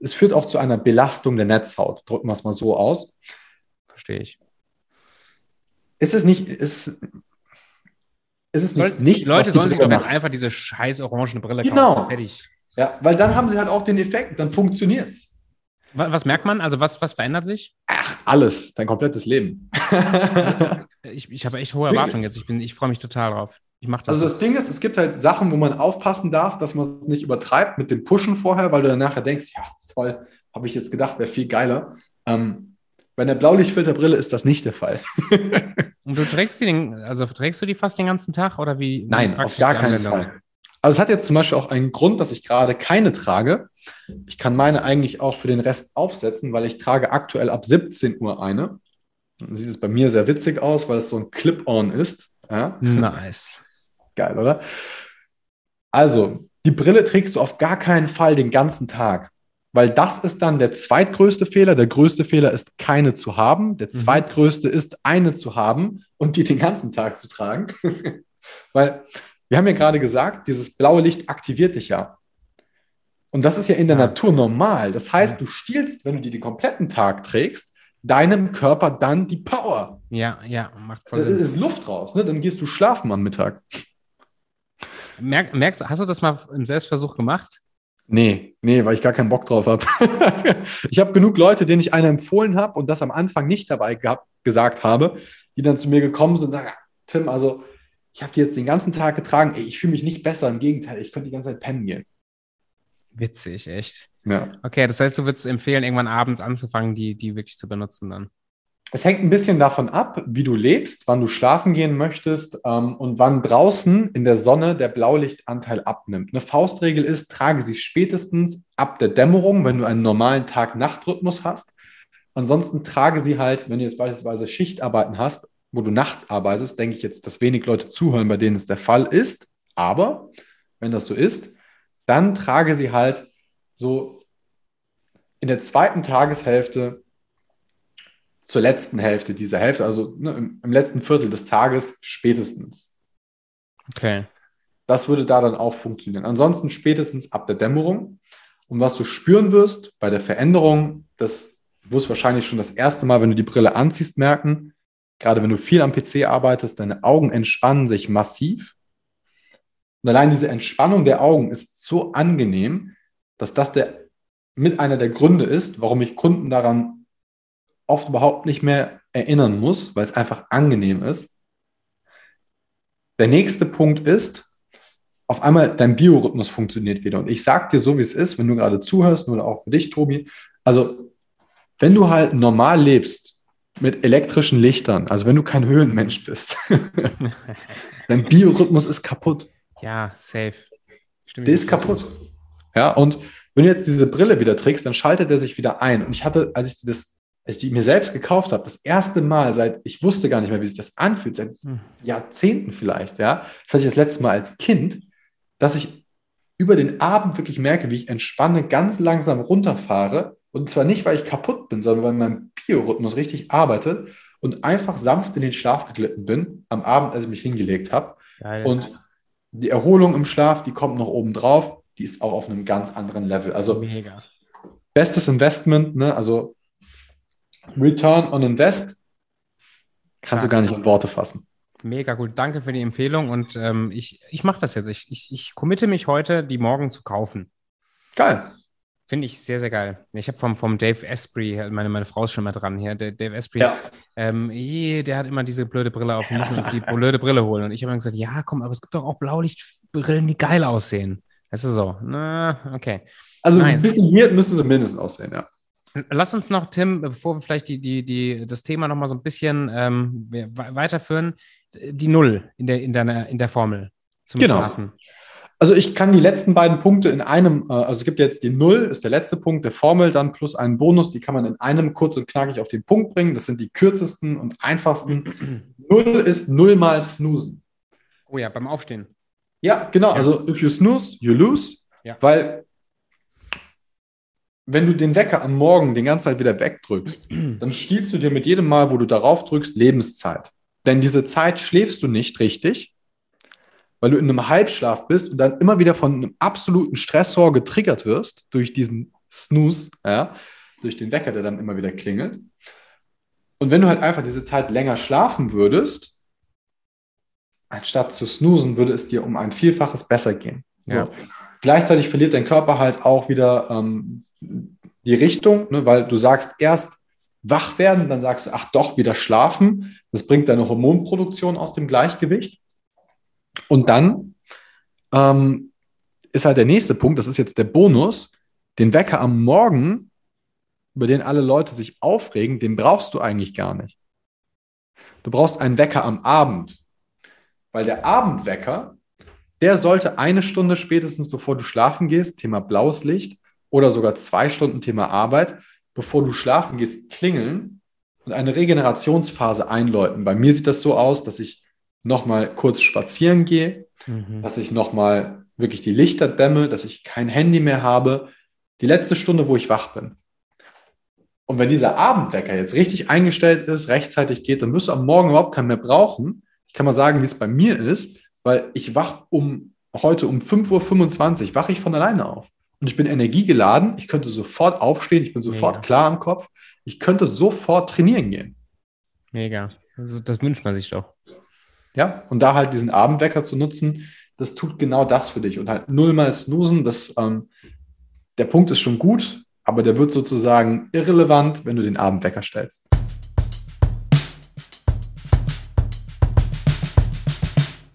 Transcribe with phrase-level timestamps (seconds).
[0.00, 3.16] es führt auch zu einer Belastung der Netzhaut, drücken wir es mal so aus.
[3.86, 4.38] verstehe ich.
[6.00, 6.88] Ist es nicht, ist,
[8.52, 10.10] ist es nicht nichts, die Leute was sollen sich doch jetzt macht?
[10.12, 11.94] einfach diese scheiß orangene Brille Genau.
[11.94, 12.08] kaufen.
[12.08, 12.48] Fertig.
[12.76, 15.36] Ja, weil dann haben sie halt auch den Effekt, dann funktioniert's.
[15.94, 16.60] Wa- Was merkt man?
[16.60, 17.74] Also was, was verändert sich?
[17.88, 19.70] Ach, alles, dein komplettes Leben.
[21.04, 22.36] Ich, ich habe echt hohe Erwartungen jetzt.
[22.36, 23.56] Ich, bin- ich freue mich total drauf.
[23.80, 24.16] Ich mache das.
[24.16, 27.08] Also das Ding ist, es gibt halt Sachen, wo man aufpassen darf, dass man es
[27.08, 29.62] nicht übertreibt mit dem Pushen vorher, weil du dann nachher denkst, ja,
[29.94, 31.94] toll, habe ich jetzt gedacht, wäre viel geiler.
[32.26, 32.76] Ähm,
[33.14, 35.00] bei einer Blaulichtfilterbrille ist das nicht der Fall.
[36.04, 39.06] Und du trägst die, den, also trägst du die fast den ganzen Tag oder wie?
[39.08, 40.00] Nein, auf gar keinen?
[40.00, 40.40] Fall.
[40.80, 43.68] Also es hat jetzt zum Beispiel auch einen Grund, dass ich gerade keine trage.
[44.26, 48.20] Ich kann meine eigentlich auch für den Rest aufsetzen, weil ich trage aktuell ab 17
[48.20, 48.78] Uhr eine.
[49.38, 52.30] Dann sieht es bei mir sehr witzig aus, weil es so ein Clip-on ist.
[52.50, 52.78] Ja?
[52.80, 53.64] Nice.
[54.18, 54.60] Geil, oder?
[55.92, 59.30] Also, die Brille trägst du auf gar keinen Fall den ganzen Tag,
[59.72, 61.74] weil das ist dann der zweitgrößte Fehler.
[61.74, 63.76] Der größte Fehler ist, keine zu haben.
[63.76, 63.92] Der Mhm.
[63.98, 67.68] zweitgrößte ist, eine zu haben und die den ganzen Tag zu tragen.
[68.72, 69.04] weil
[69.48, 72.18] wir haben ja gerade gesagt, dieses blaue Licht aktiviert dich ja.
[73.30, 73.96] Und das ist ja in der.
[73.96, 74.90] Natur normal.
[74.92, 79.38] Das heißt, du stiehlst, wenn du die den kompletten Tag trägst, deinem Körper dann die
[79.38, 80.00] Power.
[80.10, 81.38] Ja, ja, macht voll Da Sinn.
[81.38, 82.14] ist Luft raus.
[82.14, 82.24] Ne?
[82.24, 83.62] Dann gehst du schlafen am Mittag.
[85.20, 87.60] Merk, merkst, hast du das mal im Selbstversuch gemacht?
[88.06, 89.84] Nee, nee, weil ich gar keinen Bock drauf habe.
[90.90, 93.94] ich habe genug Leute, denen ich eine empfohlen habe und das am Anfang nicht dabei
[93.94, 95.18] gehabt, gesagt habe,
[95.56, 96.70] die dann zu mir gekommen sind und sagen,
[97.06, 97.64] Tim, also
[98.14, 100.58] ich habe die jetzt den ganzen Tag getragen, ey, ich fühle mich nicht besser, im
[100.58, 102.04] Gegenteil, ich könnte die ganze Zeit pennen gehen.
[103.10, 104.08] Witzig, echt.
[104.24, 104.52] Ja.
[104.62, 108.30] Okay, das heißt, du würdest empfehlen, irgendwann abends anzufangen, die, die wirklich zu benutzen dann.
[108.90, 112.96] Es hängt ein bisschen davon ab, wie du lebst, wann du schlafen gehen möchtest ähm,
[112.96, 116.32] und wann draußen in der Sonne der Blaulichtanteil abnimmt.
[116.32, 121.74] Eine Faustregel ist, trage sie spätestens ab der Dämmerung, wenn du einen normalen Tag-Nacht-Rhythmus hast.
[122.34, 126.96] Ansonsten trage sie halt, wenn du jetzt beispielsweise Schichtarbeiten hast, wo du nachts arbeitest, denke
[126.96, 129.48] ich jetzt, dass wenig Leute zuhören, bei denen es der Fall ist.
[129.74, 130.30] Aber
[130.80, 131.54] wenn das so ist,
[132.06, 133.30] dann trage sie halt
[133.74, 134.18] so
[135.40, 137.02] in der zweiten Tageshälfte
[138.48, 142.96] zur letzten Hälfte dieser Hälfte, also ne, im, im letzten Viertel des Tages spätestens.
[143.94, 144.24] Okay.
[144.86, 146.24] Das würde da dann auch funktionieren.
[146.24, 148.20] Ansonsten spätestens ab der Dämmerung.
[148.66, 153.04] Und was du spüren wirst bei der Veränderung, das wirst du wahrscheinlich schon das erste
[153.04, 154.72] Mal, wenn du die Brille anziehst, merken.
[155.18, 158.76] Gerade wenn du viel am PC arbeitest, deine Augen entspannen sich massiv.
[160.02, 162.94] Und allein diese Entspannung der Augen ist so angenehm,
[163.36, 164.06] dass das der,
[164.54, 166.97] mit einer der Gründe ist, warum ich Kunden daran
[167.88, 171.36] oft überhaupt nicht mehr erinnern muss, weil es einfach angenehm ist.
[173.18, 174.48] Der nächste Punkt ist,
[175.26, 177.18] auf einmal dein Biorhythmus funktioniert wieder.
[177.18, 179.70] Und ich sag dir so, wie es ist, wenn du gerade zuhörst, oder auch für
[179.70, 180.28] dich, Tobi.
[180.64, 181.12] Also,
[181.78, 183.40] wenn du halt normal lebst
[183.80, 186.56] mit elektrischen Lichtern, also wenn du kein Höhlenmensch bist,
[188.08, 189.48] dein Biorhythmus ist kaputt.
[189.82, 190.54] Ja, safe.
[191.26, 191.46] Stimmt.
[191.46, 192.06] Der ist kaputt.
[192.74, 193.18] Ja, und
[193.54, 196.06] wenn du jetzt diese Brille wieder trägst, dann schaltet er sich wieder ein.
[196.06, 197.17] Und ich hatte, als ich das,
[197.48, 200.60] ich die mir selbst gekauft habe, das erste Mal seit, ich wusste gar nicht mehr,
[200.60, 201.80] wie sich das anfühlt, seit Hm.
[202.02, 203.46] Jahrzehnten vielleicht, ja.
[203.64, 205.00] Das hatte ich das letzte Mal als Kind,
[205.58, 206.04] dass ich
[206.58, 210.36] über den Abend wirklich merke, wie ich entspanne, ganz langsam runterfahre.
[210.50, 214.08] Und zwar nicht, weil ich kaputt bin, sondern weil mein Biorhythmus richtig arbeitet
[214.40, 218.16] und einfach sanft in den Schlaf geglitten bin am Abend, als ich mich hingelegt habe.
[218.40, 218.66] Geil.
[218.66, 218.90] Und
[219.52, 222.96] die Erholung im Schlaf, die kommt noch oben drauf, die ist auch auf einem ganz
[222.96, 223.52] anderen Level.
[223.52, 224.22] Also mega.
[224.94, 226.14] bestes Investment, ne?
[226.14, 226.54] also
[227.76, 229.00] Return on Invest,
[230.22, 230.48] kannst Ja.
[230.48, 231.46] du gar nicht in Worte fassen.
[231.82, 232.32] Mega gut.
[232.36, 234.88] Danke für die Empfehlung und ähm, ich, ich mache das jetzt.
[234.88, 237.50] Ich, ich, ich committe mich heute, die morgen zu kaufen.
[238.16, 238.50] Geil.
[239.06, 240.04] Finde ich sehr, sehr geil.
[240.12, 243.12] Ich habe vom, vom Dave Asprey, meine, meine Frau ist schon mal dran hier, der
[243.12, 243.78] Dave Asprey, Ja.
[244.16, 247.44] ähm, eh, der hat immer diese blöde Brille auf, wir müssen uns die blöde Brille
[247.44, 247.64] holen.
[247.64, 250.62] Und ich habe dann gesagt, ja, komm, aber es gibt doch auch Blaulichtbrillen, die geil
[250.64, 251.22] aussehen.
[251.50, 251.96] Das ist so.
[252.02, 253.06] Na, okay.
[253.42, 253.82] Also Nice.
[253.82, 255.48] ein bisschen weird müssen sie mindestens aussehen, ja.
[256.10, 259.14] Lass uns noch, Tim, bevor wir vielleicht die, die, die, das Thema noch mal so
[259.14, 261.34] ein bisschen ähm, we- weiterführen,
[261.74, 263.90] die Null in der, in deiner, in der Formel
[264.24, 264.58] zum Genau.
[264.58, 264.92] Schlafen.
[265.60, 268.50] Also ich kann die letzten beiden Punkte in einem, äh, also es gibt jetzt die
[268.50, 271.56] Null, ist der letzte Punkt der Formel, dann plus einen Bonus, die kann man in
[271.60, 273.34] einem kurz und knackig auf den Punkt bringen.
[273.34, 275.74] Das sind die kürzesten und einfachsten.
[275.90, 277.62] Null ist null mal snoosen.
[278.26, 279.06] Oh ja, beim Aufstehen.
[279.60, 280.10] Ja, genau.
[280.10, 280.14] Ja.
[280.14, 281.78] Also if you snooze, you lose.
[282.04, 282.16] Ja.
[282.20, 282.64] Weil
[284.70, 287.28] wenn du den Wecker am Morgen die ganze Zeit wieder wegdrückst,
[287.60, 290.50] dann stiehlst du dir mit jedem Mal, wo du darauf drückst, Lebenszeit.
[290.84, 292.94] Denn diese Zeit schläfst du nicht richtig,
[294.00, 298.04] weil du in einem Halbschlaf bist und dann immer wieder von einem absoluten Stressor getriggert
[298.04, 300.34] wirst durch diesen Snooze, ja,
[300.82, 302.38] durch den Wecker, der dann immer wieder klingelt.
[303.58, 306.14] Und wenn du halt einfach diese Zeit länger schlafen würdest,
[307.70, 310.62] anstatt zu snoosen, würde es dir um ein Vielfaches besser gehen.
[310.86, 310.94] So.
[310.94, 311.10] Ja.
[311.60, 316.98] Gleichzeitig verliert dein Körper halt auch wieder ähm, die Richtung, ne, weil du sagst erst
[317.42, 319.98] wach werden, dann sagst du, ach doch, wieder schlafen.
[320.12, 322.60] Das bringt deine Hormonproduktion aus dem Gleichgewicht.
[323.68, 324.34] Und dann
[325.12, 325.72] ähm,
[326.32, 328.32] ist halt der nächste Punkt, das ist jetzt der Bonus,
[328.78, 330.10] den Wecker am Morgen,
[330.94, 333.98] über den alle Leute sich aufregen, den brauchst du eigentlich gar nicht.
[335.22, 336.78] Du brauchst einen Wecker am Abend,
[337.72, 338.96] weil der Abendwecker,
[339.60, 343.38] der sollte eine Stunde spätestens bevor du schlafen gehst, Thema blaues Licht,
[343.70, 345.56] oder sogar zwei Stunden Thema Arbeit,
[345.94, 347.80] bevor du schlafen gehst, klingeln
[348.24, 350.24] und eine Regenerationsphase einläuten.
[350.24, 351.62] Bei mir sieht das so aus, dass ich
[352.02, 354.42] nochmal kurz spazieren gehe, mhm.
[354.42, 358.28] dass ich nochmal wirklich die Lichter dämme, dass ich kein Handy mehr habe.
[358.80, 360.16] Die letzte Stunde, wo ich wach bin.
[361.46, 365.30] Und wenn dieser Abendwecker jetzt richtig eingestellt ist, rechtzeitig geht, dann wirst du am Morgen
[365.30, 366.42] überhaupt keinen mehr brauchen.
[366.68, 370.38] Ich kann mal sagen, wie es bei mir ist, weil ich wach um heute um
[370.38, 372.46] 5.25 Uhr, wache ich von alleine auf
[372.80, 375.86] und ich bin energiegeladen, ich könnte sofort aufstehen, ich bin sofort Mega.
[375.86, 376.48] klar im Kopf,
[376.84, 378.56] ich könnte sofort trainieren gehen.
[379.32, 379.70] Mega.
[379.96, 381.12] Also das wünscht man sich doch.
[381.94, 385.58] Ja, und da halt diesen Abendwecker zu nutzen, das tut genau das für dich.
[385.58, 387.50] Und halt nullmal snoosen, das, ähm,
[388.38, 392.86] der Punkt ist schon gut, aber der wird sozusagen irrelevant, wenn du den Abendwecker stellst.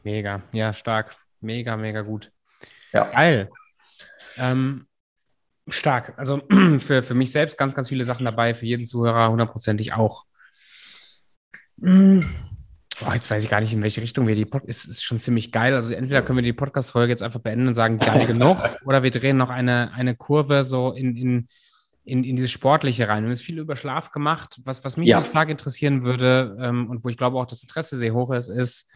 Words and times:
Mega, 0.04 0.42
ja, 0.52 0.74
stark. 0.74 1.16
Mega, 1.40 1.78
mega 1.78 2.02
gut. 2.02 2.30
Ja. 2.92 3.06
Geil. 3.06 3.50
Ähm, 4.38 4.88
stark. 5.68 6.14
Also 6.18 6.42
für, 6.80 7.04
für 7.04 7.14
mich 7.14 7.32
selbst 7.32 7.58
ganz, 7.58 7.74
ganz 7.74 7.90
viele 7.90 8.06
Sachen 8.06 8.26
dabei, 8.26 8.54
für 8.56 8.66
jeden 8.66 8.86
Zuhörer 8.86 9.30
hundertprozentig 9.30 9.94
auch. 9.94 10.26
Oh, 11.82 13.12
jetzt 13.14 13.30
weiß 13.30 13.44
ich 13.44 13.50
gar 13.50 13.60
nicht, 13.62 13.74
in 13.74 13.84
welche 13.84 14.02
Richtung 14.02 14.28
wir 14.28 14.36
die 14.36 14.46
Podcast. 14.46 14.86
Ist, 14.86 14.90
ist 14.90 15.04
schon 15.04 15.20
ziemlich 15.20 15.52
geil. 15.52 15.74
Also 15.74 15.94
entweder 15.94 16.22
können 16.22 16.38
wir 16.38 16.44
die 16.44 16.54
Podcast-Folge 16.54 17.12
jetzt 17.12 17.24
einfach 17.24 17.40
beenden 17.40 17.68
und 17.68 17.74
sagen, 17.74 17.98
geil 17.98 18.28
genug, 18.28 18.58
oder 18.86 19.04
wir 19.04 19.12
drehen 19.12 19.38
noch 19.38 19.50
eine, 19.50 19.92
eine 19.94 20.16
Kurve 20.16 20.64
so 20.64 20.92
in, 20.92 21.16
in, 21.18 21.48
in, 22.06 22.24
in 22.24 22.36
dieses 22.36 22.52
Sportliche 22.52 23.08
rein. 23.08 23.24
Wir 23.24 23.28
haben 23.28 23.36
jetzt 23.36 23.44
viel 23.44 23.60
über 23.60 23.76
Schlaf 23.76 24.12
gemacht. 24.12 24.60
Was, 24.64 24.86
was 24.86 24.98
mich 24.98 25.08
ja. 25.08 25.22
stark 25.22 25.50
interessieren 25.50 26.04
würde 26.04 26.56
ähm, 26.60 26.90
und 26.90 27.04
wo 27.04 27.10
ich 27.10 27.18
glaube 27.18 27.38
auch 27.38 27.48
das 27.48 27.64
Interesse 27.64 27.98
sehr 27.98 28.14
hoch 28.14 28.32
ist, 28.32 28.50
ist, 28.50 28.90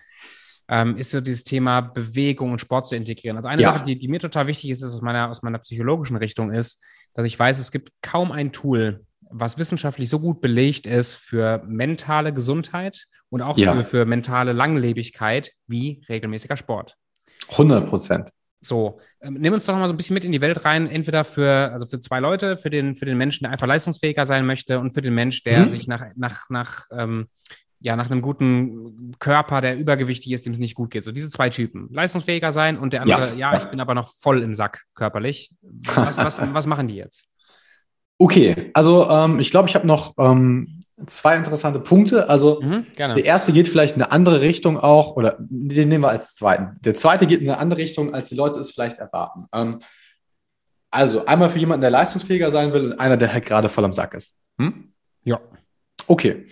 ähm, 0.69 0.97
ist 0.97 1.11
so 1.11 1.21
dieses 1.21 1.43
Thema 1.43 1.81
Bewegung 1.81 2.51
und 2.51 2.59
Sport 2.59 2.87
zu 2.87 2.95
integrieren. 2.95 3.37
Also 3.37 3.49
eine 3.49 3.61
ja. 3.61 3.73
Sache, 3.73 3.83
die, 3.83 3.97
die, 3.97 4.07
mir 4.07 4.19
total 4.19 4.47
wichtig 4.47 4.69
ist, 4.69 4.81
ist 4.81 4.93
aus 4.93 5.01
meiner, 5.01 5.29
aus 5.29 5.41
meiner 5.41 5.59
psychologischen 5.59 6.17
Richtung 6.17 6.51
ist, 6.51 6.83
dass 7.13 7.25
ich 7.25 7.37
weiß, 7.37 7.59
es 7.59 7.71
gibt 7.71 7.91
kaum 8.01 8.31
ein 8.31 8.51
Tool, 8.51 9.05
was 9.29 9.57
wissenschaftlich 9.57 10.09
so 10.09 10.19
gut 10.19 10.41
belegt 10.41 10.87
ist 10.87 11.15
für 11.15 11.61
mentale 11.65 12.33
Gesundheit 12.33 13.05
und 13.29 13.41
auch 13.41 13.57
ja. 13.57 13.73
für, 13.73 13.83
für 13.83 14.05
mentale 14.05 14.53
Langlebigkeit 14.53 15.51
wie 15.67 16.01
regelmäßiger 16.07 16.57
Sport. 16.57 16.95
100 17.49 17.87
Prozent. 17.87 18.29
So, 18.61 18.99
ähm, 19.21 19.35
nimm 19.35 19.53
uns 19.53 19.65
doch 19.65 19.73
noch 19.73 19.79
mal 19.79 19.87
so 19.87 19.93
ein 19.93 19.97
bisschen 19.97 20.15
mit 20.15 20.25
in 20.25 20.31
die 20.31 20.41
Welt 20.41 20.65
rein, 20.65 20.87
entweder 20.87 21.23
für, 21.23 21.71
also 21.71 21.85
für 21.85 21.99
zwei 21.99 22.19
Leute, 22.19 22.57
für 22.57 22.69
den, 22.69 22.95
für 22.95 23.05
den 23.05 23.17
Menschen, 23.17 23.43
der 23.43 23.51
einfach 23.51 23.67
leistungsfähiger 23.67 24.25
sein 24.25 24.45
möchte 24.45 24.79
und 24.79 24.93
für 24.93 25.01
den 25.01 25.13
Mensch, 25.13 25.43
der 25.43 25.65
mhm. 25.65 25.69
sich 25.69 25.87
nach, 25.87 26.05
nach, 26.15 26.49
nach 26.49 26.85
ähm, 26.91 27.27
ja, 27.79 27.95
nach 27.95 28.09
einem 28.09 28.21
guten 28.21 29.15
Körper, 29.19 29.61
der 29.61 29.77
übergewichtig 29.77 30.31
ist, 30.31 30.45
dem 30.45 30.53
es 30.53 30.59
nicht 30.59 30.75
gut 30.75 30.91
geht. 30.91 31.03
So 31.03 31.11
diese 31.11 31.29
zwei 31.29 31.49
Typen. 31.49 31.87
Leistungsfähiger 31.91 32.51
sein 32.51 32.77
und 32.77 32.93
der 32.93 33.03
andere, 33.03 33.29
ja, 33.35 33.51
ja 33.51 33.57
ich 33.57 33.65
bin 33.65 33.79
aber 33.79 33.93
noch 33.93 34.13
voll 34.15 34.41
im 34.41 34.55
Sack 34.55 34.85
körperlich. 34.95 35.51
Was, 35.61 36.17
was, 36.17 36.39
was 36.53 36.65
machen 36.65 36.87
die 36.87 36.95
jetzt? 36.95 37.27
Okay, 38.17 38.71
also 38.73 39.09
ähm, 39.09 39.39
ich 39.39 39.51
glaube, 39.51 39.69
ich 39.69 39.75
habe 39.75 39.85
noch 39.85 40.15
ähm, 40.17 40.81
zwei 41.05 41.35
interessante 41.35 41.79
Punkte. 41.79 42.29
Also 42.29 42.61
mhm, 42.61 42.87
der 42.97 43.23
erste 43.23 43.53
geht 43.53 43.67
vielleicht 43.67 43.95
in 43.95 44.01
eine 44.01 44.11
andere 44.11 44.41
Richtung 44.41 44.79
auch, 44.79 45.15
oder 45.15 45.37
den 45.39 45.89
nehmen 45.89 46.03
wir 46.03 46.09
als 46.09 46.35
zweiten. 46.35 46.77
Der 46.81 46.95
zweite 46.95 47.27
geht 47.27 47.41
in 47.41 47.49
eine 47.49 47.59
andere 47.59 47.79
Richtung, 47.79 48.15
als 48.15 48.29
die 48.29 48.35
Leute 48.35 48.59
es 48.59 48.71
vielleicht 48.71 48.97
erwarten. 48.97 49.45
Ähm, 49.53 49.79
also 50.89 51.25
einmal 51.25 51.51
für 51.51 51.59
jemanden, 51.59 51.81
der 51.81 51.91
leistungsfähiger 51.91 52.49
sein 52.49 52.73
will 52.73 52.85
und 52.85 52.99
einer, 52.99 53.17
der 53.17 53.31
halt 53.31 53.45
gerade 53.45 53.69
voll 53.69 53.85
am 53.85 53.93
Sack 53.93 54.15
ist. 54.15 54.39
Hm? 54.57 54.93
Ja. 55.23 55.39
Okay. 56.07 56.47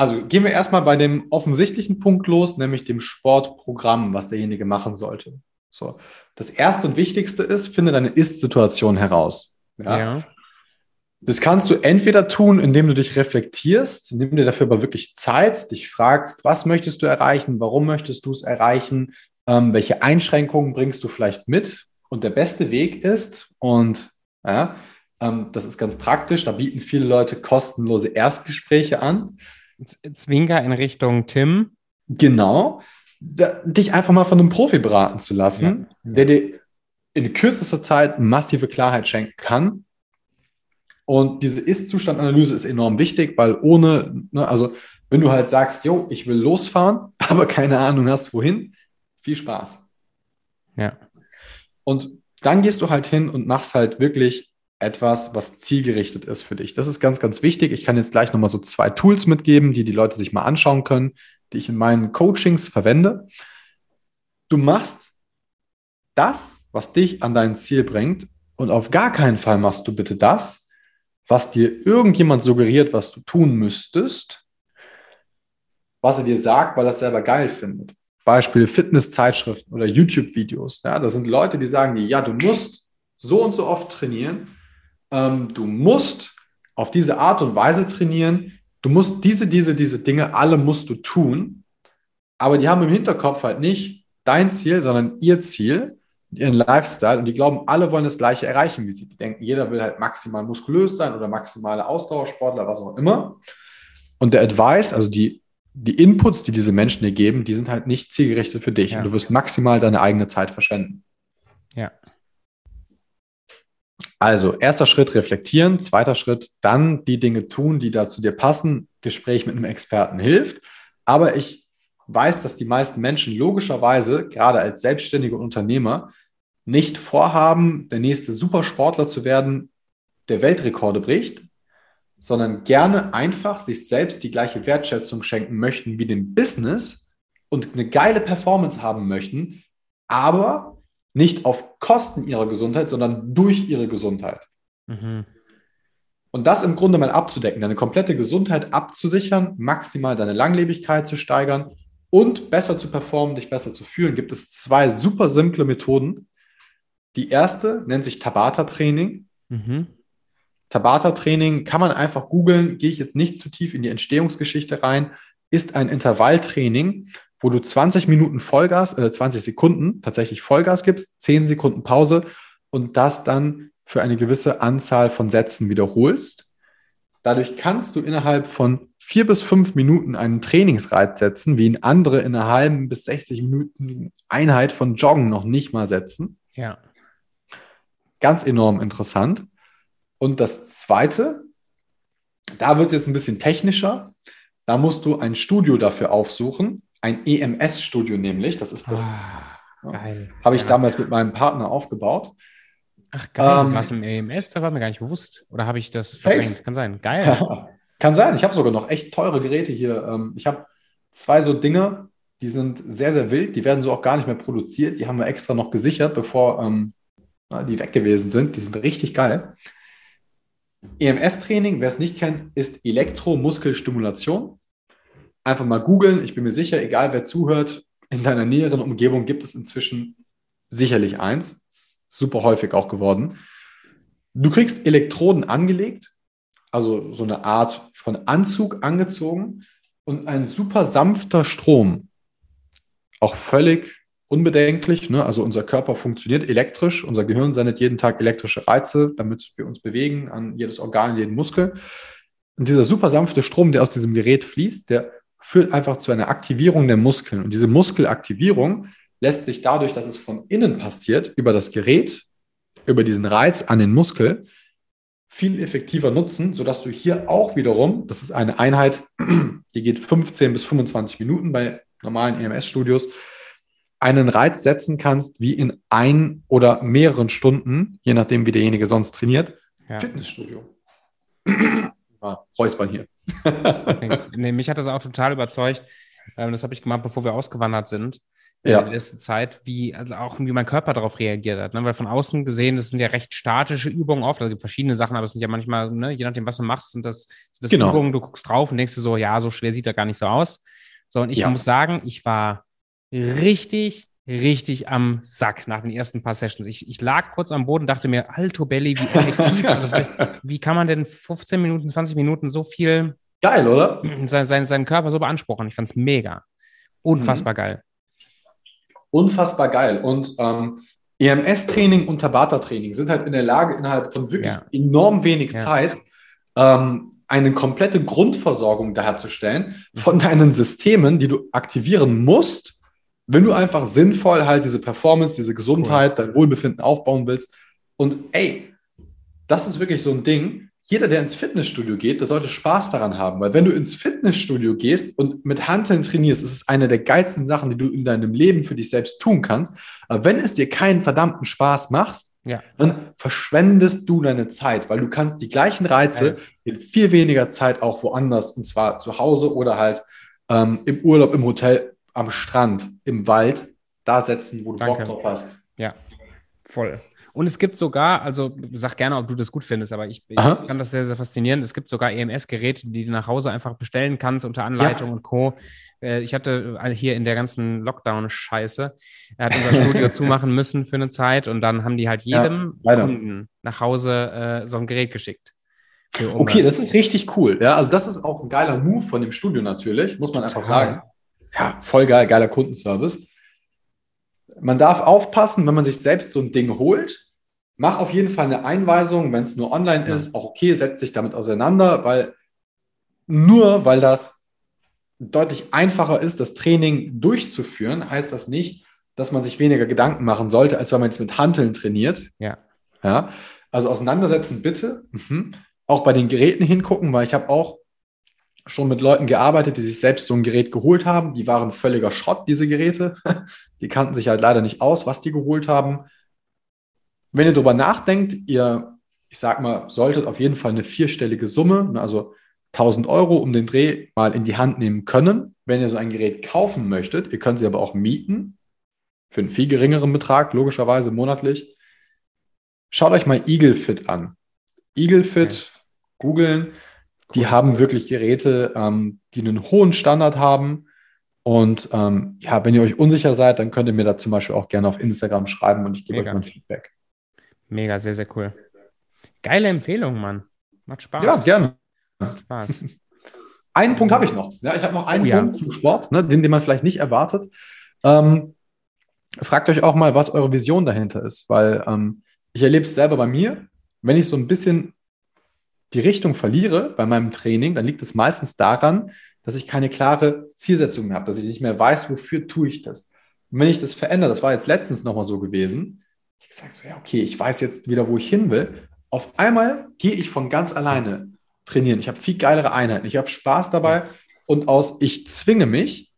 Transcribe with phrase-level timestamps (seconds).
[0.00, 4.96] Also gehen wir erstmal bei dem offensichtlichen Punkt los, nämlich dem Sportprogramm, was derjenige machen
[4.96, 5.38] sollte.
[5.70, 5.98] So.
[6.36, 9.58] Das erste und wichtigste ist, finde deine Ist-Situation heraus.
[9.76, 9.98] Ja?
[9.98, 10.24] ja.
[11.20, 15.70] Das kannst du entweder tun, indem du dich reflektierst, nimm dir dafür aber wirklich Zeit,
[15.70, 19.12] dich fragst, was möchtest du erreichen, warum möchtest du es erreichen,
[19.46, 21.88] ähm, welche Einschränkungen bringst du vielleicht mit.
[22.08, 24.08] Und der beste Weg ist, und
[24.46, 24.76] ja,
[25.20, 29.36] ähm, das ist ganz praktisch, da bieten viele Leute kostenlose Erstgespräche an.
[30.14, 31.76] Zwinker in Richtung Tim.
[32.08, 32.82] Genau.
[33.20, 36.60] Da, dich einfach mal von einem Profi beraten zu lassen, ja, der dir
[37.12, 39.84] in kürzester Zeit massive Klarheit schenken kann.
[41.04, 44.74] Und diese Ist-Zustand-Analyse ist enorm wichtig, weil ohne, ne, also
[45.10, 48.74] wenn du halt sagst, jo, ich will losfahren, aber keine Ahnung hast, wohin,
[49.22, 49.84] viel Spaß.
[50.76, 50.96] Ja.
[51.84, 52.08] Und
[52.42, 54.49] dann gehst du halt hin und machst halt wirklich
[54.80, 56.74] etwas, was zielgerichtet ist für dich.
[56.74, 57.70] Das ist ganz, ganz wichtig.
[57.70, 60.84] Ich kann jetzt gleich nochmal so zwei Tools mitgeben, die die Leute sich mal anschauen
[60.84, 61.12] können,
[61.52, 63.28] die ich in meinen Coachings verwende.
[64.48, 65.12] Du machst
[66.14, 68.26] das, was dich an dein Ziel bringt
[68.56, 70.66] und auf gar keinen Fall machst du bitte das,
[71.28, 74.44] was dir irgendjemand suggeriert, was du tun müsstest,
[76.00, 77.94] was er dir sagt, weil er es selber geil findet.
[78.24, 80.82] Beispiel Fitnesszeitschriften oder YouTube-Videos.
[80.84, 84.46] Ja, da sind Leute, die sagen dir, ja, du musst so und so oft trainieren
[85.10, 86.34] ähm, du musst
[86.74, 88.58] auf diese Art und Weise trainieren.
[88.82, 91.64] Du musst diese, diese, diese Dinge, alle musst du tun.
[92.38, 95.98] Aber die haben im Hinterkopf halt nicht dein Ziel, sondern ihr Ziel,
[96.30, 97.18] ihren Lifestyle.
[97.18, 99.06] Und die glauben, alle wollen das Gleiche erreichen wie sie.
[99.06, 103.36] Die denken, jeder will halt maximal muskulös sein oder maximale Ausdauersportler, was auch immer.
[104.18, 105.42] Und der Advice, also die,
[105.74, 108.92] die Inputs, die diese Menschen dir geben, die sind halt nicht zielgerichtet für dich.
[108.92, 108.98] Ja.
[108.98, 111.04] Und du wirst maximal deine eigene Zeit verschwenden.
[111.74, 111.92] Ja.
[114.22, 118.86] Also, erster Schritt reflektieren, zweiter Schritt dann die Dinge tun, die da zu dir passen.
[119.00, 120.60] Gespräch mit einem Experten hilft.
[121.06, 121.66] Aber ich
[122.06, 126.12] weiß, dass die meisten Menschen logischerweise, gerade als selbstständige Unternehmer,
[126.66, 129.70] nicht vorhaben, der nächste Supersportler zu werden,
[130.28, 131.42] der Weltrekorde bricht,
[132.18, 137.08] sondern gerne einfach sich selbst die gleiche Wertschätzung schenken möchten wie dem Business
[137.48, 139.64] und eine geile Performance haben möchten,
[140.06, 140.79] aber
[141.12, 144.40] nicht auf Kosten ihrer Gesundheit, sondern durch ihre Gesundheit.
[144.86, 145.24] Mhm.
[146.30, 151.72] Und das im Grunde mal abzudecken, deine komplette Gesundheit abzusichern, maximal deine Langlebigkeit zu steigern
[152.10, 156.28] und besser zu performen, dich besser zu fühlen, gibt es zwei super simple Methoden.
[157.16, 159.26] Die erste nennt sich Tabata-Training.
[159.48, 159.86] Mhm.
[160.68, 165.10] Tabata-Training kann man einfach googeln, gehe ich jetzt nicht zu tief in die Entstehungsgeschichte rein,
[165.50, 167.08] ist ein Intervalltraining,
[167.40, 172.24] wo du 20 Minuten Vollgas, äh 20 Sekunden tatsächlich Vollgas gibst, 10 Sekunden Pause
[172.70, 176.46] und das dann für eine gewisse Anzahl von Sätzen wiederholst.
[177.22, 182.20] Dadurch kannst du innerhalb von vier bis fünf Minuten einen Trainingsreiz setzen, wie ihn andere
[182.20, 186.38] in einer halben bis 60 Minuten Einheit von Joggen noch nicht mal setzen.
[186.54, 186.78] Ja.
[188.20, 189.44] Ganz enorm interessant.
[190.18, 191.42] Und das Zweite,
[192.58, 194.14] da wird es jetzt ein bisschen technischer.
[194.66, 198.56] Da musst du ein Studio dafür aufsuchen, ein EMS-Studio nämlich.
[198.56, 200.68] Das ist das, ah, ja, habe ich ja.
[200.68, 202.32] damals mit meinem Partner aufgebaut.
[203.12, 205.44] Ach geil, ähm, was im EMS, da war mir gar nicht bewusst.
[205.50, 206.62] Oder habe ich das verdrängt?
[206.64, 207.00] Kann sein.
[207.00, 207.38] Geil.
[207.98, 208.36] Kann sein.
[208.36, 210.04] Ich habe sogar noch echt teure Geräte hier.
[210.04, 210.66] Ähm, ich habe
[211.10, 212.08] zwei so Dinge,
[212.40, 213.56] die sind sehr, sehr wild.
[213.56, 214.98] Die werden so auch gar nicht mehr produziert.
[215.00, 216.94] Die haben wir extra noch gesichert, bevor ähm,
[217.68, 218.56] die weg gewesen sind.
[218.56, 219.54] Die sind richtig geil.
[220.98, 224.59] EMS-Training, wer es nicht kennt, ist Elektromuskelstimulation.
[225.50, 226.22] Einfach mal googeln.
[226.22, 230.14] Ich bin mir sicher, egal wer zuhört, in deiner näheren Umgebung gibt es inzwischen
[230.68, 231.60] sicherlich eins
[232.08, 233.36] super häufig auch geworden.
[234.32, 236.14] Du kriegst Elektroden angelegt,
[236.70, 239.64] also so eine Art von Anzug angezogen
[240.04, 242.10] und ein super sanfter Strom,
[243.18, 243.96] auch völlig
[244.28, 245.10] unbedenklich.
[245.10, 245.26] Ne?
[245.26, 249.80] Also unser Körper funktioniert elektrisch, unser Gehirn sendet jeden Tag elektrische Reize, damit wir uns
[249.80, 251.74] bewegen an jedes Organ, jeden Muskel.
[252.56, 256.28] Und dieser super sanfte Strom, der aus diesem Gerät fließt, der führt einfach zu einer
[256.28, 257.42] Aktivierung der Muskeln.
[257.44, 258.88] Und diese Muskelaktivierung
[259.20, 262.24] lässt sich dadurch, dass es von innen passiert, über das Gerät,
[262.86, 264.44] über diesen Reiz an den Muskel,
[265.28, 269.04] viel effektiver nutzen, sodass du hier auch wiederum, das ist eine Einheit,
[269.74, 273.08] die geht 15 bis 25 Minuten bei normalen EMS-Studios,
[274.00, 279.14] einen Reiz setzen kannst, wie in ein oder mehreren Stunden, je nachdem, wie derjenige sonst
[279.14, 279.56] trainiert,
[279.88, 280.00] ja.
[280.00, 280.64] Fitnessstudio.
[282.20, 283.06] Ah, Räuspern hier.
[284.36, 285.82] nee, mich hat das auch total überzeugt.
[286.36, 288.20] Ähm, das habe ich gemacht, bevor wir ausgewandert sind
[288.62, 288.78] ja.
[288.78, 291.74] in der letzten Zeit, wie, also auch wie mein Körper darauf reagiert hat.
[291.74, 291.82] Ne?
[291.84, 294.40] Weil von außen gesehen, das sind ja recht statische Übungen oft.
[294.40, 296.62] Also es gibt verschiedene Sachen, aber es sind ja manchmal, ne, je nachdem, was du
[296.62, 297.90] machst, sind das, sind das genau.
[297.90, 300.18] Übungen, du guckst drauf und denkst dir so, ja, so schwer sieht er gar nicht
[300.18, 300.60] so aus.
[301.08, 301.50] So, und ich ja.
[301.50, 302.64] muss sagen, ich war
[303.12, 306.66] richtig, richtig am Sack nach den ersten paar Sessions.
[306.66, 309.90] Ich, ich lag kurz am Boden, dachte mir, Alto Belly, wie effektiv, also,
[310.42, 314.02] wie kann man denn 15 Minuten, 20 Minuten so viel Geil, oder?
[314.26, 315.66] Sein, sein, seinen Körper so beanspruchen.
[315.66, 316.44] Ich fand es mega.
[317.00, 317.56] Unfassbar mhm.
[317.56, 317.82] geil
[319.10, 320.00] unfassbar geil.
[320.02, 320.80] Und ähm,
[321.18, 324.64] EMS-Training und Tabata-Training sind halt in der Lage, innerhalb von wirklich ja.
[324.72, 325.58] enorm wenig ja.
[325.58, 325.96] Zeit
[326.56, 330.20] ähm, eine komplette Grundversorgung daherzustellen von mhm.
[330.20, 332.79] deinen Systemen, die du aktivieren musst,
[333.32, 336.26] wenn du einfach sinnvoll halt diese Performance, diese Gesundheit, cool.
[336.26, 337.54] dein Wohlbefinden aufbauen willst.
[337.96, 338.74] Und ey,
[339.46, 343.16] das ist wirklich so ein Ding jeder, der ins Fitnessstudio geht, der sollte Spaß daran
[343.16, 346.98] haben, weil wenn du ins Fitnessstudio gehst und mit Handeln trainierst, ist es eine der
[346.98, 349.72] geilsten Sachen, die du in deinem Leben für dich selbst tun kannst.
[350.08, 352.60] Aber wenn es dir keinen verdammten Spaß macht, ja.
[352.76, 357.82] dann verschwendest du deine Zeit, weil du kannst die gleichen Reize in viel weniger Zeit
[357.82, 360.02] auch woanders, und zwar zu Hause oder halt
[360.48, 363.66] ähm, im Urlaub, im Hotel, am Strand, im Wald,
[364.04, 365.04] da setzen, wo du Danke.
[365.04, 365.58] Bock drauf hast.
[365.78, 365.94] Ja,
[366.64, 367.00] voll.
[367.32, 370.36] Und es gibt sogar, also sag gerne, ob du das gut findest, aber ich, ich
[370.36, 371.64] kann das sehr, sehr faszinierend.
[371.64, 375.14] Es gibt sogar EMS-Geräte, die du nach Hause einfach bestellen kannst unter Anleitung ja.
[375.14, 375.54] und Co.
[376.02, 378.94] Äh, ich hatte äh, hier in der ganzen Lockdown-Scheiße,
[379.38, 382.80] er hat unser Studio zumachen müssen für eine Zeit und dann haben die halt jedem
[382.82, 385.54] ja, Kunden nach Hause äh, so ein Gerät geschickt.
[386.34, 387.58] Okay, das ist richtig cool.
[387.62, 390.60] Ja, also das ist auch ein geiler Move von dem Studio natürlich, muss man einfach
[390.60, 391.00] sagen.
[391.58, 393.30] Ja, voll geil, geiler Kundenservice
[394.60, 397.26] man darf aufpassen, wenn man sich selbst so ein Ding holt.
[397.76, 400.14] Mach auf jeden Fall eine Einweisung, wenn es nur online ja.
[400.14, 402.34] ist, auch okay, setz dich damit auseinander, weil
[403.26, 404.44] nur weil das
[405.18, 408.86] deutlich einfacher ist, das Training durchzuführen, heißt das nicht,
[409.16, 412.30] dass man sich weniger Gedanken machen sollte, als wenn man jetzt mit Hanteln trainiert.
[412.38, 412.58] Ja.
[413.02, 413.30] ja.
[413.70, 415.04] Also auseinandersetzen bitte.
[415.12, 415.52] Mhm.
[415.86, 417.78] Auch bei den Geräten hingucken, weil ich habe auch
[418.66, 421.34] schon mit Leuten gearbeitet, die sich selbst so ein Gerät geholt haben.
[421.34, 423.16] Die waren völliger Schrott, diese Geräte.
[423.80, 426.04] Die kannten sich halt leider nicht aus, was die geholt haben.
[427.32, 428.98] Wenn ihr darüber nachdenkt, ihr,
[429.30, 432.34] ich sag mal, solltet auf jeden Fall eine vierstellige Summe, ne, also
[432.72, 436.10] 1000 Euro um den Dreh mal in die Hand nehmen können, wenn ihr so ein
[436.10, 437.32] Gerät kaufen möchtet.
[437.32, 438.58] Ihr könnt sie aber auch mieten
[439.30, 441.76] für einen viel geringeren Betrag, logischerweise monatlich.
[442.90, 444.36] Schaut euch mal EagleFit an.
[444.96, 445.82] EagleFit, okay.
[446.18, 446.72] googeln,
[447.34, 450.86] die haben wirklich Geräte, ähm, die einen hohen Standard haben.
[451.42, 454.54] Und ähm, ja, wenn ihr euch unsicher seid, dann könnt ihr mir da zum Beispiel
[454.54, 456.30] auch gerne auf Instagram schreiben und ich gebe Mega.
[456.30, 456.92] euch mein Feedback.
[457.68, 458.52] Mega, sehr, sehr cool.
[459.42, 460.44] Geile Empfehlung, Mann.
[460.86, 461.22] Macht Spaß.
[461.22, 461.76] Ja, gerne.
[462.18, 462.84] Macht Spaß.
[463.74, 464.52] einen Punkt habe ich noch.
[464.60, 465.62] Ja, ich habe noch einen oh, Punkt ja.
[465.62, 467.52] zum Sport, ne, den, den man vielleicht nicht erwartet.
[468.02, 468.54] Ähm,
[469.40, 472.22] fragt euch auch mal, was eure Vision dahinter ist, weil ähm,
[472.52, 473.66] ich erlebe es selber bei mir.
[474.02, 474.94] Wenn ich so ein bisschen
[475.92, 479.10] die Richtung verliere bei meinem Training, dann liegt es meistens daran,
[479.42, 482.82] dass ich keine klare Zielsetzung mehr habe, dass ich nicht mehr weiß, wofür tue ich
[482.82, 483.10] das.
[483.50, 486.02] Und wenn ich das verändere, das war jetzt letztens nochmal so gewesen,
[486.38, 488.88] ich gesagt so, ja, okay, ich weiß jetzt wieder, wo ich hin will.
[489.10, 491.30] Auf einmal gehe ich von ganz alleine
[491.66, 492.00] trainieren.
[492.00, 494.04] Ich habe viel geilere Einheiten, ich habe Spaß dabei
[494.46, 496.12] und aus ich zwinge mich,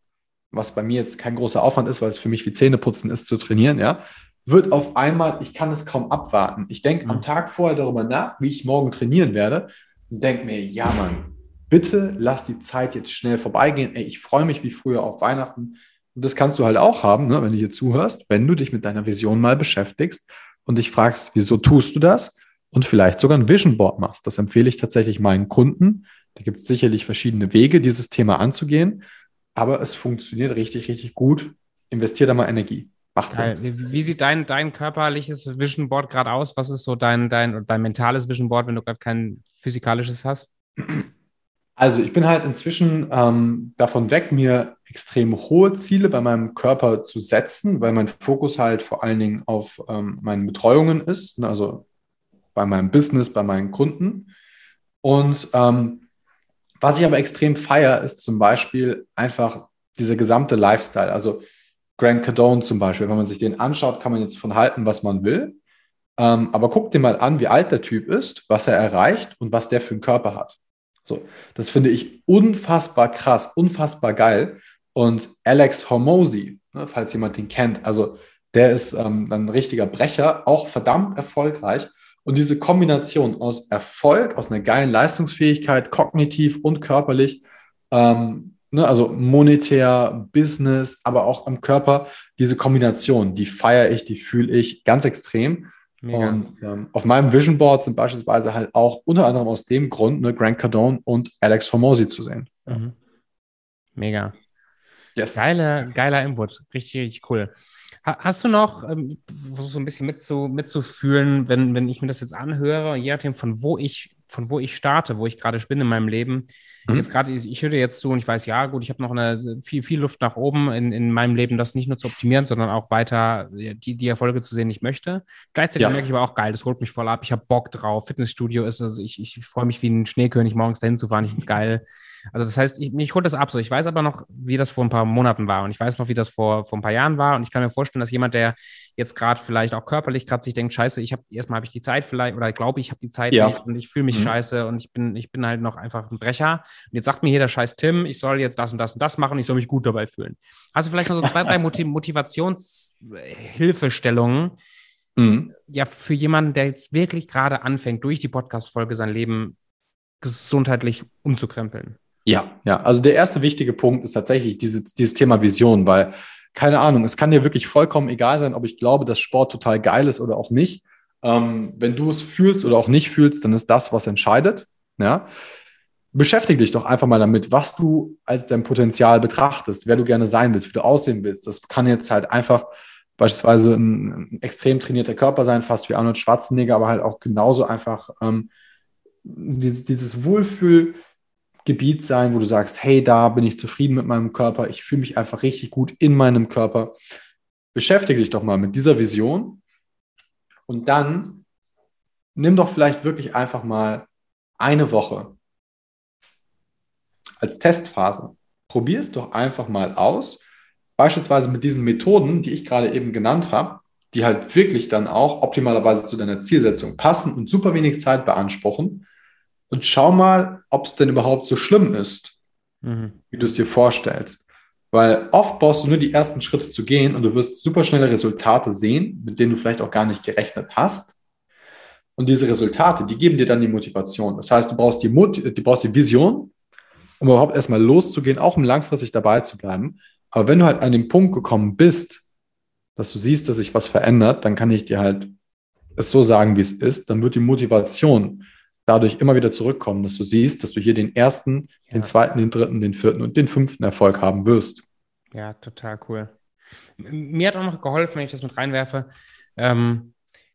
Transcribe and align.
was 0.51 0.75
bei 0.75 0.83
mir 0.83 0.97
jetzt 0.97 1.17
kein 1.17 1.35
großer 1.35 1.61
Aufwand 1.61 1.89
ist, 1.89 2.01
weil 2.01 2.09
es 2.09 2.17
für 2.17 2.29
mich 2.29 2.45
wie 2.45 2.53
Zähneputzen 2.53 3.11
ist 3.11 3.27
zu 3.27 3.37
trainieren, 3.37 3.79
ja, 3.79 4.03
wird 4.45 4.71
auf 4.71 4.95
einmal, 4.95 5.39
ich 5.41 5.53
kann 5.53 5.71
es 5.71 5.85
kaum 5.85 6.11
abwarten. 6.11 6.65
Ich 6.69 6.81
denke 6.81 7.05
mhm. 7.05 7.11
am 7.11 7.21
Tag 7.21 7.49
vorher 7.49 7.75
darüber 7.75 8.03
nach, 8.03 8.39
wie 8.39 8.49
ich 8.49 8.65
morgen 8.65 8.91
trainieren 8.91 9.33
werde 9.33 9.67
und 10.09 10.23
denke 10.23 10.45
mir, 10.45 10.59
ja 10.61 10.91
Mann, 10.91 11.33
bitte 11.69 12.15
lass 12.17 12.45
die 12.45 12.59
Zeit 12.59 12.95
jetzt 12.95 13.11
schnell 13.11 13.39
vorbeigehen. 13.39 13.95
Ey, 13.95 14.03
ich 14.03 14.19
freue 14.19 14.45
mich 14.45 14.63
wie 14.63 14.71
früher 14.71 15.01
auf 15.01 15.21
Weihnachten. 15.21 15.77
Und 16.15 16.23
das 16.23 16.35
kannst 16.35 16.59
du 16.59 16.65
halt 16.65 16.77
auch 16.77 17.03
haben, 17.03 17.27
ne, 17.27 17.41
wenn 17.41 17.51
du 17.51 17.57
hier 17.57 17.71
zuhörst, 17.71 18.25
wenn 18.29 18.47
du 18.47 18.55
dich 18.55 18.71
mit 18.71 18.85
deiner 18.85 19.05
Vision 19.05 19.41
mal 19.41 19.55
beschäftigst 19.55 20.29
und 20.65 20.77
dich 20.77 20.91
fragst, 20.91 21.31
wieso 21.33 21.57
tust 21.57 21.95
du 21.95 21.99
das? 21.99 22.35
Und 22.69 22.85
vielleicht 22.85 23.19
sogar 23.19 23.37
ein 23.37 23.47
Vision 23.47 23.77
Board 23.77 23.99
machst. 23.99 24.25
Das 24.27 24.37
empfehle 24.37 24.67
ich 24.67 24.77
tatsächlich 24.77 25.19
meinen 25.19 25.47
Kunden. 25.47 26.05
Da 26.35 26.43
gibt 26.43 26.59
es 26.59 26.65
sicherlich 26.65 27.05
verschiedene 27.05 27.53
Wege, 27.53 27.81
dieses 27.81 28.09
Thema 28.09 28.39
anzugehen. 28.39 29.03
Aber 29.53 29.81
es 29.81 29.95
funktioniert 29.95 30.55
richtig, 30.55 30.87
richtig 30.89 31.13
gut. 31.13 31.53
Investier 31.89 32.25
da 32.25 32.33
mal 32.33 32.49
Energie. 32.49 32.89
Macht 33.15 33.35
Sinn. 33.35 33.61
Wie, 33.61 33.91
wie 33.91 34.01
sieht 34.01 34.21
dein, 34.21 34.45
dein 34.45 34.73
körperliches 34.73 35.59
Vision 35.59 35.87
Board 35.87 36.09
gerade 36.09 36.31
aus? 36.31 36.57
Was 36.57 36.69
ist 36.69 36.83
so 36.83 36.95
dein, 36.95 37.29
dein, 37.29 37.65
dein 37.65 37.81
mentales 37.81 38.27
Vision 38.27 38.49
Board, 38.49 38.67
wenn 38.67 38.75
du 38.75 38.81
gerade 38.81 38.99
kein 38.99 39.43
physikalisches 39.59 40.25
hast? 40.25 40.49
Also 41.75 42.01
ich 42.01 42.13
bin 42.13 42.25
halt 42.25 42.43
inzwischen 42.43 43.09
ähm, 43.11 43.73
davon 43.77 44.09
weg, 44.09 44.31
mir 44.31 44.77
extrem 44.85 45.35
hohe 45.35 45.73
Ziele 45.73 46.09
bei 46.09 46.21
meinem 46.21 46.53
Körper 46.55 47.03
zu 47.03 47.19
setzen, 47.19 47.81
weil 47.81 47.91
mein 47.91 48.07
Fokus 48.07 48.59
halt 48.59 48.81
vor 48.83 49.03
allen 49.03 49.19
Dingen 49.19 49.43
auf 49.45 49.81
ähm, 49.87 50.19
meinen 50.21 50.45
Betreuungen 50.47 51.01
ist, 51.01 51.39
ne, 51.39 51.47
also 51.47 51.87
bei 52.53 52.65
meinem 52.65 52.91
Business, 52.91 53.31
bei 53.33 53.43
meinen 53.43 53.71
Kunden. 53.71 54.27
Und 55.01 55.49
ähm, 55.53 56.07
was 56.79 56.99
ich 56.99 57.05
aber 57.05 57.17
extrem 57.17 57.55
feiere, 57.55 58.01
ist 58.01 58.21
zum 58.21 58.39
Beispiel 58.39 59.07
einfach 59.15 59.67
dieser 59.97 60.15
gesamte 60.15 60.55
Lifestyle. 60.55 61.11
Also 61.11 61.41
Grant 61.97 62.23
Cardone 62.23 62.61
zum 62.61 62.79
Beispiel, 62.79 63.07
wenn 63.09 63.17
man 63.17 63.25
sich 63.25 63.39
den 63.39 63.59
anschaut, 63.59 63.99
kann 63.99 64.11
man 64.11 64.21
jetzt 64.21 64.37
von 64.37 64.55
halten, 64.55 64.85
was 64.85 65.03
man 65.03 65.23
will. 65.23 65.55
Ähm, 66.17 66.49
aber 66.53 66.69
guck 66.69 66.91
dir 66.91 66.99
mal 66.99 67.19
an, 67.19 67.39
wie 67.39 67.47
alt 67.47 67.71
der 67.71 67.81
Typ 67.81 68.07
ist, 68.07 68.45
was 68.47 68.67
er 68.67 68.77
erreicht 68.77 69.35
und 69.39 69.51
was 69.51 69.69
der 69.69 69.81
für 69.81 69.91
einen 69.91 70.01
Körper 70.01 70.35
hat. 70.35 70.57
So, 71.03 71.25
das 71.55 71.69
finde 71.69 71.89
ich 71.89 72.23
unfassbar 72.25 73.11
krass, 73.11 73.51
unfassbar 73.55 74.13
geil. 74.13 74.59
Und 74.93 75.29
Alex 75.43 75.89
Hormozy, 75.89 76.59
ne, 76.73 76.87
falls 76.87 77.13
jemand 77.13 77.37
den 77.37 77.47
kennt, 77.47 77.83
also 77.85 78.17
der 78.53 78.71
ist 78.71 78.93
ähm, 78.93 79.31
ein 79.31 79.49
richtiger 79.49 79.87
Brecher, 79.87 80.47
auch 80.47 80.67
verdammt 80.67 81.17
erfolgreich. 81.17 81.87
Und 82.23 82.37
diese 82.37 82.57
Kombination 82.57 83.41
aus 83.41 83.69
Erfolg, 83.69 84.37
aus 84.37 84.51
einer 84.51 84.61
geilen 84.61 84.91
Leistungsfähigkeit, 84.91 85.91
kognitiv 85.91 86.59
und 86.61 86.79
körperlich, 86.79 87.43
ähm, 87.91 88.52
ne, 88.73 88.87
also 88.87 89.07
monetär, 89.07 90.27
Business, 90.31 90.99
aber 91.03 91.25
auch 91.25 91.45
am 91.45 91.61
Körper, 91.61 92.07
diese 92.39 92.57
Kombination, 92.57 93.35
die 93.35 93.45
feiere 93.45 93.91
ich, 93.91 94.03
die 94.03 94.17
fühle 94.17 94.51
ich 94.51 94.83
ganz 94.83 95.05
extrem. 95.05 95.67
Mega. 96.01 96.29
Und 96.29 96.51
ähm, 96.61 96.89
auf 96.91 97.05
meinem 97.05 97.31
Vision 97.31 97.57
Board 97.57 97.83
sind 97.83 97.95
beispielsweise 97.95 98.53
halt 98.53 98.73
auch 98.73 99.01
unter 99.05 99.25
anderem 99.25 99.47
aus 99.47 99.65
dem 99.65 99.89
Grund 99.89 100.21
ne, 100.21 100.33
Grant 100.33 100.57
Cardone 100.57 100.99
und 101.05 101.31
Alex 101.39 101.71
Hormozy 101.71 102.07
zu 102.07 102.23
sehen. 102.23 102.49
Mhm. 102.65 102.93
Mega. 103.93 104.33
Yes. 105.15 105.35
Geiler, 105.35 105.85
geiler 105.91 106.23
Input. 106.23 106.59
Richtig, 106.73 107.01
richtig 107.01 107.29
cool. 107.29 107.53
Hast 108.03 108.43
du 108.43 108.49
noch, 108.49 108.83
ähm, 108.89 109.19
so 109.53 109.79
ein 109.79 109.85
bisschen 109.85 110.07
mitzu, 110.07 110.49
mitzufühlen, 110.51 111.47
wenn, 111.47 111.73
wenn 111.73 111.87
ich 111.87 112.01
mir 112.01 112.07
das 112.07 112.19
jetzt 112.19 112.33
anhöre, 112.33 112.97
je 112.97 113.11
nachdem, 113.11 113.33
von 113.33 113.61
wo 113.61 113.77
ich, 113.77 114.15
von 114.27 114.49
wo 114.49 114.59
ich 114.59 114.75
starte, 114.75 115.17
wo 115.19 115.27
ich 115.27 115.39
gerade 115.39 115.59
bin 115.59 115.79
in 115.79 115.87
meinem 115.87 116.09
Leben, 116.09 116.47
Mhm. 116.87 116.95
Jetzt 116.97 117.11
gerade, 117.11 117.31
ich 117.31 117.61
höre 117.61 117.73
jetzt 117.73 117.99
zu 117.99 118.09
und 118.09 118.19
ich 118.19 118.27
weiß, 118.27 118.45
ja, 118.45 118.65
gut, 118.65 118.83
ich 118.83 118.89
habe 118.89 119.01
noch 119.01 119.11
eine 119.11 119.59
viel, 119.63 119.83
viel 119.83 119.99
Luft 119.99 120.21
nach 120.21 120.35
oben 120.35 120.71
in, 120.71 120.91
in 120.91 121.11
meinem 121.11 121.35
Leben, 121.35 121.57
das 121.57 121.75
nicht 121.75 121.87
nur 121.87 121.97
zu 121.97 122.07
optimieren, 122.07 122.45
sondern 122.45 122.69
auch 122.69 122.91
weiter 122.91 123.49
die, 123.51 123.95
die 123.95 124.07
Erfolge 124.07 124.41
zu 124.41 124.55
sehen, 124.55 124.69
die 124.69 124.75
ich 124.75 124.81
möchte. 124.81 125.23
Gleichzeitig 125.53 125.83
ja. 125.83 125.89
merke 125.89 126.07
ich 126.07 126.13
aber 126.13 126.21
auch 126.21 126.35
geil, 126.35 126.51
das 126.51 126.65
holt 126.65 126.81
mich 126.81 126.91
voll 126.91 127.07
ab. 127.07 127.21
Ich 127.23 127.31
habe 127.31 127.43
Bock 127.47 127.71
drauf. 127.71 128.07
Fitnessstudio 128.07 128.65
ist, 128.65 128.81
also 128.81 129.01
ich, 129.01 129.19
ich 129.21 129.45
freue 129.45 129.65
mich 129.65 129.81
wie 129.81 129.89
ein 129.89 130.05
Schneekönig, 130.05 130.55
morgens 130.55 130.79
dahin 130.79 130.97
zu 130.97 131.07
fahren. 131.07 131.23
Ich 131.23 131.31
finde 131.31 131.41
es 131.41 131.47
geil. 131.47 131.85
Also 132.31 132.45
das 132.45 132.57
heißt, 132.57 132.79
ich, 132.79 132.93
mich 132.93 133.13
holt 133.15 133.25
das 133.25 133.33
ab 133.33 133.51
so. 133.51 133.59
Ich 133.59 133.69
weiß 133.69 133.87
aber 133.87 134.01
noch, 134.01 134.23
wie 134.29 134.55
das 134.55 134.71
vor 134.71 134.85
ein 134.85 134.89
paar 134.89 135.05
Monaten 135.05 135.47
war 135.47 135.63
und 135.63 135.71
ich 135.71 135.79
weiß 135.79 135.97
noch, 135.97 136.07
wie 136.07 136.13
das 136.13 136.29
vor, 136.29 136.65
vor 136.65 136.77
ein 136.77 136.81
paar 136.81 136.91
Jahren 136.91 137.17
war 137.17 137.35
und 137.35 137.43
ich 137.43 137.51
kann 137.51 137.61
mir 137.61 137.69
vorstellen, 137.69 137.99
dass 137.99 138.11
jemand, 138.11 138.33
der 138.33 138.55
jetzt 138.95 139.15
gerade 139.15 139.39
vielleicht 139.39 139.73
auch 139.73 139.85
körperlich 139.85 140.25
gerade 140.25 140.43
sich 140.43 140.53
denkt, 140.53 140.73
scheiße, 140.73 141.01
ich 141.01 141.13
habe 141.13 141.23
erstmal 141.29 141.57
habe 141.57 141.65
ich 141.65 141.71
die 141.71 141.81
Zeit 141.81 142.05
vielleicht 142.05 142.35
oder 142.35 142.51
glaube 142.51 142.79
ich 142.79 142.91
habe 142.91 142.99
die 143.01 143.09
Zeit 143.09 143.33
ja. 143.33 143.47
nicht 143.47 143.65
und 143.65 143.75
ich 143.75 143.89
fühle 143.89 144.05
mich 144.05 144.19
mhm. 144.19 144.23
scheiße 144.23 144.67
und 144.67 144.77
ich 144.77 144.91
bin 144.91 145.15
ich 145.15 145.31
bin 145.31 145.45
halt 145.45 145.61
noch 145.61 145.77
einfach 145.77 146.11
ein 146.11 146.19
Brecher 146.19 146.63
und 146.91 146.95
jetzt 146.95 147.05
sagt 147.05 147.23
mir 147.23 147.29
hier 147.29 147.39
der 147.39 147.47
scheiß 147.47 147.75
Tim, 147.75 148.05
ich 148.05 148.19
soll 148.19 148.39
jetzt 148.39 148.59
das 148.59 148.71
und 148.71 148.77
das 148.77 148.93
und 148.93 149.01
das 149.01 149.17
machen, 149.17 149.39
ich 149.39 149.47
soll 149.47 149.55
mich 149.55 149.67
gut 149.67 149.85
dabei 149.85 150.07
fühlen. 150.07 150.37
Hast 150.73 150.87
du 150.87 150.91
vielleicht 150.91 151.09
noch 151.09 151.21
so 151.21 151.27
zwei, 151.27 151.43
drei 151.43 151.57
Motiv 151.59 151.87
Motivationshilfestellungen, 151.87 154.51
mhm. 155.15 155.53
ja, 155.67 155.85
für 155.85 156.13
jemanden, 156.13 156.53
der 156.53 156.67
jetzt 156.67 156.93
wirklich 156.93 157.27
gerade 157.27 157.63
anfängt, 157.63 158.03
durch 158.03 158.19
die 158.19 158.27
Podcast-Folge 158.27 158.95
sein 158.95 159.09
Leben 159.09 159.57
gesundheitlich 160.21 161.03
umzukrempeln? 161.21 161.97
Ja, 162.25 162.59
ja. 162.63 162.81
Also 162.81 163.01
der 163.01 163.13
erste 163.13 163.41
wichtige 163.41 163.73
Punkt 163.73 164.05
ist 164.05 164.13
tatsächlich 164.13 164.57
dieses, 164.57 164.93
dieses 164.93 165.13
Thema 165.13 165.41
Vision, 165.41 165.85
weil, 165.85 166.13
keine 166.53 166.79
Ahnung, 166.79 167.03
es 167.03 167.17
kann 167.17 167.31
dir 167.31 167.43
wirklich 167.43 167.67
vollkommen 167.67 168.09
egal 168.09 168.39
sein, 168.39 168.53
ob 168.53 168.65
ich 168.65 168.77
glaube, 168.77 169.05
dass 169.05 169.19
Sport 169.19 169.51
total 169.51 169.79
geil 169.79 170.07
ist 170.07 170.19
oder 170.19 170.37
auch 170.37 170.51
nicht. 170.51 170.83
Ähm, 171.23 171.73
wenn 171.77 171.95
du 171.95 172.09
es 172.09 172.21
fühlst 172.21 172.65
oder 172.65 172.77
auch 172.77 172.87
nicht 172.87 173.09
fühlst, 173.09 173.43
dann 173.43 173.53
ist 173.53 173.69
das, 173.69 173.91
was 173.93 174.07
entscheidet. 174.07 174.67
Ja. 174.97 175.27
Beschäftige 176.11 176.59
dich 176.59 176.71
doch 176.71 176.85
einfach 176.85 177.07
mal 177.07 177.19
damit, 177.19 177.51
was 177.51 177.75
du 177.75 178.17
als 178.25 178.45
dein 178.45 178.63
Potenzial 178.63 179.19
betrachtest, 179.19 179.87
wer 179.87 179.95
du 179.95 180.03
gerne 180.03 180.27
sein 180.27 180.53
willst, 180.53 180.67
wie 180.67 180.73
du 180.73 180.83
aussehen 180.83 181.23
willst. 181.23 181.47
Das 181.47 181.67
kann 181.67 181.87
jetzt 181.87 182.11
halt 182.11 182.29
einfach 182.29 182.65
beispielsweise 183.17 183.73
ein, 183.73 184.37
extrem 184.41 184.79
trainierter 184.79 185.15
Körper 185.15 185.45
sein, 185.45 185.63
fast 185.63 185.89
wie 185.89 185.95
Arnold 185.95 186.17
Schwarzenegger, 186.17 186.75
aber 186.75 186.87
halt 186.87 187.01
auch 187.01 187.19
genauso 187.19 187.65
einfach 187.65 188.09
ähm, 188.21 188.49
dieses, 189.23 189.85
dieses 189.85 190.23
Wohlfühl, 190.23 190.95
Gebiet 191.65 192.03
sein, 192.03 192.33
wo 192.33 192.39
du 192.39 192.45
sagst, 192.45 192.83
hey, 192.83 193.03
da 193.03 193.29
bin 193.29 193.45
ich 193.45 193.57
zufrieden 193.57 193.95
mit 193.95 194.05
meinem 194.05 194.33
Körper, 194.33 194.69
ich 194.69 194.83
fühle 194.83 195.01
mich 195.01 195.17
einfach 195.17 195.43
richtig 195.43 195.71
gut 195.71 195.93
in 195.99 196.15
meinem 196.15 196.49
Körper. 196.49 196.93
Beschäftige 197.73 198.19
dich 198.19 198.29
doch 198.29 198.43
mal 198.43 198.57
mit 198.57 198.75
dieser 198.75 198.99
Vision 198.99 199.61
und 200.65 200.89
dann 200.89 201.45
nimm 202.35 202.55
doch 202.55 202.73
vielleicht 202.73 203.03
wirklich 203.03 203.35
einfach 203.35 203.63
mal 203.63 204.07
eine 204.57 204.91
Woche 204.91 205.35
als 207.39 207.59
Testphase. 207.59 208.35
Probier 208.67 208.99
es 208.99 209.11
doch 209.11 209.31
einfach 209.31 209.67
mal 209.67 209.95
aus, 209.95 210.39
beispielsweise 210.97 211.49
mit 211.49 211.63
diesen 211.63 211.83
Methoden, 211.83 212.41
die 212.41 212.51
ich 212.51 212.65
gerade 212.65 212.93
eben 212.93 213.13
genannt 213.13 213.51
habe, 213.51 213.79
die 214.13 214.25
halt 214.25 214.55
wirklich 214.55 214.89
dann 214.89 215.07
auch 215.07 215.41
optimalerweise 215.41 216.05
zu 216.05 216.17
deiner 216.17 216.41
Zielsetzung 216.41 216.97
passen 216.97 217.33
und 217.33 217.49
super 217.49 217.73
wenig 217.73 218.01
Zeit 218.01 218.25
beanspruchen 218.25 219.07
und 219.73 219.83
schau 219.83 220.11
mal, 220.11 220.63
ob 220.69 220.85
es 220.85 220.93
denn 220.93 221.09
überhaupt 221.09 221.47
so 221.47 221.55
schlimm 221.55 221.95
ist, 221.95 222.37
mhm. 222.81 223.23
wie 223.31 223.37
du 223.37 223.47
es 223.47 223.55
dir 223.55 223.65
vorstellst. 223.65 224.47
Weil 224.91 225.29
oft 225.31 225.57
brauchst 225.57 225.83
du 225.83 225.87
nur 225.87 225.97
die 225.97 226.13
ersten 226.13 226.41
Schritte 226.41 226.69
zu 226.69 226.85
gehen 226.85 227.15
und 227.15 227.23
du 227.23 227.33
wirst 227.33 227.63
super 227.63 227.83
schnelle 227.83 228.07
Resultate 228.07 228.71
sehen, 228.71 229.23
mit 229.25 229.39
denen 229.39 229.53
du 229.53 229.57
vielleicht 229.57 229.81
auch 229.81 229.89
gar 229.89 230.05
nicht 230.05 230.21
gerechnet 230.21 230.67
hast. 230.75 231.15
Und 232.13 232.29
diese 232.29 232.47
Resultate, 232.47 233.03
die 233.07 233.17
geben 233.17 233.39
dir 233.39 233.47
dann 233.47 233.61
die 233.61 233.67
Motivation. 233.67 234.37
Das 234.37 234.51
heißt, 234.51 234.69
du 234.69 234.75
brauchst 234.75 235.01
die, 235.01 235.09
Mut 235.09 235.37
du 235.43 235.63
brauchst 235.63 235.85
die 235.85 235.95
Vision, 235.95 236.51
um 237.17 237.27
überhaupt 237.27 237.55
erstmal 237.55 237.81
loszugehen, 237.81 238.37
auch 238.37 238.55
um 238.55 238.63
langfristig 238.63 239.11
dabei 239.11 239.39
zu 239.39 239.57
bleiben. 239.57 239.97
Aber 240.29 240.47
wenn 240.47 240.59
du 240.59 240.65
halt 240.65 240.83
an 240.83 240.91
den 240.91 241.07
Punkt 241.07 241.33
gekommen 241.33 241.75
bist, 241.77 242.29
dass 242.95 243.11
du 243.11 243.17
siehst, 243.17 243.49
dass 243.49 243.57
sich 243.57 243.73
was 243.73 243.87
verändert, 243.87 244.45
dann 244.45 244.53
kann 244.53 244.69
ich 244.69 244.85
dir 244.85 244.99
halt 244.99 245.29
es 245.95 246.11
so 246.11 246.21
sagen, 246.21 246.57
wie 246.57 246.61
es 246.61 246.73
ist. 246.73 247.09
Dann 247.09 247.23
wird 247.23 247.33
die 247.33 247.39
Motivation 247.39 248.43
dadurch 248.85 249.19
immer 249.19 249.35
wieder 249.35 249.51
zurückkommen, 249.51 250.03
dass 250.03 250.17
du 250.17 250.23
siehst, 250.23 250.63
dass 250.63 250.71
du 250.71 250.81
hier 250.81 250.93
den 250.93 251.15
ersten, 251.15 251.69
ja. 251.87 251.93
den 251.93 252.03
zweiten, 252.03 252.39
den 252.39 252.49
dritten, 252.49 252.81
den 252.81 252.93
vierten 252.93 253.21
und 253.21 253.37
den 253.37 253.47
fünften 253.47 253.83
Erfolg 253.83 254.21
haben 254.21 254.45
wirst. 254.45 254.83
Ja, 255.33 255.53
total 255.53 255.99
cool. 256.09 256.29
Mir 256.97 257.47
hat 257.47 257.55
auch 257.55 257.63
noch 257.63 257.81
geholfen, 257.81 258.15
wenn 258.15 258.25
ich 258.25 258.31
das 258.31 258.43
mit 258.43 258.57
reinwerfe, 258.57 259.09
ähm, 259.57 260.13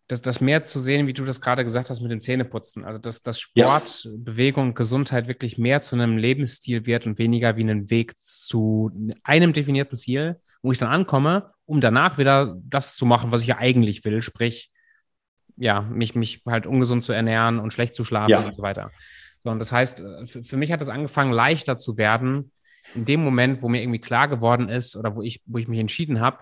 das, 0.09 0.23
das 0.23 0.41
mehr 0.41 0.65
zu 0.65 0.81
sehen, 0.81 1.07
wie 1.07 1.13
du 1.13 1.25
das 1.25 1.41
gerade 1.41 1.65
gesagt 1.65 1.91
hast 1.91 2.01
mit 2.01 2.11
dem 2.11 2.21
Zähneputzen. 2.21 2.85
Also, 2.85 2.99
dass, 2.99 3.23
dass 3.23 3.39
Sport, 3.39 4.05
ja. 4.05 4.11
Bewegung, 4.17 4.75
Gesundheit 4.75 5.29
wirklich 5.29 5.59
mehr 5.59 5.81
zu 5.83 5.97
einem 5.97 6.17
Lebensstil 6.17 6.87
wird 6.87 7.07
und 7.07 7.19
weniger 7.19 7.57
wie 7.57 7.63
einen 7.63 7.91
Weg 7.91 8.19
zu 8.19 8.91
einem 9.23 9.53
definierten 9.53 9.97
Ziel, 9.97 10.37
wo 10.63 10.73
ich 10.73 10.79
dann 10.79 10.89
ankomme, 10.89 11.53
um 11.67 11.81
danach 11.81 12.17
wieder 12.17 12.57
das 12.65 12.97
zu 12.97 13.05
machen, 13.05 13.33
was 13.33 13.43
ich 13.43 13.49
ja 13.49 13.59
eigentlich 13.59 14.05
will, 14.05 14.23
sprich, 14.23 14.73
ja, 15.59 15.83
mich, 15.83 16.15
mich 16.15 16.43
halt 16.47 16.67
ungesund 16.67 17.05
zu 17.05 17.13
ernähren 17.13 17.59
und 17.59 17.73
schlecht 17.73 17.95
zu 17.95 18.05
schlafen 18.05 18.31
ja. 18.31 18.41
und 18.41 18.55
so 18.55 18.63
weiter. 18.63 18.91
So, 19.43 19.51
und 19.51 19.59
das 19.59 19.73
heißt, 19.73 20.01
äh, 20.01 20.27
für, 20.27 20.43
für 20.43 20.57
mich 20.57 20.73
hat 20.73 20.83
es 20.83 20.89
angefangen, 20.89 21.33
leichter 21.33 21.77
zu 21.77 21.97
werden, 21.97 22.53
in 22.95 23.05
dem 23.05 23.23
Moment, 23.23 23.63
wo 23.63 23.69
mir 23.69 23.83
irgendwie 23.83 24.01
klar 24.01 24.29
geworden 24.29 24.69
ist 24.69 24.97
oder 24.97 25.15
wo 25.15 25.23
ich, 25.23 25.43
wo 25.47 25.59
ich 25.59 25.69
mich 25.69 25.79
entschieden 25.79 26.21
habe, 26.21 26.39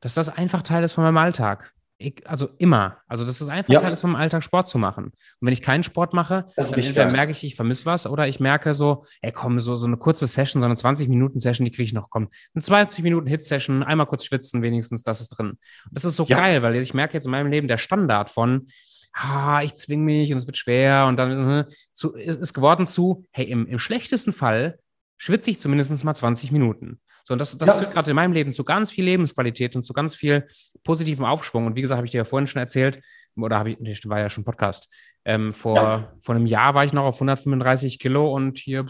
dass 0.00 0.14
das 0.14 0.28
einfach 0.30 0.62
Teil 0.62 0.82
ist 0.82 0.92
von 0.92 1.04
meinem 1.04 1.18
Alltag. 1.18 1.72
Ich, 2.02 2.26
also 2.26 2.48
immer. 2.56 2.96
Also 3.08 3.26
das 3.26 3.42
ist 3.42 3.48
einfach 3.48 3.70
ja. 3.70 3.80
Teil 3.82 3.94
vom 3.94 4.16
Alltag, 4.16 4.42
Sport 4.42 4.68
zu 4.68 4.78
machen. 4.78 5.04
Und 5.04 5.14
wenn 5.40 5.52
ich 5.52 5.60
keinen 5.60 5.82
Sport 5.82 6.14
mache, 6.14 6.46
dann 6.56 6.64
entweder 6.72 7.10
merke 7.10 7.32
ich, 7.32 7.44
ich 7.44 7.54
vermisse 7.54 7.84
was 7.84 8.06
oder 8.06 8.26
ich 8.26 8.40
merke 8.40 8.72
so, 8.72 9.04
ey 9.20 9.32
komm, 9.32 9.60
so, 9.60 9.76
so 9.76 9.86
eine 9.86 9.98
kurze 9.98 10.26
Session, 10.26 10.62
so 10.62 10.66
eine 10.66 10.76
20-Minuten-Session, 10.76 11.66
die 11.66 11.70
kriege 11.70 11.84
ich 11.84 11.92
noch, 11.92 12.08
komm, 12.08 12.30
eine 12.54 12.62
20 12.62 13.04
Minuten 13.04 13.26
Hit-Session, 13.26 13.82
einmal 13.82 14.06
kurz 14.06 14.24
schwitzen, 14.24 14.62
wenigstens, 14.62 15.02
das 15.02 15.20
ist 15.20 15.28
drin. 15.28 15.50
Und 15.50 15.58
das 15.90 16.06
ist 16.06 16.16
so 16.16 16.24
ja. 16.24 16.40
geil, 16.40 16.62
weil 16.62 16.74
ich 16.76 16.94
merke 16.94 17.12
jetzt 17.12 17.26
in 17.26 17.32
meinem 17.32 17.50
Leben, 17.50 17.68
der 17.68 17.76
Standard 17.76 18.30
von, 18.30 18.68
ah, 19.12 19.60
ich 19.62 19.74
zwinge 19.74 20.04
mich 20.04 20.32
und 20.32 20.38
es 20.38 20.46
wird 20.46 20.56
schwer 20.56 21.04
und 21.06 21.18
dann 21.18 21.50
äh, 21.50 21.64
zu, 21.92 22.14
ist, 22.14 22.40
ist 22.40 22.54
geworden 22.54 22.86
zu, 22.86 23.26
hey, 23.30 23.44
im, 23.44 23.66
im 23.66 23.78
schlechtesten 23.78 24.32
Fall 24.32 24.78
schwitze 25.18 25.50
ich 25.50 25.58
zumindest 25.58 26.02
mal 26.02 26.14
20 26.14 26.50
Minuten. 26.50 26.98
So, 27.30 27.34
und 27.34 27.38
das, 27.38 27.56
das 27.56 27.68
ja. 27.68 27.74
führt 27.78 27.92
gerade 27.92 28.10
in 28.10 28.16
meinem 28.16 28.32
Leben 28.32 28.52
zu 28.52 28.64
ganz 28.64 28.90
viel 28.90 29.04
Lebensqualität 29.04 29.76
und 29.76 29.84
zu 29.84 29.92
ganz 29.92 30.16
viel 30.16 30.48
positivem 30.82 31.24
Aufschwung. 31.24 31.64
Und 31.64 31.76
wie 31.76 31.80
gesagt, 31.80 31.98
habe 31.98 32.04
ich 32.04 32.10
dir 32.10 32.18
ja 32.18 32.24
vorhin 32.24 32.48
schon 32.48 32.58
erzählt, 32.58 33.00
oder 33.36 33.56
habe 33.56 33.70
ich, 33.70 33.78
das 33.78 34.10
war 34.10 34.18
ja 34.18 34.28
schon 34.28 34.42
Podcast. 34.42 34.88
Ähm, 35.24 35.54
vor, 35.54 35.76
ja. 35.76 36.12
vor 36.22 36.34
einem 36.34 36.46
Jahr 36.46 36.74
war 36.74 36.84
ich 36.84 36.92
noch 36.92 37.04
auf 37.04 37.14
135 37.14 38.00
Kilo 38.00 38.34
und 38.34 38.58
hier. 38.58 38.84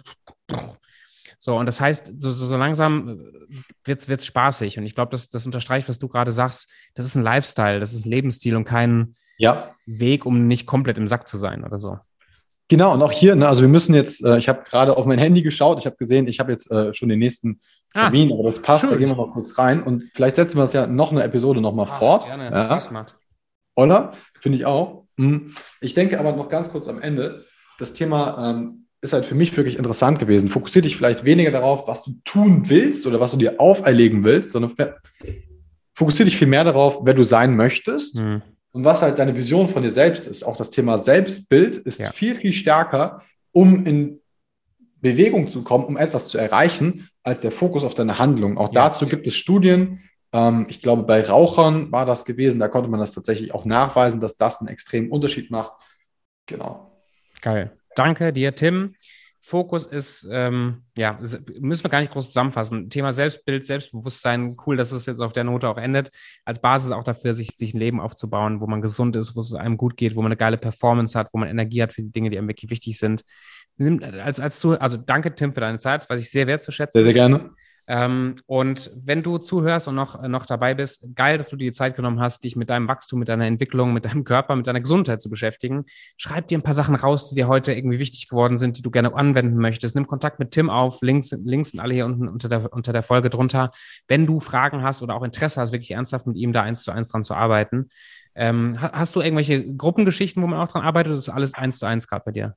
So, 1.39 1.59
und 1.59 1.67
das 1.67 1.83
heißt, 1.83 2.15
so, 2.19 2.31
so, 2.31 2.47
so 2.47 2.57
langsam 2.57 3.21
wird 3.85 4.09
es 4.09 4.25
spaßig. 4.25 4.79
Und 4.79 4.87
ich 4.87 4.95
glaube, 4.95 5.11
das, 5.11 5.29
das 5.29 5.45
unterstreicht, 5.45 5.91
was 5.91 5.99
du 5.99 6.09
gerade 6.09 6.33
sagst. 6.33 6.71
Das 6.95 7.05
ist 7.05 7.17
ein 7.17 7.23
Lifestyle, 7.23 7.79
das 7.79 7.93
ist 7.93 8.07
ein 8.07 8.11
Lebensstil 8.11 8.57
und 8.57 8.65
kein 8.65 9.17
ja. 9.37 9.75
Weg, 9.85 10.25
um 10.25 10.47
nicht 10.47 10.65
komplett 10.65 10.97
im 10.97 11.09
Sack 11.09 11.29
zu 11.29 11.37
sein 11.37 11.63
oder 11.63 11.77
so. 11.77 11.99
Genau, 12.71 12.95
und 12.95 13.03
auch 13.03 13.11
hier, 13.11 13.35
ne, 13.35 13.49
also 13.49 13.63
wir 13.63 13.69
müssen 13.69 13.95
jetzt, 13.95 14.25
äh, 14.25 14.39
ich 14.39 14.49
habe 14.49 14.63
gerade 14.63 14.97
auf 14.97 15.05
mein 15.05 15.19
Handy 15.19 15.43
geschaut, 15.43 15.81
ich 15.81 15.87
habe 15.87 15.97
gesehen, 15.97 16.29
ich 16.29 16.39
habe 16.39 16.53
jetzt 16.53 16.71
äh, 16.71 16.95
schon 16.95 17.09
den 17.09 17.19
nächsten 17.19 17.59
ah, 17.95 18.03
Termin, 18.03 18.31
ah, 18.31 18.35
aber 18.35 18.45
das 18.45 18.63
passt, 18.63 18.83
schön. 18.83 18.91
da 18.91 18.97
gehen 18.97 19.09
wir 19.09 19.17
mal 19.17 19.33
kurz 19.33 19.59
rein 19.59 19.83
und 19.83 20.05
vielleicht 20.15 20.37
setzen 20.37 20.57
wir 20.57 20.63
das 20.63 20.73
ja 20.73 20.87
noch 20.87 21.11
eine 21.11 21.25
Episode 21.25 21.61
nochmal 21.61 21.89
ah, 21.91 21.99
fort. 21.99 22.27
Gerne, 22.27 22.45
ja. 22.45 22.65
Spaß 22.65 22.93
macht. 22.93 23.17
Oder? 23.75 24.13
Finde 24.41 24.57
ich 24.57 24.67
auch. 24.67 25.03
Mhm. 25.17 25.53
Ich 25.81 25.95
denke 25.95 26.21
aber 26.21 26.31
noch 26.33 26.49
ganz 26.49 26.71
kurz 26.71 26.87
am 26.87 27.03
Ende, 27.03 27.45
das 27.81 27.93
Thema 27.93 28.51
ähm, 28.51 28.87
ist 29.01 29.15
halt 29.15 29.27
für 29.27 29.35
mich 29.35 29.57
wirklich 29.57 29.77
interessant 29.77 30.21
gewesen. 30.21 30.49
Fokussiere 30.49 30.85
dich 30.85 30.97
vielleicht 30.97 31.25
weniger 31.25 31.51
darauf, 31.51 31.89
was 31.89 32.05
du 32.05 32.13
tun 32.25 32.69
willst 32.69 33.05
oder 33.05 33.19
was 33.19 33.33
du 33.33 33.37
dir 33.37 33.59
auferlegen 33.61 34.23
willst, 34.23 34.53
sondern 34.53 34.77
fokussiere 35.93 36.27
dich 36.27 36.37
viel 36.37 36.47
mehr 36.47 36.63
darauf, 36.63 37.01
wer 37.03 37.15
du 37.15 37.25
sein 37.25 37.57
möchtest. 37.57 38.21
Mhm 38.21 38.43
und 38.73 38.85
was 38.85 39.03
halt 39.03 39.19
deine 39.19 39.37
Vision 39.37 39.69
von 39.69 39.83
dir 39.83 39.91
selbst 39.91 40.27
ist. 40.27 40.43
Auch 40.43 40.57
das 40.57 40.71
Thema 40.71 40.99
Selbstbild 40.99 41.77
ist 41.77 42.01
ja. 42.01 42.13
viel, 42.13 42.37
viel 42.37 42.53
stärker, 42.53 43.23
um 43.53 43.85
in 43.87 44.21
Bewegung 45.01 45.49
zu 45.49 45.65
kommen, 45.65 45.85
um 45.85 45.97
etwas 45.97 46.29
zu 46.29 46.39
erreichen, 46.39 47.09
als 47.23 47.41
der 47.41 47.53
Fokus 47.53 47.85
auf 47.85 47.95
deine 47.95 48.19
Handlung. 48.19 48.59
Auch 48.59 48.73
ja. 48.73 48.89
dazu 48.89 49.07
gibt 49.07 49.27
es 49.27 49.35
Studien. 49.35 50.03
Ähm, 50.33 50.67
ich 50.69 50.83
glaube, 50.83 51.03
bei 51.03 51.23
Rauchern 51.23 51.91
war 51.91 52.07
das 52.07 52.25
gewesen. 52.25 52.61
Da 52.61 52.69
konnte 52.69 52.89
man 52.89 53.01
das 53.01 53.13
tatsächlich 53.13 53.55
auch 53.55 53.65
nachweisen, 53.65 54.21
dass 54.21 54.37
das 54.37 54.61
einen 54.61 54.69
extremen 54.69 55.11
Unterschied 55.11 55.51
macht. 55.51 55.73
Genau. 56.47 56.93
Geil. 57.41 57.77
Danke 57.97 58.33
dir, 58.33 58.55
Tim. 58.55 58.95
Fokus 59.43 59.87
ist, 59.87 60.29
ähm, 60.31 60.83
ja, 60.97 61.19
müssen 61.59 61.85
wir 61.85 61.91
gar 61.91 62.01
nicht 62.01 62.13
groß 62.13 62.29
zusammenfassen. 62.29 62.91
Thema 62.91 63.13
Selbstbild, 63.13 63.67
Selbstbewusstsein, 63.67 64.57
cool, 64.67 64.77
dass 64.77 64.93
es 64.93 65.07
jetzt 65.07 65.21
auf 65.21 65.33
der 65.33 65.45
Note 65.45 65.69
auch 65.69 65.79
endet. 65.79 66.11
Als 66.45 66.61
Basis 66.61 66.93
auch 66.93 67.05
dafür, 67.05 67.33
sich, 67.33 67.57
sich 67.57 67.75
ein 67.75 67.79
Leben 67.79 68.01
aufzubauen, 68.01 68.61
wo 68.61 68.67
man 68.67 68.83
gesund 68.83 69.17
ist, 69.17 69.35
wo 69.35 69.41
es 69.41 69.55
einem 69.55 69.77
gut 69.77 69.97
geht, 69.97 70.15
wo 70.15 70.21
man 70.21 70.29
eine 70.29 70.37
geile 70.37 70.59
Performance 70.59 71.19
hat, 71.19 71.29
wo 71.33 71.39
man 71.39 71.49
Energie 71.49 71.83
hat 71.83 71.93
für 71.95 72.03
die 72.03 72.13
Dinge, 72.13 72.31
die 72.31 72.39
einem 72.39 72.49
wirklich 72.49 72.71
wichtig 72.71 72.99
sind. 72.99 73.25
Als, 74.03 74.39
als 74.41 74.61
du, 74.61 74.75
also 74.75 74.99
danke, 74.99 75.35
Tim, 75.35 75.53
für 75.53 75.61
deine 75.61 75.79
Zeit, 75.79 76.09
was 76.11 76.21
ich 76.21 76.31
sehr 76.31 76.47
wertzuschätzen. 76.47 76.99
Sehr, 76.99 77.05
sehr 77.05 77.15
gerne. 77.15 77.51
Ähm, 77.93 78.37
und 78.47 78.89
wenn 79.05 79.25
du 79.25 79.39
zuhörst 79.39 79.89
und 79.89 79.97
noch, 79.97 80.23
noch 80.23 80.47
dabei 80.47 80.75
bist, 80.75 81.09
geil, 81.17 81.39
dass 81.39 81.49
du 81.49 81.57
dir 81.57 81.71
die 81.71 81.77
Zeit 81.77 81.97
genommen 81.97 82.21
hast, 82.21 82.45
dich 82.45 82.55
mit 82.55 82.71
deinem 82.71 82.87
Wachstum, 82.87 83.19
mit 83.19 83.29
deiner 83.29 83.47
Entwicklung, 83.47 83.93
mit 83.93 84.05
deinem 84.05 84.23
Körper, 84.23 84.55
mit 84.55 84.69
deiner 84.69 84.81
Gesundheit 84.81 85.21
zu 85.21 85.29
beschäftigen. 85.29 85.85
Schreib 86.17 86.47
dir 86.47 86.57
ein 86.57 86.63
paar 86.63 86.75
Sachen 86.75 86.95
raus, 86.95 87.31
die 87.31 87.35
dir 87.35 87.49
heute 87.49 87.73
irgendwie 87.73 87.99
wichtig 87.99 88.29
geworden 88.29 88.59
sind, 88.59 88.79
die 88.79 88.83
du 88.83 88.93
gerne 88.93 89.13
anwenden 89.13 89.57
möchtest. 89.57 89.97
Nimm 89.97 90.07
Kontakt 90.07 90.39
mit 90.39 90.53
Tim 90.53 90.71
auf. 90.71 91.03
Links, 91.03 91.33
Links 91.45 91.73
sind 91.73 91.81
alle 91.81 91.93
hier 91.93 92.07
unten 92.07 92.29
unter 92.29 92.49
der, 92.49 92.73
unter 92.73 92.93
der 92.93 93.03
Folge 93.03 93.29
drunter. 93.29 93.73
Wenn 94.07 94.25
du 94.25 94.39
Fragen 94.39 94.85
hast 94.85 95.03
oder 95.03 95.17
auch 95.17 95.25
Interesse 95.25 95.61
hast, 95.61 95.73
wirklich 95.73 95.91
ernsthaft 95.91 96.29
mit 96.29 96.37
ihm 96.37 96.53
da 96.53 96.63
eins 96.63 96.85
zu 96.85 96.93
eins 96.93 97.09
dran 97.09 97.25
zu 97.25 97.35
arbeiten. 97.35 97.89
Ähm, 98.37 98.81
hast 98.81 99.17
du 99.17 99.21
irgendwelche 99.21 99.75
Gruppengeschichten, 99.75 100.41
wo 100.41 100.47
man 100.47 100.61
auch 100.61 100.71
dran 100.71 100.83
arbeitet, 100.83 101.11
oder 101.11 101.19
ist 101.19 101.29
alles 101.29 101.55
eins 101.55 101.81
zu 101.81 101.87
eins 101.87 102.07
gerade 102.07 102.23
bei 102.25 102.31
dir? 102.31 102.55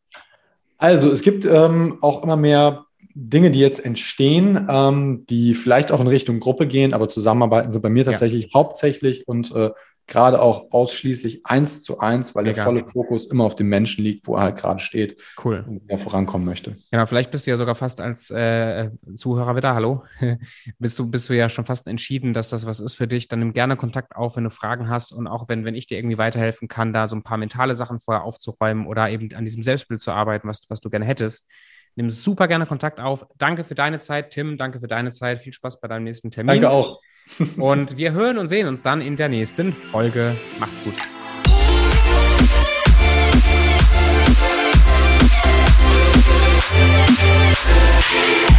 Also 0.78 1.10
es 1.10 1.24
gibt 1.24 1.44
ähm, 1.46 1.98
auch 2.02 2.22
immer 2.22 2.36
mehr 2.36 2.86
Dinge, 3.16 3.52
die 3.52 3.60
jetzt 3.60 3.84
entstehen, 3.84 4.68
ähm, 4.70 5.26
die 5.30 5.54
vielleicht 5.54 5.92
auch 5.92 6.00
in 6.00 6.08
Richtung 6.08 6.40
Gruppe 6.40 6.68
gehen, 6.68 6.94
aber 6.94 7.10
zusammenarbeiten 7.10 7.72
sind 7.72 7.82
bei 7.82 7.90
mir 7.90 8.06
tatsächlich 8.06 8.46
ja. 8.46 8.54
hauptsächlich 8.54 9.28
und 9.28 9.52
äh, 9.56 9.72
gerade 10.06 10.42
auch 10.42 10.72
ausschließlich 10.72 11.46
eins 11.46 11.82
zu 11.82 12.00
eins, 12.00 12.36
weil 12.36 12.44
Mega. 12.44 12.56
der 12.56 12.64
volle 12.66 12.86
Fokus 12.86 13.28
immer 13.28 13.46
auf 13.46 13.56
dem 13.56 13.68
Menschen 13.68 14.04
liegt, 14.04 14.28
wo 14.28 14.36
er 14.36 14.42
halt 14.42 14.58
gerade 14.58 14.80
steht 14.80 15.22
cool. 15.44 15.64
und 15.66 15.82
er 15.88 15.98
vorankommen 15.98 16.46
möchte. 16.46 16.76
Genau, 16.92 17.06
vielleicht 17.06 17.32
bist 17.32 17.48
du 17.48 17.52
ja 17.52 17.58
sogar 17.58 17.76
fast 17.76 18.02
als 18.02 18.30
äh, 18.30 18.90
Zuhörer 19.16 19.56
wieder, 19.56 19.74
hallo, 19.74 20.04
bist 20.80 21.00
du, 21.00 21.10
bist 21.10 21.30
du 21.30 21.36
ja 21.36 21.48
schon 21.50 21.66
fast 21.66 21.88
entschieden, 21.88 22.34
dass 22.34 22.50
das 22.50 22.66
was 22.66 22.80
ist 22.80 22.96
für 22.96 23.08
dich. 23.08 23.28
Dann 23.30 23.40
nimm 23.40 23.54
gerne 23.54 23.78
Kontakt 23.78 24.16
auf, 24.16 24.36
wenn 24.36 24.44
du 24.44 24.50
Fragen 24.50 24.90
hast 24.90 25.14
und 25.14 25.28
auch 25.28 25.48
wenn, 25.48 25.64
wenn 25.64 25.76
ich 25.76 25.88
dir 25.88 25.98
irgendwie 25.98 26.18
weiterhelfen 26.18 26.68
kann, 26.68 26.92
da 26.92 27.08
so 27.08 27.16
ein 27.16 27.24
paar 27.24 27.38
mentale 27.38 27.76
Sachen 27.76 28.00
vorher 28.00 28.24
aufzuräumen 28.24 28.88
oder 28.88 29.10
eben 29.10 29.34
an 29.34 29.46
diesem 29.46 29.64
Selbstbild 29.64 30.02
zu 30.02 30.12
arbeiten, 30.12 30.48
was, 30.48 30.62
was 30.68 30.82
du 30.82 30.90
gerne 30.90 31.06
hättest 31.06 31.48
Nimm 31.96 32.10
super 32.10 32.48
gerne 32.48 32.66
Kontakt 32.66 33.00
auf. 33.00 33.26
Danke 33.38 33.64
für 33.64 33.76
deine 33.76 34.00
Zeit, 34.00 34.32
Tim. 34.32 34.58
Danke 34.58 34.80
für 34.80 34.88
deine 34.88 35.12
Zeit. 35.12 35.40
Viel 35.40 35.54
Spaß 35.54 35.80
bei 35.80 35.88
deinem 35.88 36.04
nächsten 36.04 36.32
Termin. 36.32 36.62
Danke 36.62 36.70
auch. 36.70 37.00
und 37.58 37.98
wir 37.98 38.12
hören 38.12 38.38
und 38.38 38.48
sehen 38.48 38.68
uns 38.68 38.84
dann 38.84 39.02
in 39.02 39.16
der 39.16 39.30
nächsten 39.30 39.74
Folge. 39.74 40.36
Macht's 40.60 40.84
gut. 40.84 40.96
Yeah. 48.14 48.53